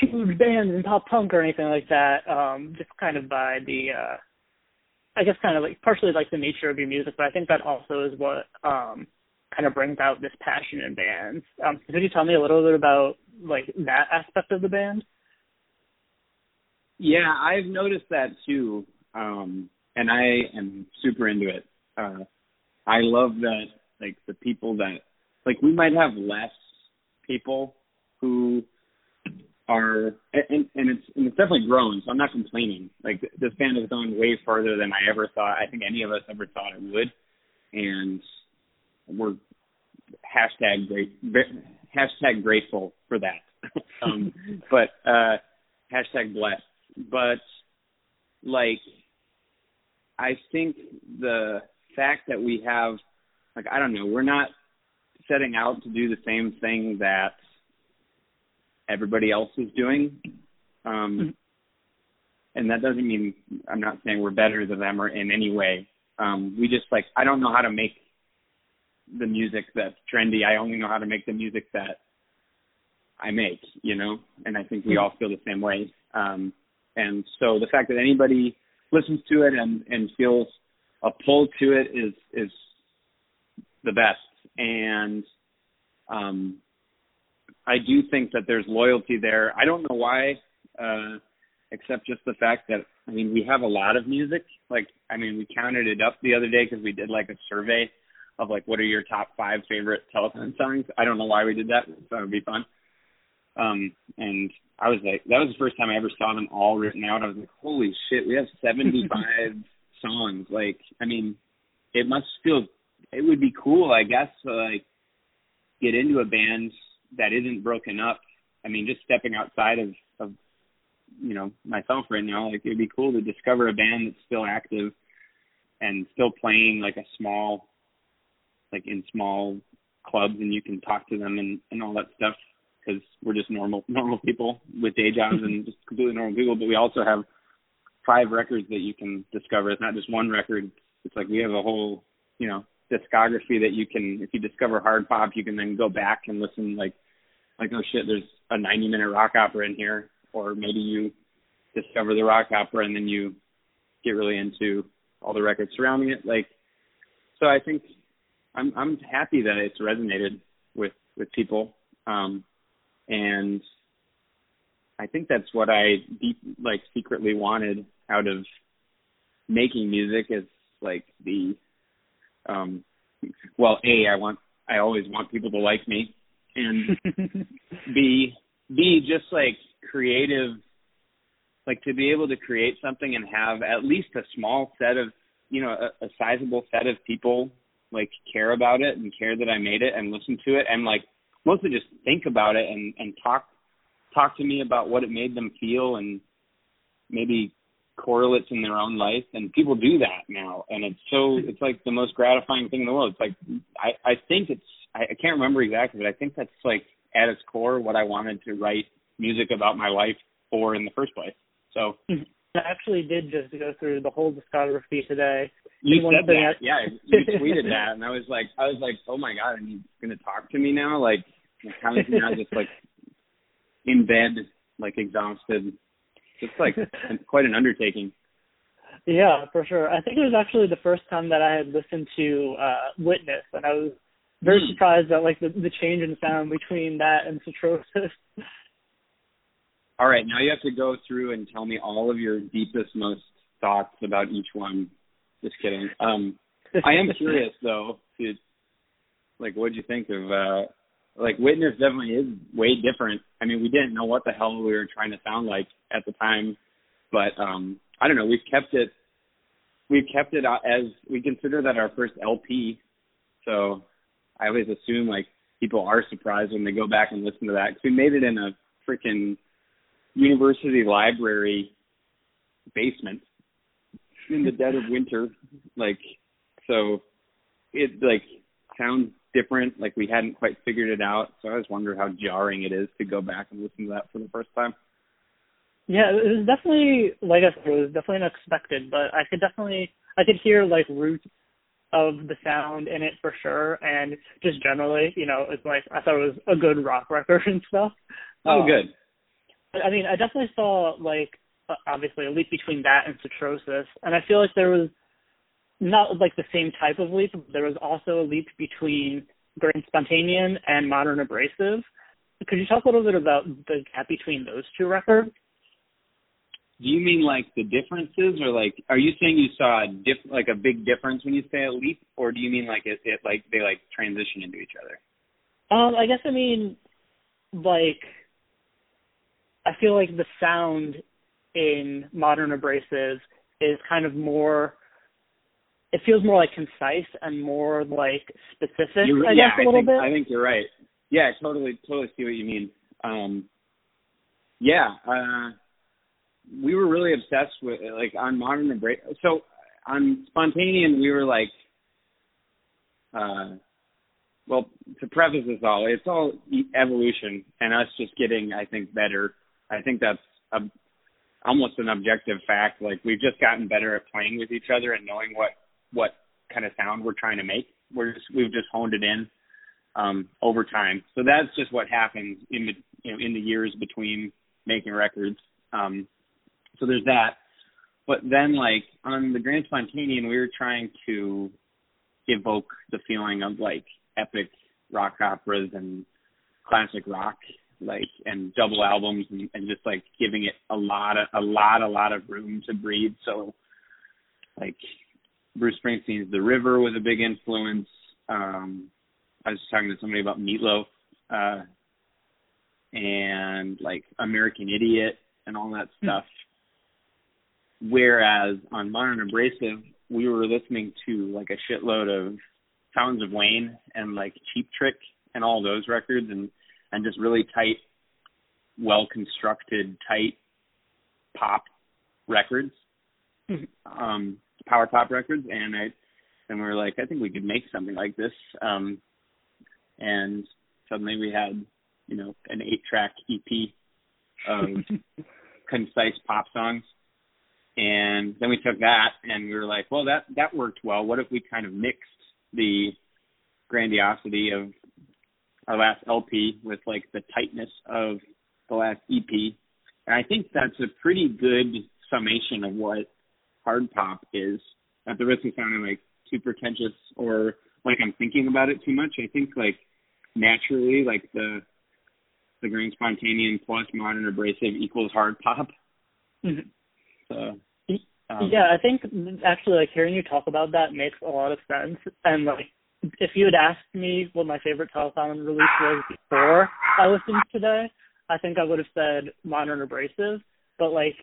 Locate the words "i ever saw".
105.90-106.34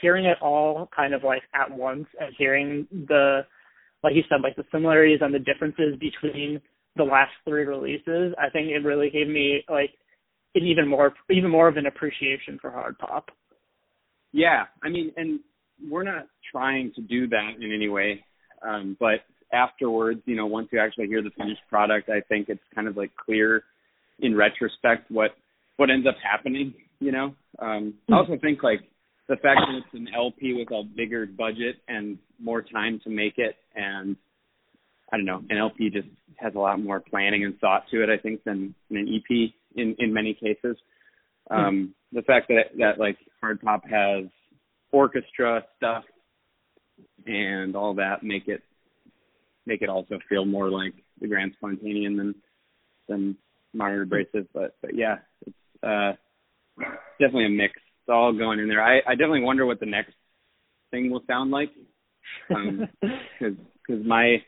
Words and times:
hearing 0.00 0.24
it 0.24 0.38
all 0.40 0.88
kind 0.94 1.14
of 1.14 1.24
like 1.24 1.42
at 1.54 1.70
once 1.70 2.06
and 2.20 2.34
hearing 2.36 2.86
the 2.90 3.42
like 4.02 4.14
you 4.14 4.22
said, 4.28 4.42
like 4.42 4.56
the 4.56 4.64
similarities 4.70 5.18
and 5.22 5.34
the 5.34 5.40
differences 5.40 5.98
between 5.98 6.60
the 6.96 7.02
last 7.02 7.32
three 7.44 7.64
releases, 7.64 8.34
I 8.38 8.48
think 8.50 8.68
it 8.68 8.84
really 8.84 9.10
gave 9.10 9.28
me 9.28 9.64
like 9.68 9.90
an 10.54 10.64
even 10.64 10.88
more 10.88 11.14
even 11.30 11.50
more 11.50 11.68
of 11.68 11.76
an 11.76 11.86
appreciation 11.86 12.58
for 12.60 12.70
hard 12.70 12.98
pop. 12.98 13.30
Yeah, 14.32 14.64
I 14.82 14.88
mean, 14.88 15.12
and 15.16 15.40
we're 15.90 16.02
not 16.02 16.26
trying 16.52 16.92
to 16.96 17.02
do 17.02 17.28
that 17.28 17.52
in 17.60 17.72
any 17.72 17.88
way, 17.88 18.24
um, 18.66 18.96
but 19.00 19.20
afterwards, 19.52 20.20
you 20.26 20.36
know, 20.36 20.46
once 20.46 20.68
you 20.70 20.78
actually 20.78 21.06
hear 21.06 21.22
the 21.22 21.30
finished 21.30 21.62
product, 21.70 22.08
I 22.10 22.20
think 22.28 22.48
it's 22.48 22.60
kind 22.74 22.88
of 22.88 22.96
like 22.96 23.10
clear 23.16 23.62
in 24.20 24.36
retrospect 24.36 25.10
what 25.10 25.32
what 25.76 25.90
ends 25.90 26.06
up 26.06 26.16
happening. 26.22 26.74
You 27.00 27.12
know, 27.12 27.34
um, 27.58 27.94
I 28.10 28.14
also 28.14 28.36
think 28.40 28.62
like 28.62 28.80
the 29.28 29.36
fact 29.36 29.60
that 29.66 29.76
it's 29.76 29.94
an 29.94 30.08
LP 30.14 30.54
with 30.54 30.70
a 30.72 30.82
bigger 30.82 31.26
budget 31.26 31.76
and 31.86 32.18
more 32.40 32.62
time 32.62 33.00
to 33.04 33.10
make 33.10 33.34
it, 33.36 33.56
and 33.74 34.16
I 35.12 35.16
don't 35.16 35.26
know, 35.26 35.42
an 35.50 35.58
LP 35.58 35.90
just 35.90 36.08
has 36.36 36.54
a 36.54 36.58
lot 36.58 36.80
more 36.80 37.00
planning 37.00 37.44
and 37.44 37.58
thought 37.58 37.84
to 37.90 38.02
it, 38.02 38.08
I 38.08 38.16
think, 38.16 38.42
than, 38.44 38.74
than 38.90 38.98
an 39.00 39.14
EP 39.14 39.50
in 39.76 39.94
in 39.98 40.12
many 40.12 40.34
cases. 40.34 40.76
Um, 41.50 41.94
the 42.12 42.22
fact 42.22 42.48
that 42.48 42.76
that 42.78 42.98
like 42.98 43.18
hard 43.40 43.60
pop 43.60 43.82
has 43.88 44.24
orchestra 44.92 45.64
stuff 45.76 46.04
and 47.26 47.76
all 47.76 47.94
that 47.94 48.22
make 48.22 48.48
it 48.48 48.62
make 49.66 49.82
it 49.82 49.88
also 49.88 50.18
feel 50.28 50.44
more 50.44 50.70
like 50.70 50.94
the 51.20 51.28
Grand 51.28 51.52
Spontanean 51.62 52.16
than 52.16 52.34
than 53.08 53.36
modern 53.74 54.02
abrasive. 54.02 54.46
But 54.52 54.76
but 54.80 54.94
yeah, 54.94 55.16
it's 55.46 55.56
uh 55.82 56.12
definitely 57.20 57.46
a 57.46 57.50
mix. 57.50 57.74
It's 58.08 58.14
all 58.14 58.32
going 58.32 58.58
in 58.58 58.68
there. 58.68 58.82
I 58.82 59.00
I 59.06 59.14
definitely 59.16 59.42
wonder 59.42 59.66
what 59.66 59.80
the 59.80 59.86
next 59.86 60.14
thing 60.90 61.10
will 61.10 61.22
sound 61.26 61.50
like. 61.50 61.68
Um, 62.48 62.88
cuz 63.38 63.52
cuz 63.86 64.06
my 64.06 64.42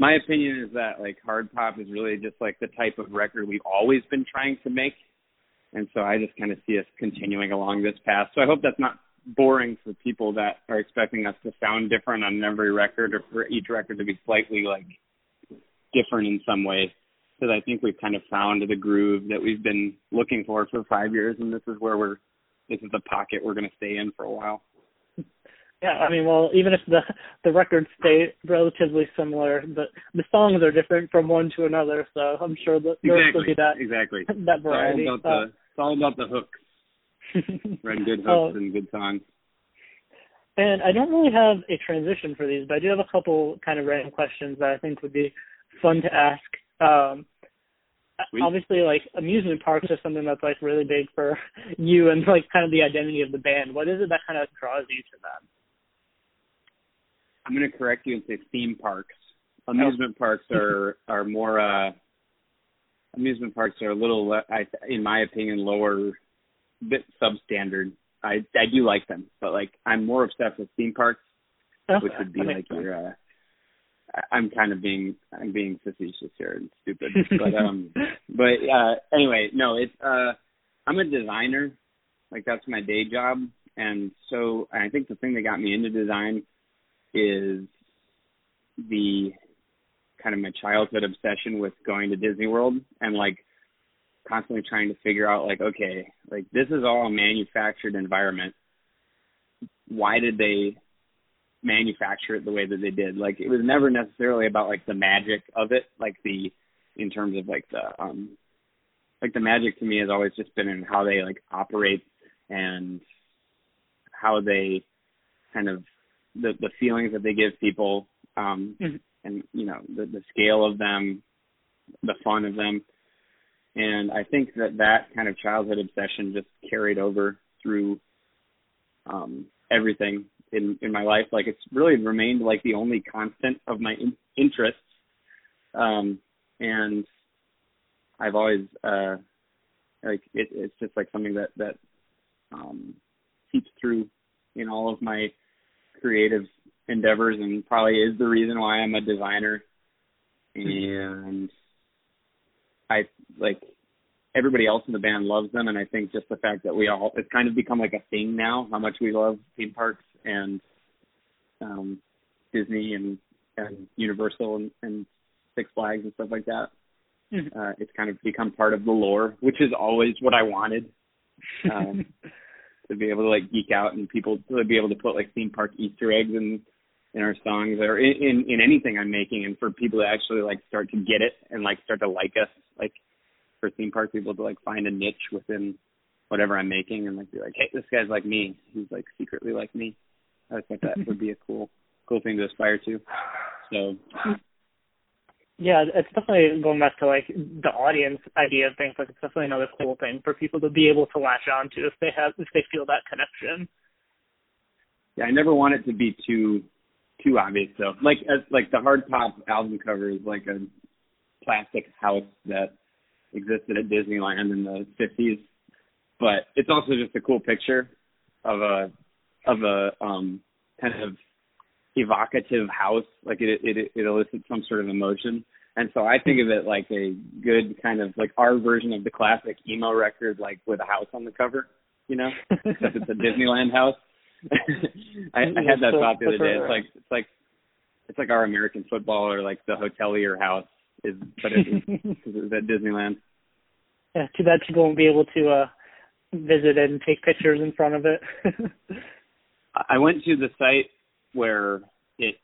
my 0.00 0.14
opinion 0.14 0.64
is 0.64 0.72
that 0.72 1.00
like 1.00 1.16
hard 1.24 1.52
pop 1.52 1.78
is 1.78 1.86
really 1.92 2.16
just 2.16 2.34
like 2.40 2.58
the 2.58 2.66
type 2.76 2.98
of 2.98 3.12
record 3.12 3.46
we've 3.46 3.60
always 3.64 4.02
been 4.10 4.24
trying 4.28 4.58
to 4.64 4.70
make. 4.70 4.94
And 5.72 5.86
so 5.94 6.00
I 6.00 6.18
just 6.18 6.36
kind 6.36 6.50
of 6.50 6.58
see 6.66 6.76
us 6.76 6.86
continuing 6.98 7.52
along 7.52 7.84
this 7.84 7.94
path. 8.04 8.30
So 8.34 8.40
I 8.40 8.46
hope 8.46 8.62
that's 8.62 8.80
not 8.80 8.98
boring 9.26 9.76
for 9.84 9.92
people 10.02 10.32
that 10.32 10.56
are 10.68 10.80
expecting 10.80 11.24
us 11.24 11.36
to 11.44 11.52
sound 11.60 11.90
different 11.90 12.24
on 12.24 12.42
every 12.42 12.72
record 12.72 13.14
or 13.14 13.22
for 13.30 13.46
each 13.46 13.66
record 13.68 13.98
to 13.98 14.04
be 14.04 14.18
slightly 14.26 14.64
like 14.64 14.86
different 15.94 16.26
in 16.26 16.40
some 16.44 16.64
way. 16.64 16.92
Because 17.38 17.54
I 17.56 17.60
think 17.60 17.80
we've 17.82 18.00
kind 18.00 18.16
of 18.16 18.22
found 18.28 18.68
the 18.68 18.74
groove 18.74 19.28
that 19.28 19.40
we've 19.40 19.62
been 19.62 19.94
looking 20.10 20.42
for 20.44 20.66
for 20.66 20.82
five 20.82 21.12
years, 21.12 21.36
and 21.38 21.52
this 21.52 21.62
is 21.68 21.76
where 21.78 21.96
we're, 21.96 22.16
this 22.68 22.78
is 22.82 22.90
the 22.92 23.00
pocket 23.00 23.40
we're 23.44 23.54
going 23.54 23.68
to 23.68 23.76
stay 23.76 23.96
in 23.96 24.12
for 24.16 24.24
a 24.24 24.30
while. 24.30 24.62
Yeah, 25.80 25.90
I 25.90 26.10
mean, 26.10 26.24
well, 26.26 26.50
even 26.54 26.72
if 26.72 26.80
the 26.88 27.00
the 27.44 27.52
records 27.52 27.86
stay 28.00 28.34
relatively 28.46 29.08
similar, 29.16 29.62
the 29.62 29.84
the 30.14 30.24
songs 30.30 30.60
are 30.62 30.72
different 30.72 31.08
from 31.10 31.28
one 31.28 31.52
to 31.56 31.66
another. 31.66 32.06
So 32.14 32.36
I'm 32.40 32.56
sure 32.64 32.80
that 32.80 32.96
there'll 33.02 33.20
Exactly. 33.28 33.46
be 33.46 33.54
that 33.54 33.74
exactly. 33.78 34.24
that 34.46 34.60
variety. 34.62 35.02
It's 35.02 35.08
all 35.08 35.14
about 35.14 35.22
the, 35.22 35.42
it's 35.44 35.78
all 35.78 35.96
about 35.96 36.16
the 36.16 36.26
hooks. 36.26 37.78
Writing 37.84 38.04
good 38.04 38.20
Uh, 38.20 38.22
hooks 38.46 38.56
and 38.56 38.72
good 38.72 38.88
songs. 38.90 39.20
and 40.56 40.82
I 40.82 40.90
don't 40.90 41.10
really 41.10 41.32
have 41.32 41.58
a 41.68 41.76
transition 41.86 42.34
for 42.34 42.48
these, 42.48 42.66
but 42.66 42.74
I 42.74 42.78
do 42.80 42.88
have 42.88 42.98
a 42.98 43.06
couple 43.12 43.58
kind 43.64 43.78
of 43.78 43.86
random 43.86 44.10
questions 44.10 44.58
that 44.58 44.70
I 44.70 44.78
think 44.78 45.02
would 45.02 45.12
be 45.12 45.32
fun 45.80 46.02
to 46.02 46.12
ask. 46.12 46.42
Um, 46.80 47.24
Sweet. 48.30 48.42
obviously, 48.42 48.78
like 48.80 49.02
amusement 49.16 49.62
parks 49.62 49.86
are 49.90 49.98
something 50.02 50.24
that's 50.24 50.42
like 50.42 50.56
really 50.60 50.84
big 50.84 51.06
for 51.14 51.38
you 51.78 52.10
and 52.10 52.26
like 52.26 52.48
kind 52.52 52.64
of 52.64 52.70
the 52.70 52.82
identity 52.82 53.22
of 53.22 53.32
the 53.32 53.38
band. 53.38 53.74
What 53.74 53.88
is 53.88 54.00
it 54.00 54.08
that 54.08 54.20
kind 54.26 54.38
of 54.40 54.48
draws 54.60 54.84
you 54.88 55.02
to 55.02 55.18
them? 55.22 55.48
I'm 57.46 57.54
going 57.56 57.70
to 57.70 57.76
correct 57.76 58.06
you 58.06 58.14
and 58.14 58.22
say 58.26 58.38
theme 58.52 58.76
parks. 58.80 59.14
Amusement 59.66 60.18
parks 60.18 60.44
are 60.50 60.96
are 61.08 61.24
more 61.24 61.60
uh 61.60 61.92
amusement 63.16 63.54
parks 63.54 63.80
are 63.82 63.90
a 63.90 63.94
little, 63.94 64.28
le- 64.28 64.44
I, 64.50 64.66
in 64.88 65.02
my 65.02 65.20
opinion, 65.20 65.58
lower, 65.58 66.12
bit 66.86 67.04
substandard. 67.22 67.92
I 68.22 68.44
I 68.54 68.66
do 68.72 68.84
like 68.84 69.06
them, 69.06 69.26
but 69.40 69.52
like 69.52 69.70
I'm 69.86 70.04
more 70.06 70.24
obsessed 70.24 70.58
with 70.58 70.68
theme 70.76 70.92
parks, 70.94 71.20
Okay, 71.90 72.02
which 72.02 72.12
would 72.18 72.32
be 72.32 72.40
like 72.40 72.56
sense. 72.56 72.66
your. 72.70 72.94
Uh, 73.08 73.12
I'm 74.32 74.50
kind 74.50 74.72
of 74.72 74.80
being 74.80 75.16
I'm 75.32 75.52
being 75.52 75.78
facetious 75.82 76.30
here 76.38 76.52
and 76.52 76.70
stupid, 76.82 77.12
but 77.38 77.54
um, 77.54 77.90
but 78.28 78.44
uh, 78.44 78.94
anyway, 79.12 79.50
no, 79.52 79.76
it's 79.76 79.92
uh, 80.04 80.32
I'm 80.86 80.98
a 80.98 81.04
designer, 81.04 81.72
like 82.30 82.44
that's 82.46 82.66
my 82.66 82.80
day 82.80 83.04
job, 83.04 83.38
and 83.76 84.10
so 84.30 84.68
I 84.72 84.88
think 84.88 85.08
the 85.08 85.14
thing 85.16 85.34
that 85.34 85.42
got 85.42 85.60
me 85.60 85.74
into 85.74 85.90
design 85.90 86.42
is 87.14 87.66
the 88.78 89.32
kind 90.22 90.34
of 90.34 90.40
my 90.40 90.52
childhood 90.60 91.04
obsession 91.04 91.58
with 91.58 91.72
going 91.86 92.10
to 92.10 92.16
Disney 92.16 92.46
World 92.46 92.74
and 93.00 93.14
like 93.14 93.38
constantly 94.28 94.62
trying 94.68 94.88
to 94.88 94.94
figure 95.02 95.28
out 95.28 95.46
like 95.46 95.60
okay 95.60 96.06
like 96.30 96.44
this 96.52 96.66
is 96.68 96.84
all 96.84 97.06
a 97.06 97.10
manufactured 97.10 97.94
environment. 97.94 98.54
Why 99.86 100.18
did 100.18 100.38
they 100.38 100.76
manufacture 101.62 102.36
it 102.36 102.44
the 102.44 102.52
way 102.52 102.66
that 102.66 102.80
they 102.80 102.90
did. 102.90 103.16
Like 103.16 103.40
it 103.40 103.48
was 103.48 103.60
never 103.62 103.90
necessarily 103.90 104.46
about 104.46 104.68
like 104.68 104.86
the 104.86 104.94
magic 104.94 105.42
of 105.56 105.72
it. 105.72 105.84
Like 105.98 106.16
the 106.24 106.52
in 106.96 107.10
terms 107.10 107.36
of 107.36 107.48
like 107.48 107.64
the 107.70 108.00
um 108.02 108.36
like 109.22 109.32
the 109.32 109.40
magic 109.40 109.78
to 109.78 109.84
me 109.84 109.98
has 109.98 110.10
always 110.10 110.32
just 110.36 110.54
been 110.54 110.68
in 110.68 110.82
how 110.82 111.04
they 111.04 111.22
like 111.22 111.42
operate 111.50 112.04
and 112.48 113.00
how 114.12 114.40
they 114.40 114.82
kind 115.52 115.68
of 115.68 115.82
the 116.34 116.52
the 116.60 116.70
feelings 116.78 117.12
that 117.12 117.22
they 117.22 117.34
give 117.34 117.58
people 117.60 118.06
um 118.36 118.76
Mhm. 118.80 119.00
and 119.24 119.42
you 119.52 119.64
know 119.66 119.80
the 119.88 120.06
the 120.06 120.22
scale 120.30 120.64
of 120.64 120.78
them 120.78 121.22
the 122.02 122.14
fun 122.22 122.44
of 122.44 122.54
them. 122.54 122.84
And 123.74 124.10
i 124.12 124.22
think 124.24 124.54
that 124.54 124.76
that 124.78 125.12
kind 125.14 125.28
of 125.28 125.38
childhood 125.38 125.78
obsession 125.78 126.32
just 126.34 126.48
carried 126.70 126.98
over 126.98 127.38
through 127.62 128.00
um 129.06 129.46
everything 129.70 130.26
in 130.52 130.78
in 130.82 130.92
my 130.92 131.02
life 131.02 131.26
like 131.32 131.46
it's 131.46 131.62
really 131.72 131.96
remained 131.96 132.40
like 132.40 132.62
the 132.62 132.74
only 132.74 133.00
constant 133.00 133.60
of 133.66 133.80
my 133.80 133.94
in- 133.94 134.16
interests. 134.36 134.80
Um 135.74 136.18
and 136.60 137.04
i've 138.20 138.34
always 138.34 138.66
uh 138.82 139.16
like 140.02 140.22
it, 140.34 140.48
it's 140.50 140.74
just 140.80 140.96
like 140.96 141.08
something 141.12 141.34
that 141.34 141.50
that 141.56 141.76
um 142.52 142.94
seeps 143.52 143.70
through 143.80 144.08
in 144.56 144.68
all 144.68 144.92
of 144.92 145.00
my 145.00 145.28
creative 146.00 146.44
endeavors 146.88 147.36
and 147.38 147.66
probably 147.66 148.02
is 148.02 148.18
the 148.18 148.26
reason 148.26 148.58
why 148.58 148.78
I'm 148.78 148.94
a 148.94 149.00
designer. 149.00 149.62
And 150.54 151.50
I 152.90 153.02
like 153.38 153.60
everybody 154.34 154.66
else 154.66 154.82
in 154.86 154.92
the 154.92 154.98
band 154.98 155.26
loves 155.26 155.52
them. 155.52 155.68
And 155.68 155.78
I 155.78 155.84
think 155.84 156.12
just 156.12 156.28
the 156.28 156.36
fact 156.36 156.64
that 156.64 156.74
we 156.74 156.88
all 156.88 157.12
it's 157.16 157.28
kind 157.30 157.48
of 157.48 157.54
become 157.54 157.78
like 157.78 157.92
a 157.92 158.02
thing 158.10 158.36
now 158.36 158.66
how 158.70 158.78
much 158.78 158.96
we 159.00 159.12
love 159.12 159.38
theme 159.56 159.72
parks 159.72 160.04
and 160.24 160.60
um 161.60 161.98
Disney 162.52 162.94
and 162.94 163.18
and 163.56 163.86
Universal 163.96 164.56
and, 164.56 164.70
and 164.82 165.06
Six 165.54 165.70
Flags 165.74 166.04
and 166.04 166.12
stuff 166.14 166.28
like 166.30 166.46
that. 166.46 166.68
Mhm. 167.32 167.54
Uh 167.56 167.72
it's 167.78 167.92
kind 167.96 168.10
of 168.10 168.20
become 168.22 168.52
part 168.52 168.74
of 168.74 168.84
the 168.84 168.92
lore, 168.92 169.36
which 169.40 169.60
is 169.60 169.72
always 169.78 170.14
what 170.20 170.34
I 170.34 170.42
wanted. 170.42 170.86
Um 171.70 172.06
to 172.90 172.96
be 172.96 173.10
able 173.10 173.22
to 173.22 173.28
like 173.28 173.52
geek 173.52 173.70
out 173.70 173.94
and 173.94 174.08
people 174.08 174.38
to 174.48 174.64
be 174.64 174.76
able 174.76 174.88
to 174.88 174.94
put 174.94 175.14
like 175.14 175.32
theme 175.34 175.50
park 175.50 175.72
Easter 175.76 176.10
eggs 176.10 176.30
in 176.34 176.60
in 177.14 177.22
our 177.22 177.34
songs 177.44 177.78
or 177.80 177.98
in, 177.98 178.14
in 178.20 178.44
in 178.48 178.60
anything 178.60 178.98
I'm 178.98 179.10
making 179.10 179.44
and 179.44 179.58
for 179.58 179.70
people 179.70 180.00
to 180.00 180.06
actually 180.06 180.42
like 180.42 180.58
start 180.68 180.90
to 180.90 180.96
get 180.96 181.20
it 181.20 181.34
and 181.50 181.62
like 181.62 181.78
start 181.84 182.00
to 182.00 182.08
like 182.08 182.32
us 182.40 182.48
like 182.78 182.92
for 183.60 183.70
theme 183.70 183.90
park 183.90 184.12
people 184.12 184.34
to 184.34 184.42
like 184.42 184.60
find 184.62 184.86
a 184.86 184.90
niche 184.90 185.16
within 185.32 185.74
whatever 186.28 186.58
I'm 186.58 186.68
making 186.68 187.06
and 187.06 187.16
like 187.16 187.30
be 187.30 187.40
like 187.40 187.54
hey 187.56 187.70
this 187.72 187.84
guy's 187.90 188.08
like 188.08 188.24
me 188.24 188.56
he's 188.72 188.86
like 188.90 189.04
secretly 189.18 189.52
like 189.52 189.74
me 189.74 189.94
I 190.50 190.60
think 190.62 190.80
that 190.82 190.96
would 191.06 191.18
be 191.26 191.30
a 191.30 191.36
cool 191.46 191.70
cool 192.08 192.20
thing 192.20 192.36
to 192.38 192.46
aspire 192.46 192.78
to 192.78 193.00
so 193.70 193.96
Yeah, 195.58 195.84
it's 195.94 196.08
definitely 196.14 196.62
going 196.62 196.80
back 196.80 196.98
to 196.98 197.06
like 197.06 197.26
the 197.28 197.68
audience 197.68 198.20
idea 198.36 198.68
of 198.68 198.76
things. 198.76 198.94
Like 198.98 199.10
it's 199.10 199.20
definitely 199.20 199.46
another 199.46 199.68
cool 199.80 199.96
thing 200.00 200.20
for 200.24 200.32
people 200.32 200.60
to 200.60 200.70
be 200.70 200.88
able 200.88 201.06
to 201.06 201.18
latch 201.18 201.48
on 201.52 201.68
to 201.70 201.86
if 201.86 201.92
they 202.00 202.10
have 202.16 202.32
if 202.38 202.48
they 202.54 202.64
feel 202.72 202.86
that 202.86 203.02
connection. 203.08 203.68
yeah 205.16 205.24
I 205.24 205.30
never 205.30 205.54
want 205.54 205.74
it 205.74 205.84
to 205.86 205.92
be 205.92 206.16
too 206.26 206.62
too 207.24 207.38
obvious 207.38 207.68
though 207.78 207.94
like 208.02 208.18
as 208.22 208.40
like 208.50 208.70
the 208.70 208.78
hard 208.78 209.06
pop 209.08 209.36
album 209.48 209.78
cover 209.84 210.08
is 210.08 210.20
like 210.24 210.46
a 210.46 210.60
plastic 211.44 211.86
house 212.00 212.24
that 212.46 212.74
existed 213.32 213.76
at 213.76 213.88
Disneyland 213.88 214.52
in 214.52 214.64
the 214.64 214.86
50s, 215.00 215.40
but 216.18 216.46
it's 216.56 216.68
also 216.68 216.92
just 216.92 217.14
a 217.16 217.20
cool 217.20 217.40
picture 217.40 217.90
of 218.44 218.60
a 218.60 218.90
of 219.48 219.62
a 219.62 220.04
um 220.04 220.40
kind 220.80 221.02
of 221.02 221.16
evocative 221.96 222.68
house. 222.68 223.04
Like 223.24 223.40
it 223.40 223.60
it 223.64 223.90
it 223.94 224.06
elicits 224.06 224.44
some 224.48 224.62
sort 224.68 224.80
of 224.80 224.88
emotion, 224.88 225.44
and 225.76 225.90
so 225.94 226.04
I 226.04 226.18
think 226.22 226.40
of 226.40 226.48
it 226.48 226.66
like 226.66 226.86
a 226.90 227.14
good 227.42 227.80
kind 227.82 228.00
of 228.00 228.12
like 228.16 228.30
our 228.36 228.58
version 228.58 228.92
of 228.92 229.04
the 229.04 229.10
classic 229.10 229.56
emo 229.68 229.92
record, 229.92 230.38
like 230.38 230.60
with 230.66 230.80
a 230.80 230.86
house 230.86 231.08
on 231.12 231.24
the 231.24 231.32
cover, 231.32 231.68
you 232.06 232.16
know, 232.16 232.30
except 232.50 232.96
it's 232.96 233.08
a 233.08 233.14
Disneyland 233.14 233.72
house. 233.72 233.96
I, 235.34 235.40
I 235.40 235.62
had 235.66 235.80
that 235.80 235.92
thought 235.92 236.20
the 236.20 236.28
other 236.28 236.38
day. 236.38 236.54
It's 236.60 236.70
like 236.70 236.84
it's 236.94 237.10
like 237.10 237.26
it's 238.08 238.18
like 238.18 238.30
our 238.30 238.44
American 238.44 238.84
football 238.88 239.32
or 239.32 239.42
like 239.42 239.58
the 239.66 239.74
hotelier 239.74 240.38
house 240.38 240.66
is, 241.04 241.14
but 241.42 241.52
it's, 241.52 241.84
it's 242.24 242.52
at 242.52 242.66
Disneyland. 242.66 243.16
Yeah, 244.14 244.26
too 244.36 244.44
bad 244.44 244.60
people 244.66 244.84
won't 244.84 244.96
be 244.96 245.08
able 245.08 245.24
to 245.26 245.48
uh 245.48 245.66
visit 246.32 246.76
it 246.76 246.90
and 246.90 247.00
take 247.06 247.22
pictures 247.22 247.60
in 247.62 247.72
front 247.72 247.94
of 247.94 248.04
it. 248.04 248.20
I 249.88 249.98
went 249.98 250.24
to 250.24 250.36
the 250.36 250.48
site 250.58 250.90
where 251.34 251.80
it 252.18 252.36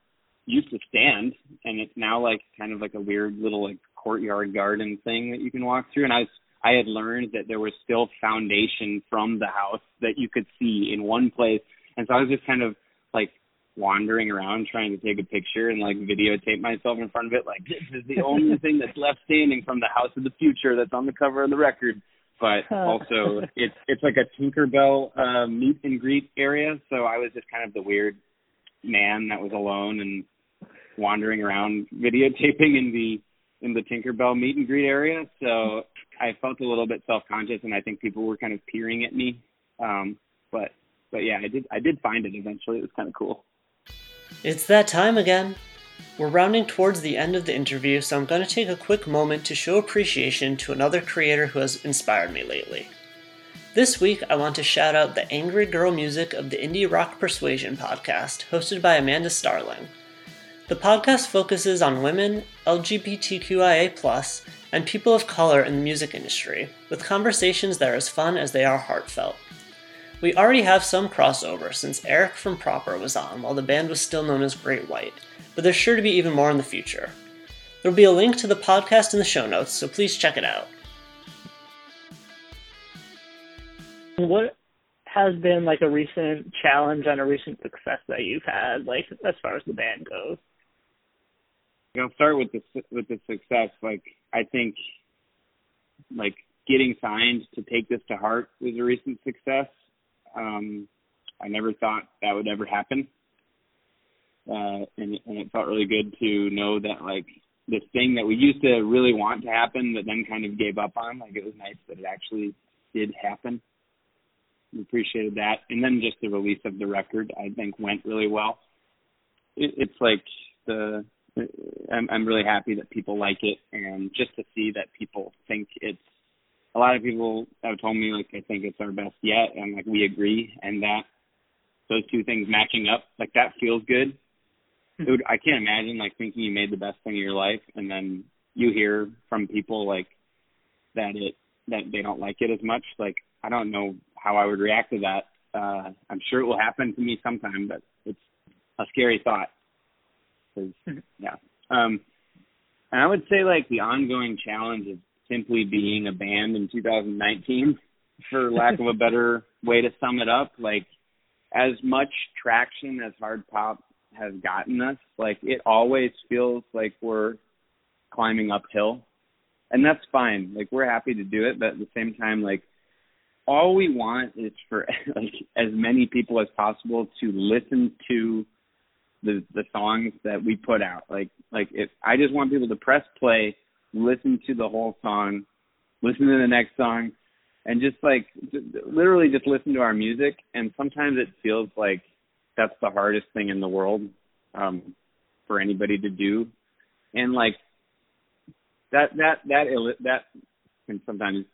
used 0.47 0.71
to 0.71 0.79
stand, 0.89 1.35
and 1.65 1.81
it's 1.81 1.93
now 1.97 2.23
like 2.23 2.41
kind 2.59 2.73
of 2.73 2.81
like 2.81 2.95
a 2.95 3.01
weird 3.01 3.39
little 3.39 3.65
like 3.65 3.79
courtyard 3.97 4.55
garden 4.55 4.99
thing 5.05 5.31
that 5.33 5.41
you 5.41 5.51
can 5.51 5.65
walk 5.65 5.87
through. 5.93 6.05
And 6.05 6.13
I 6.13 6.21
was 6.21 6.29
I 6.63 6.73
had 6.73 6.87
learned 6.87 7.33
that 7.33 7.45
there 7.47 7.61
was 7.61 7.73
still 7.83 8.09
foundation 8.21 9.03
from 9.11 9.39
the 9.39 9.47
house 9.47 9.83
that 10.01 10.15
you 10.17 10.29
could 10.33 10.47
see 10.59 10.93
in 10.95 11.03
one 11.03 11.31
place, 11.31 11.61
and 11.97 12.07
so 12.07 12.15
I 12.15 12.21
was 12.21 12.31
just 12.31 12.47
kind 12.47 12.63
of 12.63 12.77
like 13.13 13.31
wandering 13.77 14.31
around 14.31 14.69
trying 14.71 14.97
to 14.97 15.05
take 15.05 15.19
a 15.19 15.29
picture 15.29 15.69
and 15.69 15.81
like 15.81 15.97
videotape 15.97 16.61
myself 16.61 16.99
in 16.99 17.09
front 17.11 17.27
of 17.27 17.33
it. 17.33 17.47
Like 17.47 17.65
this 17.65 17.83
is 17.93 18.07
the 18.07 18.23
only 18.23 18.57
thing 18.63 18.79
that's 18.79 18.97
left 18.97 19.19
standing 19.25 19.63
from 19.65 19.81
the 19.81 19.89
house 19.95 20.11
of 20.17 20.25
the 20.25 20.33
future 20.39 20.77
that's 20.77 20.93
on 20.93 21.07
the 21.07 21.13
cover 21.13 21.45
of 21.45 21.51
the 21.51 21.57
record. 21.57 22.01
But 22.41 22.71
also, 22.71 23.43
it's 23.57 23.75
it's 23.87 24.03
like 24.03 24.17
a 24.17 24.41
Tinkerbell 24.41 25.17
uh, 25.17 25.47
meet 25.47 25.81
and 25.85 26.01
greet 26.01 26.31
area. 26.37 26.79
So 26.91 27.05
I 27.05 27.19
was 27.19 27.31
just 27.35 27.47
kind 27.51 27.65
of 27.65 27.73
the 27.73 27.83
weird 27.83 28.17
man 28.83 29.29
that 29.29 29.41
was 29.41 29.53
alone 29.53 30.01
and 30.01 30.25
wandering 30.99 31.43
around 31.43 31.87
videotaping 31.95 32.79
in 32.79 32.93
the 32.93 33.21
in 33.65 33.73
the 33.73 33.83
Tinkerbell 33.83 34.39
meet 34.39 34.57
and 34.57 34.67
greet 34.67 34.87
area. 34.87 35.25
So 35.41 35.83
I 36.21 36.37
felt 36.41 36.61
a 36.61 36.69
little 36.69 36.87
bit 36.87 37.03
self 37.07 37.23
conscious, 37.29 37.61
and 37.63 37.75
I 37.75 37.81
think 37.81 38.01
people 38.01 38.25
were 38.25 38.37
kind 38.37 38.53
of 38.53 38.61
peering 38.67 39.05
at 39.05 39.15
me. 39.15 39.41
Um, 39.79 40.17
but 40.53 40.71
but 41.11 41.19
yeah, 41.19 41.39
I 41.43 41.49
did 41.49 41.67
I 41.71 41.81
did 41.81 42.01
find 42.01 42.27
it 42.27 42.35
eventually. 42.35 42.79
It 42.79 42.83
was 42.83 42.91
kind 42.95 43.09
of 43.09 43.15
cool. 43.15 43.45
It's 44.43 44.67
that 44.67 44.87
time 44.87 45.17
again. 45.17 45.57
We're 46.17 46.29
rounding 46.29 46.67
towards 46.67 47.01
the 47.01 47.17
end 47.17 47.35
of 47.35 47.45
the 47.45 47.55
interview, 47.55 48.01
so 48.01 48.17
I'm 48.17 48.25
going 48.25 48.43
to 48.43 48.49
take 48.49 48.69
a 48.69 48.77
quick 48.77 49.07
moment 49.07 49.45
to 49.47 49.55
show 49.55 49.79
appreciation 49.79 50.57
to 50.59 50.73
another 50.73 51.01
creator 51.01 51.49
who 51.49 51.59
has 51.59 51.85
inspired 51.85 52.33
me 52.33 52.45
lately. 52.45 52.89
This 53.75 54.01
week, 54.01 54.23
I 54.31 54.37
want 54.37 54.55
to 54.55 54.63
shout 54.63 54.95
out 54.95 55.17
the 55.17 55.29
Angry 55.33 55.67
Girl 55.67 55.91
Music 55.91 56.33
of 56.33 56.51
the 56.51 56.57
Indie 56.57 56.89
Rock 56.89 57.19
Persuasion 57.19 57.77
podcast, 57.77 58.45
hosted 58.53 58.81
by 58.81 58.95
Amanda 58.95 59.29
Starling. 59.29 59.89
The 60.69 60.77
podcast 60.77 61.27
focuses 61.27 61.83
on 61.83 62.03
women, 62.03 62.45
LGBTQIA, 62.67 64.43
and 64.71 64.87
people 64.87 65.13
of 65.13 65.27
color 65.27 65.61
in 65.63 65.75
the 65.75 65.83
music 65.83 66.15
industry, 66.15 66.69
with 66.89 67.05
conversations 67.05 67.79
that 67.79 67.91
are 67.91 67.97
as 67.97 68.09
fun 68.09 68.37
as 68.37 68.53
they 68.53 68.65
are 68.65 68.79
heartfelt. 68.79 69.35
We 70.21 70.35
already 70.35 70.63
have 70.63 70.85
some 70.85 71.09
crossover 71.09 71.75
since 71.75 72.05
Eric 72.05 72.35
from 72.35 72.57
Proper 72.57 72.99
was 72.99 73.17
on 73.17 73.43
while 73.43 73.55
the 73.55 73.63
band 73.63 73.89
was 73.89 74.01
still 74.01 74.23
known 74.23 74.43
as 74.43 74.55
Great 74.55 74.89
White, 74.89 75.15
but 75.55 75.65
there's 75.65 75.77
sure 75.77 75.97
to 75.97 76.03
be 76.03 76.13
even 76.13 76.33
more 76.33 76.51
in 76.51 76.57
the 76.57 76.63
future. 76.63 77.11
There 77.83 77.91
will 77.91 77.97
be 77.97 78.05
a 78.05 78.13
link 78.13 78.37
to 78.39 78.47
the 78.47 78.57
podcast 78.57 79.13
in 79.13 79.19
the 79.19 79.25
show 79.25 79.47
notes, 79.47 79.73
so 79.73 79.87
please 79.87 80.17
check 80.17 80.37
it 80.37 80.45
out. 80.45 80.69
what 84.17 84.57
has 85.07 85.35
been 85.37 85.65
like 85.65 85.81
a 85.83 85.89
recent 85.89 86.53
challenge 86.63 87.05
and 87.07 87.21
a 87.21 87.25
recent 87.25 87.61
success 87.63 88.01
that 88.09 88.23
you've 88.23 88.43
had, 88.45 88.85
like 88.85 89.07
as 89.25 89.35
far 89.43 89.57
as 89.57 89.63
the 89.67 89.73
band 89.73 90.07
goes? 90.09 90.39
I'll 91.99 92.13
start 92.15 92.37
with 92.37 92.51
the 92.53 92.63
with 92.91 93.07
the 93.07 93.21
success. 93.31 93.71
Like 93.83 94.03
I 94.33 94.43
think, 94.45 94.75
like 96.15 96.35
getting 96.67 96.97
signed 97.01 97.43
to 97.55 97.63
take 97.63 97.89
this 97.89 98.01
to 98.09 98.17
heart 98.17 98.51
was 98.61 98.75
a 98.77 98.83
recent 98.83 99.21
success. 99.25 99.69
Um, 100.37 100.89
I 101.41 101.49
never 101.49 101.73
thought 101.73 102.05
that 102.23 102.33
would 102.33 102.49
ever 102.49 102.65
happen, 102.65 103.09
uh, 104.49 104.87
and 104.97 105.19
and 105.27 105.39
it 105.39 105.53
felt 105.53 105.67
really 105.67 105.87
good 105.87 106.15
to 106.19 106.51
know 106.51 106.79
that 106.81 107.03
like 107.03 107.27
this 107.69 107.83
thing 107.93 108.15
that 108.17 108.27
we 108.27 108.35
used 108.35 108.63
to 108.63 108.83
really 108.83 109.13
want 109.13 109.43
to 109.43 109.49
happen, 109.49 109.95
but 109.95 110.07
then 110.07 110.25
kind 110.29 110.45
of 110.45 110.59
gave 110.59 110.79
up 110.79 110.97
on. 110.97 111.19
Like 111.19 111.37
it 111.37 111.45
was 111.45 111.55
nice 111.57 111.77
that 111.89 111.99
it 111.99 112.05
actually 112.05 112.55
did 112.95 113.13
happen. 113.21 113.61
We 114.73 114.83
appreciated 114.83 115.37
that, 115.37 115.59
and 115.71 115.83
then 115.83 116.01
just 116.03 116.21
the 116.21 116.29
release 116.29 116.61
of 116.65 116.79
the 116.79 116.87
record, 116.87 117.33
I 117.39 117.51
think, 117.55 117.79
went 117.79 118.05
really 118.05 118.29
well. 118.29 118.59
It, 119.57 119.75
it's 119.77 120.01
like 120.01 120.25
the 120.67 121.05
I'm, 121.93 122.09
I'm 122.11 122.27
really 122.27 122.45
happy 122.45 122.75
that 122.77 122.91
people 122.91 123.19
like 123.19 123.39
it, 123.43 123.59
and 123.73 124.11
just 124.15 124.35
to 124.37 124.45
see 124.55 124.73
that 124.75 124.87
people 124.99 125.33
think 125.49 125.69
it's. 125.81 125.99
A 126.75 126.79
lot 126.79 126.97
of 126.97 127.03
people 127.03 127.47
have 127.63 127.79
told 127.81 127.97
me 127.97 128.13
like 128.13 128.29
I 128.35 128.41
think 128.41 128.65
it's 128.65 128.81
our 128.81 128.91
best 128.91 129.15
yet, 129.23 129.55
and 129.57 129.77
like 129.77 129.87
we 129.87 130.05
agree, 130.05 130.53
and 130.63 130.83
that 130.83 131.03
those 131.89 132.07
two 132.11 132.25
things 132.25 132.49
matching 132.49 132.89
up, 132.89 133.05
like 133.19 133.33
that 133.35 133.53
feels 133.61 133.83
good. 133.87 134.17
It 134.99 135.11
would, 135.11 135.23
I 135.27 135.37
can't 135.37 135.63
imagine 135.63 135.99
like 135.99 136.17
thinking 136.17 136.43
you 136.43 136.53
made 136.53 136.71
the 136.71 136.77
best 136.77 136.99
thing 137.05 137.15
of 137.15 137.19
your 137.19 137.33
life, 137.33 137.61
and 137.75 137.91
then 137.91 138.25
you 138.55 138.73
hear 138.73 139.11
from 139.29 139.47
people 139.49 139.87
like 139.87 140.07
that 140.95 141.13
it 141.15 141.35
that 141.69 141.83
they 141.93 142.03
don't 142.03 142.21
like 142.21 142.37
it 142.41 142.51
as 142.51 142.63
much. 142.63 142.85
Like 142.99 143.17
I 143.43 143.49
don't 143.49 143.71
know 143.71 143.97
how 144.17 144.37
I 144.37 144.47
would 144.47 144.61
react 144.61 144.91
to 144.91 145.01
that. 145.01 145.25
Uh, 145.57 145.91
I'm 146.11 146.21
sure 146.31 146.41
it 146.41 146.47
will 146.47 146.59
happen 146.59 146.95
to 146.95 147.01
me 147.01 147.19
sometime, 147.23 147.69
but 147.69 147.83
it's 148.05 148.19
a 148.79 148.85
scary 148.91 149.21
thought. 149.23 149.51
Cause, 150.55 150.73
yeah. 151.19 151.37
Um, 151.71 152.01
and 152.91 153.01
I 153.01 153.07
would 153.07 153.23
say 153.29 153.45
like 153.45 153.69
the 153.69 153.81
ongoing 153.81 154.39
challenge 154.45 154.87
of 154.89 154.99
simply 155.31 155.65
being 155.65 156.07
a 156.07 156.13
band 156.13 156.57
in 156.57 156.69
2019, 156.71 157.79
for 158.31 158.51
lack 158.51 158.81
of 158.81 158.87
a 158.87 158.93
better 158.93 159.45
way 159.65 159.81
to 159.81 159.91
sum 160.01 160.21
it 160.21 160.29
up. 160.29 160.53
Like 160.59 160.87
as 161.53 161.73
much 161.83 162.09
traction 162.43 163.01
as 163.05 163.13
hard 163.19 163.47
pop 163.49 163.83
has 164.13 164.33
gotten 164.43 164.81
us, 164.81 164.97
like 165.19 165.39
it 165.43 165.61
always 165.67 166.11
feels 166.29 166.65
like 166.73 166.95
we're 167.01 167.35
climbing 168.13 168.51
uphill. 168.51 169.01
And 169.71 169.85
that's 169.85 170.05
fine. 170.13 170.53
Like 170.55 170.69
we're 170.71 170.89
happy 170.89 171.15
to 171.15 171.25
do 171.25 171.47
it, 171.47 171.59
but 171.59 171.71
at 171.71 171.79
the 171.79 171.89
same 171.95 172.15
time, 172.15 172.43
like 172.43 172.63
all 173.47 173.75
we 173.75 173.95
want 173.95 174.33
is 174.37 174.53
for 174.69 174.87
like 175.15 175.35
as 175.57 175.69
many 175.73 176.07
people 176.07 176.41
as 176.41 176.49
possible 176.57 177.09
to 177.21 177.33
listen 177.33 177.93
to 178.09 178.47
the 179.23 179.43
the 179.55 179.65
songs 179.73 180.13
that 180.23 180.45
we 180.45 180.57
put 180.57 180.83
out. 180.83 181.05
Like 181.09 181.31
like 181.51 181.69
if 181.73 181.91
I 182.03 182.17
just 182.17 182.33
want 182.33 182.53
people 182.53 182.69
to 182.69 182.77
press 182.77 183.03
play, 183.19 183.57
listen 183.95 184.41
to 184.47 184.55
the 184.55 184.69
whole 184.69 184.97
song, 185.03 185.45
listen 186.03 186.27
to 186.27 186.39
the 186.39 186.49
next 186.49 186.77
song, 186.77 187.13
and 187.65 187.81
just 187.81 187.97
like 188.03 188.27
literally 188.87 189.29
just 189.31 189.47
listen 189.47 189.73
to 189.75 189.81
our 189.81 189.95
music. 189.95 190.37
And 190.53 190.73
sometimes 190.77 191.17
it 191.19 191.29
feels 191.43 191.69
like 191.77 192.03
that's 192.57 192.75
the 192.81 192.91
hardest 192.91 193.27
thing 193.33 193.49
in 193.49 193.61
the 193.61 193.69
world 193.69 194.03
um, 194.55 194.95
for 195.47 195.61
anybody 195.61 195.99
to 195.99 196.11
do. 196.11 196.49
And 197.15 197.33
like 197.33 197.55
that 198.93 199.17
that 199.17 199.39
that 199.47 199.95
that 200.01 200.25
can 200.87 201.01
sometimes 201.07 201.45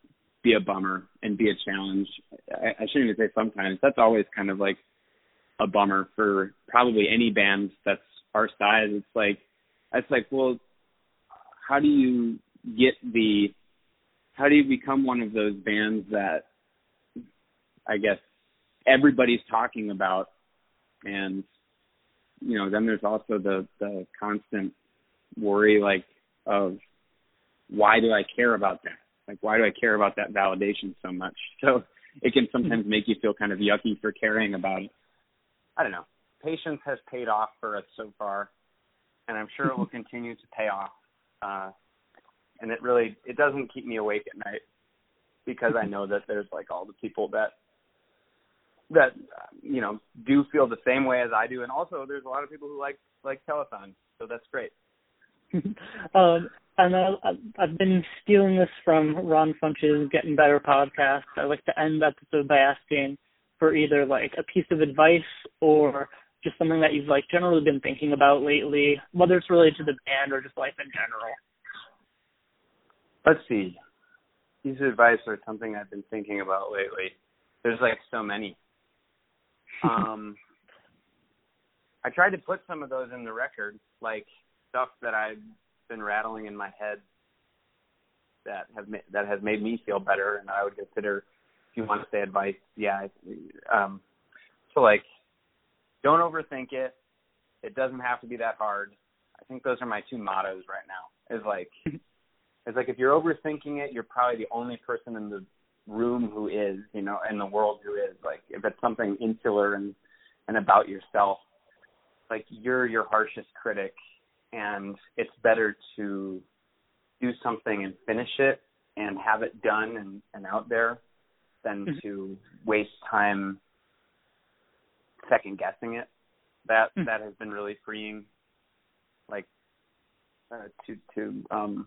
be 0.43 0.55
a 0.55 0.61
bummer 0.61 1.05
and 1.23 1.37
be 1.37 1.51
a 1.51 1.71
challenge. 1.71 2.09
I, 2.51 2.69
I 2.69 2.87
shouldn't 2.87 3.11
even 3.11 3.17
say 3.17 3.33
sometimes. 3.35 3.79
That's 3.83 3.99
always 3.99 4.25
kind 4.35 4.51
of 4.51 4.59
like 4.59 4.79
a 5.61 5.67
bummer 5.67 6.09
for 6.17 6.55
probably 6.69 7.07
any 7.13 7.31
band 7.31 7.71
that's 7.85 8.01
our 8.35 8.49
size. 8.59 8.89
It's 8.91 9.07
like 9.15 9.39
it's 9.93 10.11
like, 10.11 10.27
well, 10.31 10.59
how 11.71 11.79
do 11.79 11.87
you 11.87 12.37
get 12.77 12.95
the 13.01 13.55
how 14.33 14.49
do 14.49 14.57
you 14.57 14.65
become 14.65 15.07
one 15.07 15.21
of 15.23 15.33
those 15.33 15.55
bands 15.55 16.05
that 16.11 16.47
I 17.87 17.97
guess 17.99 18.19
everybody's 18.87 19.41
talking 19.49 19.91
about 19.91 20.31
and 21.05 21.45
you 22.41 22.59
know, 22.59 22.71
then 22.71 22.87
there's 22.87 23.05
also 23.05 23.39
the 23.39 23.69
the 23.79 24.07
constant 24.19 24.73
worry 25.41 25.81
like 25.81 26.05
of 26.45 26.79
why 27.69 28.01
do 28.01 28.11
I 28.13 28.23
care 28.35 28.55
about 28.55 28.83
that? 28.83 28.99
Like 29.29 29.39
why 29.41 29.57
do 29.57 29.65
I 29.65 29.71
care 29.71 29.95
about 29.95 30.17
that 30.17 30.33
validation 30.33 30.95
so 31.03 31.13
much? 31.13 31.37
So 31.63 31.85
it 32.23 32.33
can 32.33 32.49
sometimes 32.51 32.85
make 32.87 33.05
you 33.07 33.15
feel 33.23 33.33
kind 33.33 33.53
of 33.53 33.61
yucky 33.61 34.01
for 34.01 34.11
caring 34.11 34.55
about 34.55 34.83
it. 34.83 34.91
I 35.77 35.85
don't 35.85 35.93
know. 35.93 36.07
Patience 36.43 36.81
has 36.85 36.99
paid 37.09 37.29
off 37.29 37.51
for 37.61 37.77
us 37.77 37.85
so 37.97 38.13
far, 38.19 38.51
and 39.29 39.39
I'm 39.39 39.47
sure 39.57 39.67
it 39.67 39.79
will 39.79 39.87
continue 40.01 40.35
to 40.35 40.47
pay 40.57 40.67
off. 40.67 40.91
Uh, 41.43 41.71
and 42.61 42.71
it 42.71 42.83
really 42.83 43.17
it 43.25 43.37
doesn't 43.37 43.73
keep 43.73 43.87
me 43.87 43.97
awake 43.97 44.25
at 44.31 44.45
night 44.45 44.61
because 45.47 45.73
I 45.81 45.87
know 45.87 46.07
that 46.07 46.23
there's 46.29 46.47
like 46.53 46.71
all 46.71 46.85
the 46.85 46.93
people 46.95 47.29
that 47.29 47.53
that 48.91 49.13
you 49.63 49.81
know 49.81 50.01
do 50.27 50.45
feel 50.53 50.67
the 50.67 50.77
same 50.87 51.05
way 51.05 51.23
as 51.23 51.31
I 51.35 51.47
do, 51.47 51.63
and 51.63 51.73
also 51.73 52.05
there's 52.07 52.25
a 52.25 52.29
lot 52.29 52.45
of 52.45 52.51
people 52.51 52.69
who 52.69 52.79
like 52.79 52.99
like 53.25 53.41
telethon, 53.49 53.95
so 54.19 54.27
that's 54.29 54.45
great. 54.51 54.73
um, 56.15 56.49
and 56.79 56.97
I, 56.97 57.09
I've 57.59 57.77
been 57.77 58.05
stealing 58.23 58.57
this 58.57 58.69
from 58.85 59.27
Ron 59.27 59.55
Funches' 59.63 60.11
Getting 60.11 60.37
Better 60.37 60.61
podcast. 60.61 61.25
I 61.37 61.45
like 61.45 61.65
to 61.65 61.79
end 61.79 62.03
episodes 62.03 62.49
by 62.49 62.59
asking 62.59 63.19
for 63.59 63.75
either 63.75 64.07
like 64.07 64.33
a 64.39 64.43
piece 64.43 64.65
of 64.71 64.81
advice 64.81 65.21
or 65.61 66.09
just 66.43 66.57
something 66.59 66.81
that 66.81 66.93
you've 66.93 67.09
like 67.09 67.25
generally 67.31 67.63
been 67.63 67.81
thinking 67.81 68.13
about 68.13 68.43
lately, 68.43 69.01
whether 69.13 69.37
it's 69.37 69.51
related 69.51 69.77
to 69.77 69.85
the 69.85 69.95
band 70.07 70.33
or 70.33 70.41
just 70.41 70.57
life 70.57 70.75
in 70.79 70.91
general. 70.93 71.33
Let's 73.27 73.41
see. 73.49 73.77
Of 74.65 74.83
advice 74.83 75.19
or 75.27 75.39
something 75.47 75.75
I've 75.75 75.91
been 75.91 76.05
thinking 76.11 76.41
about 76.43 76.71
lately. 76.73 77.13
There's 77.63 77.81
like 77.81 77.99
so 78.11 78.23
many. 78.23 78.57
Um, 79.83 80.37
I 82.05 82.11
tried 82.11 82.31
to 82.31 82.39
put 82.39 82.61
some 82.67 82.83
of 82.83 82.91
those 82.91 83.09
in 83.15 83.25
the 83.25 83.33
record, 83.33 83.79
like 84.03 84.27
stuff 84.69 84.89
that 85.01 85.15
I've 85.15 85.41
been 85.89 86.03
rattling 86.03 86.45
in 86.45 86.55
my 86.55 86.71
head 86.79 86.99
that 88.45 88.67
have 88.75 88.89
ma- 88.89 88.99
that 89.13 89.27
has 89.27 89.41
made 89.43 89.63
me 89.63 89.83
feel 89.85 89.99
better, 89.99 90.37
and 90.37 90.49
I 90.51 90.65
would 90.65 90.77
consider, 90.77 91.25
if 91.71 91.77
you 91.77 91.85
want 91.85 92.03
to 92.03 92.09
say 92.11 92.21
advice, 92.21 92.55
yeah. 92.77 93.07
Um, 93.73 94.01
so 94.75 94.81
like, 94.81 95.03
don't 96.03 96.21
overthink 96.21 96.73
it. 96.73 96.95
It 97.63 97.75
doesn't 97.75 98.01
have 98.01 98.21
to 98.23 98.27
be 98.27 98.37
that 98.39 98.57
hard. 98.59 98.93
I 99.41 99.45
think 99.45 99.63
those 99.63 99.79
are 99.81 99.87
my 99.87 100.03
two 100.09 100.19
mottos 100.19 100.65
right 100.69 100.87
now. 100.89 101.37
Is 101.37 101.43
like, 101.47 101.71
it's 102.67 102.77
like 102.77 102.89
if 102.89 102.99
you're 102.99 103.19
overthinking 103.19 103.79
it, 103.79 103.93
you're 103.93 104.03
probably 104.03 104.39
the 104.39 104.49
only 104.51 104.79
person 104.79 105.17
in 105.17 105.31
the 105.31 105.45
room 105.87 106.31
who 106.33 106.49
is, 106.49 106.79
you 106.93 107.03
know, 107.03 107.19
in 107.31 107.39
the 107.39 107.47
world 107.47 107.81
who 107.85 107.95
is. 107.95 108.17
Like 108.25 108.41
if 108.49 108.65
it's 108.65 108.81
something 108.81 109.17
insular 109.21 109.75
and 109.75 109.95
and 110.49 110.57
about 110.57 110.89
yourself, 110.89 111.39
like 112.31 112.47
you're 112.49 112.87
your 112.87 113.07
harshest 113.09 113.49
critic 113.61 113.95
and 114.53 114.97
it's 115.17 115.31
better 115.43 115.77
to 115.97 116.41
do 117.21 117.31
something 117.43 117.85
and 117.85 117.95
finish 118.07 118.29
it 118.39 118.61
and 118.97 119.19
have 119.19 119.43
it 119.43 119.61
done 119.63 119.97
and, 119.97 120.23
and 120.35 120.47
out 120.47 120.69
there 120.69 120.99
than 121.65 121.85
mm-hmm. 121.85 121.99
to 122.03 122.37
waste 122.65 122.91
time 123.11 123.59
second 125.31 125.57
guessing 125.57 125.95
it. 125.95 126.09
That 126.67 126.91
mm-hmm. 126.91 127.07
that 127.07 127.23
has 127.23 127.33
been 127.39 127.51
really 127.51 127.79
freeing 127.87 128.25
like 129.31 129.47
uh, 130.53 130.69
to 130.87 130.97
to 131.15 131.45
um 131.51 131.87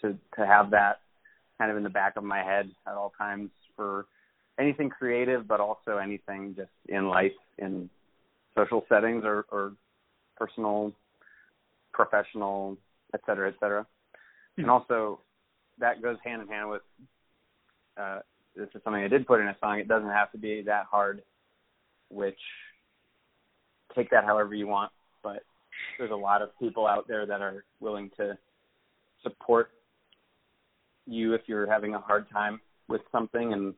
to 0.00 0.16
to 0.36 0.46
have 0.46 0.70
that 0.70 1.00
kind 1.58 1.70
of 1.70 1.76
in 1.76 1.82
the 1.82 1.90
back 1.90 2.16
of 2.16 2.24
my 2.24 2.42
head 2.42 2.70
at 2.86 2.94
all 2.94 3.12
times 3.18 3.50
for 3.76 4.06
anything 4.58 4.88
creative, 4.88 5.46
but 5.46 5.60
also 5.60 5.98
anything 5.98 6.54
just 6.56 6.70
in 6.88 7.08
life, 7.08 7.32
in 7.58 7.90
social 8.56 8.84
settings 8.88 9.24
or, 9.24 9.44
or 9.50 9.72
personal, 10.36 10.92
professional, 11.92 12.78
et 13.12 13.20
cetera, 13.26 13.48
et 13.48 13.54
cetera. 13.60 13.82
Mm-hmm. 13.82 14.62
And 14.62 14.70
also, 14.70 15.20
that 15.78 16.02
goes 16.02 16.16
hand 16.24 16.42
in 16.42 16.48
hand 16.48 16.70
with 16.70 16.82
uh, 18.00 18.20
this 18.56 18.68
is 18.74 18.80
something 18.82 19.02
I 19.02 19.08
did 19.08 19.26
put 19.26 19.40
in 19.40 19.48
a 19.48 19.56
song. 19.60 19.78
It 19.78 19.88
doesn't 19.88 20.08
have 20.08 20.32
to 20.32 20.38
be 20.38 20.62
that 20.62 20.86
hard, 20.90 21.22
which 22.10 22.38
take 23.94 24.10
that 24.10 24.24
however 24.24 24.54
you 24.54 24.66
want. 24.66 24.92
But 25.22 25.42
there's 25.98 26.10
a 26.10 26.16
lot 26.16 26.42
of 26.42 26.50
people 26.58 26.86
out 26.86 27.06
there 27.08 27.26
that 27.26 27.40
are 27.40 27.64
willing 27.80 28.10
to 28.16 28.36
support 29.22 29.70
you 31.06 31.34
if 31.34 31.42
you're 31.46 31.70
having 31.70 31.94
a 31.94 31.98
hard 31.98 32.28
time 32.30 32.60
with 32.88 33.00
something 33.12 33.52
and 33.52 33.74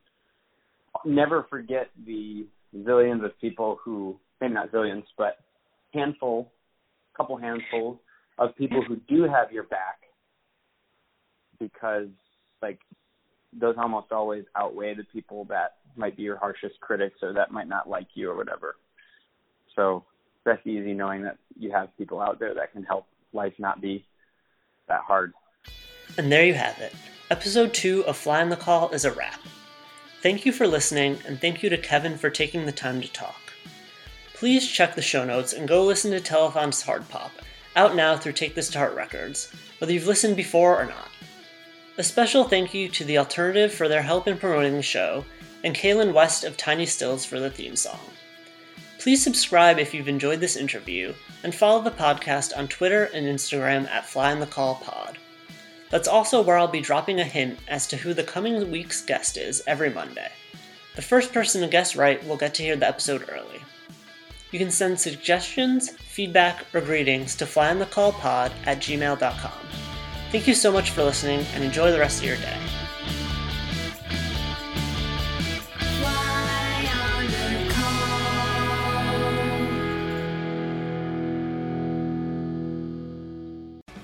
never 1.05 1.45
forget 1.49 1.89
the 2.05 2.45
zillions 2.75 3.23
of 3.23 3.39
people 3.39 3.79
who 3.83 4.19
maybe 4.39 4.53
not 4.53 4.71
zillions 4.71 5.03
but 5.17 5.37
handful 5.93 6.51
couple 7.15 7.37
handfuls 7.37 7.97
of 8.39 8.55
people 8.55 8.83
who 8.87 8.97
do 9.07 9.23
have 9.23 9.51
your 9.51 9.63
back 9.63 9.99
because 11.59 12.07
like 12.61 12.79
those 13.59 13.75
almost 13.77 14.11
always 14.11 14.43
outweigh 14.55 14.95
the 14.95 15.03
people 15.03 15.45
that 15.45 15.75
might 15.95 16.15
be 16.15 16.23
your 16.23 16.37
harshest 16.37 16.79
critics 16.79 17.19
or 17.21 17.33
that 17.33 17.51
might 17.51 17.67
not 17.67 17.89
like 17.89 18.07
you 18.13 18.29
or 18.29 18.35
whatever. 18.35 18.75
So 19.75 20.03
that's 20.43 20.65
easy 20.65 20.93
knowing 20.93 21.23
that 21.23 21.37
you 21.57 21.71
have 21.71 21.95
people 21.97 22.21
out 22.21 22.39
there 22.39 22.53
that 22.53 22.73
can 22.73 22.83
help 22.83 23.07
life 23.31 23.53
not 23.57 23.81
be 23.81 24.05
that 24.87 25.01
hard. 25.01 25.33
And 26.17 26.31
there 26.31 26.45
you 26.45 26.53
have 26.53 26.79
it. 26.79 26.93
Episode 27.31 27.73
2 27.73 28.05
of 28.05 28.17
Fly 28.17 28.41
on 28.41 28.49
the 28.49 28.55
Call 28.55 28.89
is 28.89 29.05
a 29.05 29.11
wrap. 29.11 29.39
Thank 30.21 30.45
you 30.45 30.51
for 30.51 30.67
listening, 30.67 31.17
and 31.27 31.39
thank 31.39 31.63
you 31.63 31.69
to 31.69 31.77
Kevin 31.77 32.17
for 32.17 32.29
taking 32.29 32.65
the 32.65 32.71
time 32.71 33.01
to 33.01 33.11
talk. 33.11 33.53
Please 34.33 34.67
check 34.67 34.95
the 34.95 35.01
show 35.01 35.25
notes 35.25 35.53
and 35.53 35.67
go 35.67 35.83
listen 35.83 36.11
to 36.11 36.19
Telethon's 36.19 36.81
Hard 36.81 37.07
Pop, 37.09 37.31
out 37.75 37.95
now 37.95 38.15
through 38.15 38.33
Take 38.33 38.55
This 38.55 38.69
to 38.71 38.77
Heart 38.77 38.95
Records, 38.95 39.51
whether 39.79 39.91
you've 39.91 40.07
listened 40.07 40.35
before 40.35 40.79
or 40.81 40.85
not. 40.85 41.09
A 41.97 42.03
special 42.03 42.43
thank 42.43 42.73
you 42.73 42.89
to 42.89 43.03
The 43.03 43.17
Alternative 43.17 43.73
for 43.73 43.87
their 43.87 44.01
help 44.01 44.27
in 44.27 44.37
promoting 44.37 44.73
the 44.73 44.81
show, 44.81 45.25
and 45.63 45.75
Kaylin 45.75 46.13
West 46.13 46.43
of 46.43 46.57
Tiny 46.57 46.85
Stills 46.85 47.25
for 47.25 47.39
the 47.39 47.49
theme 47.49 47.75
song. 47.75 47.99
Please 48.99 49.23
subscribe 49.23 49.79
if 49.79 49.93
you've 49.93 50.07
enjoyed 50.07 50.39
this 50.39 50.55
interview, 50.55 51.13
and 51.43 51.53
follow 51.53 51.81
the 51.81 51.91
podcast 51.91 52.57
on 52.57 52.67
Twitter 52.67 53.05
and 53.13 53.25
Instagram 53.25 53.87
at 53.89 54.05
Fly 54.05 54.33
the 54.35 54.45
Call 54.45 54.75
Pod. 54.75 55.17
That's 55.89 56.07
also 56.07 56.41
where 56.41 56.57
I'll 56.57 56.67
be 56.67 56.81
dropping 56.81 57.19
a 57.19 57.25
hint 57.25 57.59
as 57.67 57.85
to 57.87 57.97
who 57.97 58.13
the 58.13 58.23
coming 58.23 58.71
week's 58.71 59.01
guest 59.01 59.37
is 59.37 59.61
every 59.67 59.89
Monday. 59.89 60.31
The 60.95 61.01
first 61.01 61.33
person 61.33 61.61
to 61.61 61.67
guess 61.67 61.95
right 61.95 62.25
will 62.25 62.37
get 62.37 62.53
to 62.55 62.63
hear 62.63 62.75
the 62.75 62.87
episode 62.87 63.25
early. 63.29 63.61
You 64.51 64.59
can 64.59 64.71
send 64.71 64.99
suggestions, 64.99 65.89
feedback, 65.89 66.65
or 66.73 66.81
greetings 66.81 67.35
to 67.35 67.45
flyonthecallpod 67.45 68.51
at 68.65 68.79
gmail.com. 68.79 69.67
Thank 70.31 70.47
you 70.47 70.53
so 70.53 70.71
much 70.71 70.91
for 70.91 71.03
listening 71.03 71.45
and 71.53 71.63
enjoy 71.63 71.91
the 71.91 71.99
rest 71.99 72.21
of 72.21 72.27
your 72.27 72.37
day. 72.37 72.57